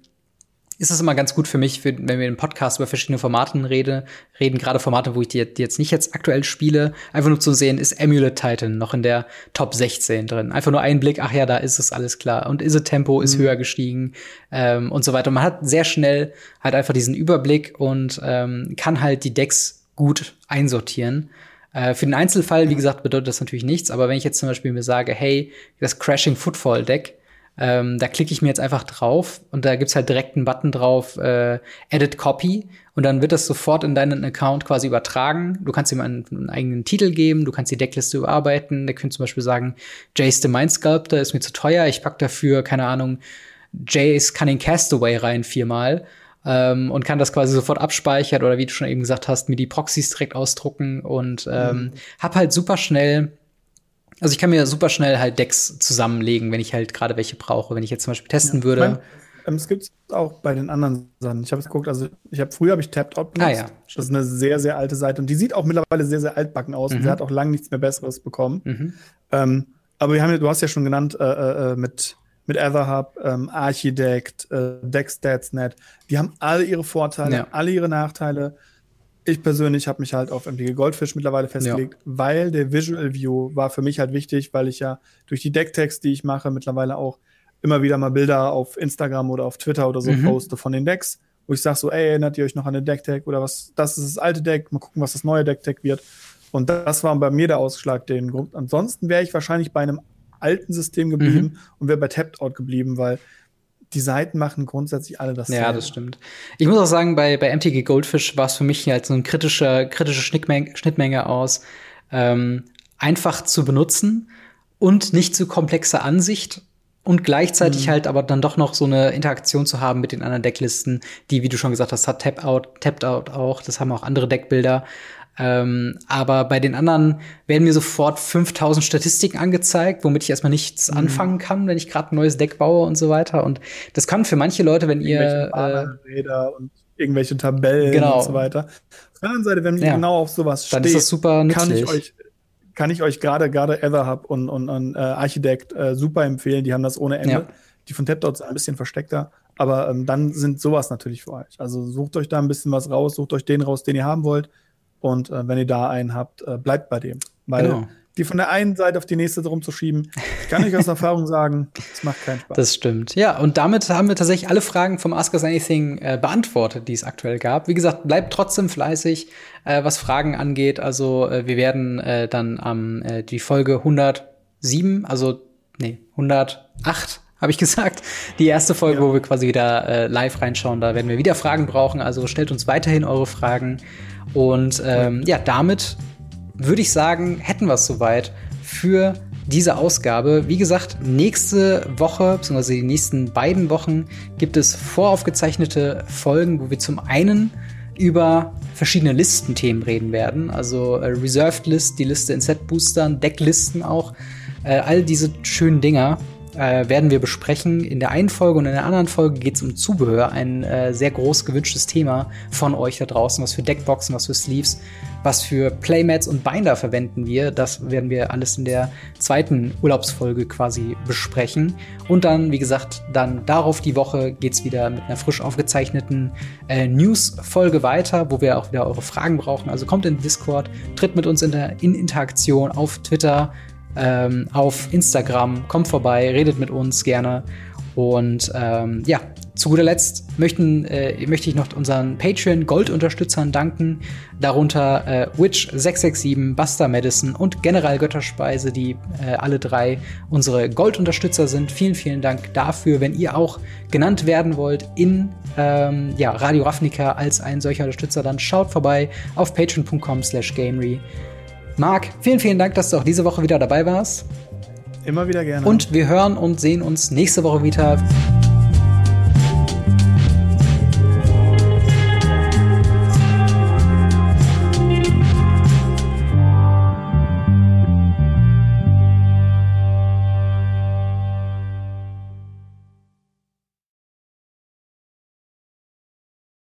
ist 0.77 0.91
es 0.91 0.99
immer 0.99 1.15
ganz 1.15 1.33
gut 1.35 1.47
für 1.47 1.57
mich, 1.57 1.81
für, 1.81 1.95
wenn 1.97 2.19
wir 2.19 2.27
im 2.27 2.37
Podcast 2.37 2.79
über 2.79 2.87
verschiedene 2.87 3.17
Formaten 3.17 3.65
rede, 3.65 4.05
reden, 4.39 4.57
gerade 4.57 4.79
Formate, 4.79 5.15
wo 5.15 5.21
ich 5.21 5.27
die, 5.27 5.45
die 5.45 5.61
jetzt 5.61 5.79
nicht 5.79 5.91
jetzt 5.91 6.13
aktuell 6.13 6.43
spiele, 6.43 6.93
einfach 7.13 7.29
nur 7.29 7.39
zu 7.39 7.53
sehen, 7.53 7.77
ist 7.77 8.01
Amulet 8.01 8.35
Titan 8.35 8.77
noch 8.77 8.93
in 8.93 9.03
der 9.03 9.25
Top 9.53 9.73
16 9.73 10.27
drin. 10.27 10.51
Einfach 10.51 10.71
nur 10.71 10.81
ein 10.81 10.99
Blick, 10.99 11.19
ach 11.19 11.31
ja, 11.31 11.45
da 11.45 11.57
ist 11.57 11.79
es 11.79 11.91
alles 11.91 12.19
klar. 12.19 12.49
Und 12.49 12.61
Is 12.61 12.75
it 12.75 12.85
Tempo 12.85 13.21
ist 13.21 13.37
höher 13.37 13.55
gestiegen 13.55 14.13
ähm, 14.51 14.91
und 14.91 15.05
so 15.05 15.13
weiter. 15.13 15.29
Und 15.29 15.35
man 15.35 15.43
hat 15.43 15.59
sehr 15.61 15.83
schnell 15.83 16.33
halt 16.61 16.75
einfach 16.75 16.93
diesen 16.93 17.15
Überblick 17.15 17.79
und 17.79 18.19
ähm, 18.23 18.73
kann 18.77 19.01
halt 19.01 19.23
die 19.23 19.33
Decks 19.33 19.85
gut 19.95 20.35
einsortieren. 20.47 21.29
Äh, 21.73 21.93
für 21.93 22.05
den 22.05 22.13
Einzelfall, 22.13 22.69
wie 22.69 22.75
gesagt, 22.75 23.03
bedeutet 23.03 23.27
das 23.27 23.39
natürlich 23.39 23.65
nichts, 23.65 23.91
aber 23.91 24.09
wenn 24.09 24.17
ich 24.17 24.23
jetzt 24.23 24.39
zum 24.39 24.49
Beispiel 24.49 24.71
mir 24.71 24.83
sage, 24.83 25.13
hey, 25.13 25.51
das 25.79 25.99
Crashing 25.99 26.35
Footfall 26.35 26.83
Deck, 26.83 27.15
ähm, 27.57 27.99
da 27.99 28.07
klicke 28.07 28.33
ich 28.33 28.41
mir 28.41 28.49
jetzt 28.49 28.59
einfach 28.59 28.83
drauf 28.83 29.39
und 29.51 29.63
da 29.63 29.75
gibt's 29.75 29.95
halt 29.95 30.09
direkt 30.09 30.35
einen 30.35 30.43
Button 30.43 30.71
drauf, 30.71 31.17
äh, 31.17 31.59
Edit 31.89 32.17
Copy 32.17 32.67
und 32.95 33.03
dann 33.03 33.21
wird 33.21 33.31
das 33.31 33.45
sofort 33.45 33.83
in 33.83 33.95
deinen 33.95 34.25
Account 34.25 34.65
quasi 34.65 34.87
übertragen. 34.87 35.59
Du 35.63 35.71
kannst 35.71 35.91
ihm 35.91 36.01
einen, 36.01 36.25
einen 36.31 36.49
eigenen 36.49 36.83
Titel 36.83 37.11
geben, 37.11 37.45
du 37.45 37.51
kannst 37.51 37.71
die 37.71 37.77
Deckliste 37.77 38.17
überarbeiten. 38.17 38.87
Der 38.87 38.95
könnte 38.95 39.15
zum 39.15 39.23
Beispiel 39.23 39.43
sagen, 39.43 39.75
Jace 40.17 40.41
the 40.41 40.47
Mind 40.49 40.71
Sculptor 40.71 41.19
ist 41.19 41.33
mir 41.33 41.39
zu 41.39 41.53
teuer, 41.53 41.87
ich 41.87 42.01
pack 42.01 42.19
dafür, 42.19 42.61
keine 42.63 42.85
Ahnung, 42.85 43.19
Jace 43.87 44.33
Cunning 44.33 44.59
Castaway 44.59 45.17
rein 45.17 45.43
viermal 45.43 46.05
ähm, 46.45 46.91
und 46.91 47.05
kann 47.05 47.19
das 47.19 47.33
quasi 47.33 47.53
sofort 47.53 47.79
abspeichern 47.79 48.43
oder 48.43 48.57
wie 48.57 48.65
du 48.65 48.73
schon 48.73 48.87
eben 48.87 49.01
gesagt 49.01 49.27
hast, 49.27 49.49
mir 49.49 49.55
die 49.55 49.67
Proxys 49.67 50.09
direkt 50.09 50.35
ausdrucken 50.35 51.01
und 51.01 51.49
ähm, 51.51 51.91
hab 52.19 52.35
halt 52.35 52.51
super 52.53 52.77
schnell 52.77 53.31
also 54.21 54.31
ich 54.31 54.37
kann 54.39 54.49
mir 54.49 54.65
super 54.65 54.89
schnell 54.89 55.17
halt 55.19 55.37
Decks 55.39 55.77
zusammenlegen, 55.79 56.51
wenn 56.51 56.59
ich 56.59 56.73
halt 56.73 56.93
gerade 56.93 57.17
welche 57.17 57.35
brauche. 57.35 57.75
Wenn 57.75 57.83
ich 57.83 57.89
jetzt 57.89 58.03
zum 58.03 58.11
Beispiel 58.11 58.27
testen 58.29 58.63
würde. 58.63 58.81
Ich 58.83 58.87
mein, 58.89 58.99
ähm, 59.47 59.55
es 59.55 59.67
gibt 59.67 59.91
auch 60.11 60.39
bei 60.41 60.53
den 60.55 60.69
anderen 60.69 61.09
Sachen. 61.19 61.43
Ich 61.43 61.51
habe 61.51 61.59
es 61.59 61.65
geguckt, 61.65 61.87
also 61.87 62.07
ich 62.31 62.39
habe 62.39 62.51
früher 62.51 62.71
habe 62.71 62.81
ich 62.81 62.89
Tapped 62.89 63.17
Out 63.17 63.33
benutzt. 63.33 63.49
Ah, 63.51 63.55
ja. 63.63 63.65
Das 63.93 64.05
ist 64.05 64.09
eine 64.09 64.23
sehr, 64.23 64.59
sehr 64.59 64.77
alte 64.77 64.95
Seite 64.95 65.21
und 65.21 65.29
die 65.29 65.35
sieht 65.35 65.53
auch 65.53 65.65
mittlerweile 65.65 66.05
sehr, 66.05 66.19
sehr 66.21 66.35
altbacken 66.37 66.73
aus 66.73 66.91
Mhm. 66.91 66.97
und 66.97 67.03
sie 67.03 67.09
hat 67.09 67.21
auch 67.21 67.29
lange 67.31 67.51
nichts 67.51 67.69
mehr 67.71 67.79
Besseres 67.79 68.19
bekommen. 68.21 68.61
Mhm. 68.63 68.93
Ähm, 69.31 69.67
aber 69.99 70.13
wir 70.13 70.23
haben, 70.23 70.31
ja- 70.31 70.37
du 70.37 70.49
hast 70.49 70.61
ja 70.61 70.67
schon 70.67 70.83
genannt, 70.83 71.17
äh, 71.19 71.71
äh, 71.71 71.75
mit, 71.75 72.17
mit 72.47 72.57
Etherhub, 72.57 73.17
ähm, 73.23 73.49
Architect, 73.49 74.49
äh, 74.51 74.73
DeckStatsNet, 74.81 75.75
die 76.09 76.17
haben 76.17 76.33
alle 76.39 76.63
ihre 76.63 76.83
Vorteile, 76.83 77.35
Ja. 77.35 77.47
alle 77.51 77.71
ihre 77.71 77.89
Nachteile. 77.89 78.55
Ich 79.27 79.41
persönlich 79.41 79.87
habe 79.87 80.01
mich 80.01 80.13
halt 80.13 80.31
auf 80.31 80.45
MTG 80.45 80.73
Goldfish 80.73 81.15
mittlerweile 81.15 81.47
festgelegt, 81.47 81.97
weil 82.05 82.51
der 82.51 82.71
Visual 82.71 83.13
View 83.13 83.49
war 83.55 83.69
für 83.71 83.81
mich 83.81 83.99
halt 83.99 84.13
wichtig, 84.13 84.53
weil 84.53 84.67
ich 84.67 84.79
ja 84.79 84.99
durch 85.25 85.41
die 85.41 85.51
Decktext, 85.51 86.03
die 86.03 86.11
ich 86.13 86.23
mache, 86.23 86.51
mittlerweile 86.51 86.95
auch 86.95 87.17
immer 87.63 87.81
wieder 87.81 87.97
mal 87.97 88.11
Bilder 88.11 88.51
auf 88.51 88.77
Instagram 88.77 89.31
oder 89.31 89.45
auf 89.45 89.57
Twitter 89.57 89.89
oder 89.89 89.99
so 90.01 90.11
Mhm. 90.11 90.23
poste 90.25 90.57
von 90.57 90.71
den 90.71 90.85
Decks, 90.85 91.19
wo 91.47 91.53
ich 91.53 91.61
sage 91.63 91.77
so, 91.77 91.89
ey, 91.91 92.09
erinnert 92.09 92.37
ihr 92.37 92.45
euch 92.45 92.53
noch 92.53 92.67
an 92.67 92.75
den 92.75 92.85
Decktag 92.85 93.25
oder 93.25 93.41
was, 93.41 93.71
das 93.75 93.97
ist 93.97 94.15
das 94.15 94.17
alte 94.19 94.43
Deck, 94.43 94.71
mal 94.71 94.77
gucken, 94.79 95.01
was 95.01 95.13
das 95.13 95.23
neue 95.23 95.43
Decktag 95.43 95.83
wird. 95.83 96.03
Und 96.51 96.69
das 96.69 97.03
war 97.03 97.15
bei 97.19 97.31
mir 97.31 97.47
der 97.47 97.57
Ausschlag, 97.57 98.05
den 98.05 98.29
Grund. 98.29 98.53
Ansonsten 98.55 99.09
wäre 99.09 99.23
ich 99.23 99.33
wahrscheinlich 99.33 99.71
bei 99.71 99.81
einem 99.81 99.99
alten 100.39 100.71
System 100.71 101.09
geblieben 101.09 101.53
Mhm. 101.53 101.57
und 101.79 101.87
wäre 101.87 101.97
bei 101.97 102.07
Tapped 102.07 102.39
Out 102.41 102.53
geblieben, 102.55 102.97
weil 102.97 103.17
die 103.95 104.01
Seiten 104.01 104.37
machen 104.37 104.65
grundsätzlich 104.65 105.19
alle 105.19 105.33
das. 105.33 105.47
Ja, 105.47 105.73
das 105.73 105.87
stimmt. 105.87 106.19
Ich 106.57 106.67
muss 106.67 106.77
auch 106.77 106.85
sagen, 106.85 107.15
bei, 107.15 107.37
bei 107.37 107.55
MTG 107.55 107.83
Goldfish 107.83 108.37
war 108.37 108.45
es 108.45 108.55
für 108.55 108.63
mich 108.63 108.87
halt 108.87 109.05
so 109.05 109.13
eine 109.13 109.23
kritische, 109.23 109.87
kritische 109.89 110.21
Schnittmenge, 110.21 110.75
Schnittmenge 110.77 111.25
aus 111.25 111.61
ähm, 112.11 112.65
einfach 112.97 113.43
zu 113.43 113.65
benutzen 113.65 114.29
und 114.77 115.13
nicht 115.13 115.35
zu 115.35 115.47
komplexe 115.47 116.01
Ansicht 116.01 116.61
und 117.03 117.23
gleichzeitig 117.23 117.87
Mhm. 117.87 117.91
halt 117.91 118.07
aber 118.07 118.23
dann 118.23 118.41
doch 118.41 118.57
noch 118.57 118.73
so 118.73 118.85
eine 118.85 119.11
Interaktion 119.11 119.65
zu 119.65 119.79
haben 119.79 120.01
mit 120.01 120.11
den 120.11 120.21
anderen 120.21 120.41
Decklisten, 120.41 121.01
die, 121.31 121.43
wie 121.43 121.49
du 121.49 121.57
schon 121.57 121.71
gesagt 121.71 121.91
hast, 121.91 122.07
hat 122.07 122.21
Tap 122.21 122.43
Out, 122.43 122.81
Tapped 122.81 123.05
Out 123.05 123.29
auch, 123.29 123.61
das 123.61 123.79
haben 123.79 123.91
auch 123.91 124.03
andere 124.03 124.27
Deckbilder. 124.27 124.83
Ähm, 125.37 125.97
aber 126.07 126.45
bei 126.45 126.59
den 126.59 126.75
anderen 126.75 127.19
werden 127.47 127.65
mir 127.65 127.73
sofort 127.73 128.19
5000 128.19 128.83
Statistiken 128.83 129.37
angezeigt, 129.37 130.03
womit 130.03 130.23
ich 130.23 130.29
erstmal 130.29 130.49
nichts 130.49 130.89
Mhm. 130.91 130.97
anfangen 130.97 131.37
kann, 131.39 131.67
wenn 131.67 131.77
ich 131.77 131.89
gerade 131.89 132.11
ein 132.11 132.15
neues 132.15 132.37
Deck 132.37 132.57
baue 132.57 132.85
und 132.87 132.97
so 132.97 133.09
weiter. 133.09 133.43
Und 133.43 133.59
das 133.93 134.07
kann 134.07 134.23
für 134.25 134.35
manche 134.37 134.63
Leute, 134.63 134.87
wenn 134.87 135.01
ihr 135.01 135.51
äh, 135.53 136.47
und 136.57 136.71
irgendwelche 136.97 137.35
Tabellen 137.35 137.91
Genau. 137.91 138.17
und 138.19 138.23
so 138.23 138.33
weiter. 138.33 138.67
Auf 139.13 139.19
der 139.21 139.29
anderen 139.29 139.43
Seite, 139.43 139.63
wenn 139.63 139.77
Ja. 139.77 139.87
ihr 139.87 139.93
genau 139.95 140.19
auf 140.19 140.29
sowas 140.29 140.69
dann 140.69 140.83
steht, 140.83 140.93
ist 140.95 140.95
das 141.03 141.07
super 141.07 141.45
kann 141.49 141.71
ich 141.71 141.87
euch 141.87 142.13
kann 142.73 142.89
ich 142.89 143.01
euch 143.01 143.21
gerade 143.21 143.49
gerade 143.49 143.81
Etherhub 143.81 144.25
und, 144.25 144.49
und, 144.49 144.67
und 144.69 144.95
äh, 144.95 144.99
Architect 144.99 145.73
äh, 145.73 145.95
super 145.95 146.23
empfehlen. 146.25 146.63
Die 146.65 146.73
haben 146.73 146.83
das 146.83 146.97
ohne 146.99 147.17
Ende. 147.19 147.31
Ja. 147.31 147.47
Die 147.87 147.93
von 147.93 148.05
TapDot 148.05 148.37
sind 148.37 148.47
ein 148.47 148.53
bisschen 148.53 148.75
versteckter, 148.75 149.31
Aber 149.57 149.89
ähm, 149.89 150.05
dann 150.05 150.33
sind 150.33 150.59
sowas 150.59 150.89
natürlich 150.89 151.23
für 151.23 151.31
euch. 151.33 151.45
Also 151.57 151.85
sucht 151.85 152.17
euch 152.17 152.27
da 152.27 152.37
ein 152.39 152.49
bisschen 152.49 152.71
was 152.73 152.89
raus, 152.89 153.15
sucht 153.15 153.31
euch 153.31 153.45
den 153.45 153.61
raus, 153.61 153.83
den 153.83 153.95
ihr 153.95 154.03
haben 154.03 154.23
wollt. 154.25 154.49
Und 155.05 155.29
äh, 155.29 155.47
wenn 155.47 155.59
ihr 155.59 155.67
da 155.67 155.87
einen 155.87 156.15
habt, 156.15 156.41
äh, 156.47 156.57
bleibt 156.57 156.89
bei 156.89 156.99
dem. 156.99 157.19
Weil 157.45 157.67
genau. 157.67 157.87
die 158.17 158.23
von 158.23 158.37
der 158.37 158.49
einen 158.49 158.75
Seite 158.75 158.97
auf 158.97 159.05
die 159.05 159.15
nächste 159.15 159.43
drum 159.43 159.61
zu 159.61 159.71
schieben, 159.71 160.11
ich 160.41 160.49
kann 160.49 160.63
euch 160.63 160.75
aus 160.75 160.87
Erfahrung 160.87 161.27
sagen, 161.27 161.67
das 161.75 162.03
macht 162.03 162.25
keinen 162.25 162.39
Spaß. 162.39 162.57
Das 162.57 162.73
stimmt. 162.73 163.13
Ja, 163.13 163.37
und 163.37 163.57
damit 163.57 163.87
haben 163.89 164.07
wir 164.07 164.15
tatsächlich 164.15 164.49
alle 164.49 164.61
Fragen 164.61 164.97
vom 164.97 165.13
Ask 165.13 165.35
Us 165.35 165.43
Anything 165.43 165.99
äh, 165.99 166.17
beantwortet, 166.19 166.87
die 166.87 166.93
es 166.93 167.03
aktuell 167.03 167.37
gab. 167.37 167.67
Wie 167.67 167.75
gesagt, 167.75 168.07
bleibt 168.07 168.33
trotzdem 168.33 168.67
fleißig, 168.67 169.27
äh, 169.63 169.83
was 169.83 169.99
Fragen 169.99 170.35
angeht. 170.35 170.79
Also 170.79 171.29
äh, 171.29 171.45
wir 171.45 171.55
werden 171.55 171.99
äh, 171.99 172.27
dann 172.27 172.59
am 172.59 173.03
ähm, 173.05 173.27
die 173.27 173.37
Folge 173.37 173.75
107, 173.75 175.05
also 175.05 175.39
nee, 175.79 175.99
108 176.13 177.21
habe 177.39 177.51
ich 177.51 177.57
gesagt. 177.59 178.01
Die 178.39 178.47
erste 178.47 178.73
Folge, 178.73 179.01
ja. 179.01 179.07
wo 179.07 179.13
wir 179.13 179.21
quasi 179.21 179.47
wieder 179.47 179.87
äh, 179.87 180.07
live 180.07 180.41
reinschauen, 180.41 180.81
da 180.81 180.95
werden 180.95 181.09
wir 181.09 181.19
wieder 181.19 181.35
Fragen 181.35 181.67
brauchen. 181.67 182.01
Also 182.01 182.25
stellt 182.25 182.49
uns 182.49 182.65
weiterhin 182.65 183.03
eure 183.03 183.27
Fragen. 183.27 183.77
Und 184.33 184.81
ähm, 184.85 185.23
ja, 185.25 185.37
damit 185.37 185.97
würde 186.53 186.81
ich 186.81 186.91
sagen, 186.91 187.37
hätten 187.39 187.67
wir 187.67 187.75
es 187.75 187.85
soweit 187.85 188.31
für 188.61 189.13
diese 189.47 189.77
Ausgabe. 189.77 190.47
Wie 190.47 190.57
gesagt, 190.57 190.97
nächste 191.03 191.87
Woche, 191.97 192.37
beziehungsweise 192.37 192.73
die 192.73 192.83
nächsten 192.83 193.31
beiden 193.31 193.69
Wochen, 193.69 194.05
gibt 194.37 194.57
es 194.57 194.75
voraufgezeichnete 194.75 196.03
Folgen, 196.07 196.59
wo 196.59 196.69
wir 196.69 196.79
zum 196.79 196.99
einen 196.99 197.51
über 197.97 198.53
verschiedene 198.73 199.13
Listenthemen 199.13 199.83
reden 199.83 200.11
werden. 200.11 200.49
Also 200.49 200.97
äh, 200.97 201.07
Reserved 201.07 201.65
List, 201.67 201.99
die 201.99 202.03
Liste 202.03 202.33
in 202.33 202.41
Set-Boostern, 202.41 203.19
Decklisten 203.19 203.83
auch. 203.83 204.13
Äh, 204.63 204.79
all 204.79 205.03
diese 205.03 205.31
schönen 205.43 205.79
Dinger 205.79 206.17
äh, 206.55 206.89
werden 206.89 207.09
wir 207.11 207.19
besprechen. 207.19 207.83
In 207.83 207.99
der 207.99 208.11
einen 208.11 208.29
Folge 208.29 208.59
und 208.59 208.65
in 208.65 208.73
der 208.73 208.85
anderen 208.85 209.07
Folge 209.07 209.39
geht 209.39 209.55
es 209.55 209.61
um 209.61 209.75
Zubehör, 209.75 210.31
ein 210.31 210.63
äh, 210.63 210.93
sehr 210.93 211.11
groß 211.11 211.45
gewünschtes 211.45 211.85
Thema 211.85 212.29
von 212.51 212.73
euch 212.73 212.97
da 212.97 213.05
draußen. 213.05 213.43
Was 213.43 213.53
für 213.53 213.63
Deckboxen, 213.63 214.15
was 214.15 214.27
für 214.27 214.33
Sleeves, 214.33 214.79
was 215.23 215.43
für 215.43 215.71
Playmats 215.71 216.27
und 216.27 216.43
Binder 216.43 216.75
verwenden 216.75 217.25
wir. 217.25 217.51
Das 217.51 217.89
werden 217.89 218.09
wir 218.09 218.31
alles 218.31 218.57
in 218.57 218.65
der 218.65 218.91
zweiten 219.19 219.73
Urlaubsfolge 219.81 220.45
quasi 220.45 220.95
besprechen. 221.07 221.75
Und 222.07 222.25
dann, 222.25 222.51
wie 222.51 222.59
gesagt, 222.59 223.03
dann 223.11 223.45
darauf 223.45 223.81
die 223.81 223.95
Woche 223.95 224.31
geht's 224.33 224.63
wieder 224.63 224.89
mit 224.89 225.03
einer 225.03 225.17
frisch 225.17 225.41
aufgezeichneten 225.41 226.31
äh, 226.67 226.87
News-Folge 226.87 227.83
weiter, 227.83 228.29
wo 228.29 228.39
wir 228.39 228.57
auch 228.57 228.71
wieder 228.71 228.85
eure 228.85 229.01
Fragen 229.01 229.37
brauchen. 229.37 229.69
Also 229.69 229.85
kommt 229.85 230.05
in 230.05 230.19
Discord, 230.19 230.69
tritt 230.95 231.15
mit 231.15 231.25
uns 231.25 231.41
in, 231.41 231.51
der, 231.51 231.81
in 231.81 231.95
Interaktion 231.95 232.71
auf 232.71 232.99
Twitter, 232.99 233.51
ähm, 233.95 234.47
auf 234.53 234.93
Instagram. 234.93 235.67
Kommt 235.67 235.87
vorbei, 235.87 236.31
redet 236.31 236.59
mit 236.59 236.69
uns 236.69 237.03
gerne. 237.03 237.43
Und 237.95 238.51
ähm, 238.53 239.03
ja, 239.05 239.21
zu 239.55 239.69
guter 239.69 239.83
Letzt 239.83 240.37
möchten, 240.37 240.83
äh, 240.85 241.25
möchte 241.27 241.49
ich 241.49 241.55
noch 241.55 241.67
unseren 241.75 242.17
Patreon-Gold-Unterstützern 242.17 243.53
danken, 243.53 244.01
darunter 244.39 245.07
äh, 245.07 245.27
Witch667, 245.37 246.55
Buster 246.55 246.89
Madison 246.89 247.35
und 247.35 247.63
General 247.63 247.97
Götterspeise, 247.97 248.73
die 248.73 248.97
äh, 249.25 249.35
alle 249.37 249.57
drei 249.57 249.97
unsere 250.29 250.69
Gold-Unterstützer 250.69 251.47
sind. 251.47 251.71
Vielen, 251.71 251.95
vielen 251.95 252.21
Dank 252.21 252.53
dafür. 252.53 252.99
Wenn 252.99 253.13
ihr 253.13 253.37
auch 253.37 253.59
genannt 253.91 254.25
werden 254.25 254.57
wollt 254.57 254.89
in 254.95 255.29
ähm, 255.57 256.13
ja, 256.17 256.31
Radio 256.31 256.63
Ravnica 256.63 257.13
als 257.13 257.39
ein 257.39 257.61
solcher 257.61 257.85
Unterstützer, 257.85 258.23
dann 258.23 258.39
schaut 258.39 258.71
vorbei 258.71 259.09
auf 259.35 259.53
patreon.com 259.53 260.21
slash 260.21 260.53
gamery. 260.53 260.99
Marc, 261.77 262.07
vielen, 262.21 262.39
vielen 262.39 262.57
Dank, 262.57 262.73
dass 262.75 262.89
du 262.89 262.97
auch 262.97 263.03
diese 263.03 263.25
Woche 263.25 263.41
wieder 263.43 263.59
dabei 263.59 263.85
warst. 263.85 264.25
Immer 265.03 265.27
wieder 265.27 265.43
gerne. 265.43 265.65
Und 265.65 265.91
wir 265.93 266.07
hören 266.07 266.37
und 266.37 266.59
sehen 266.59 266.81
uns 266.81 267.11
nächste 267.11 267.43
Woche 267.43 267.63
wieder. 267.63 267.97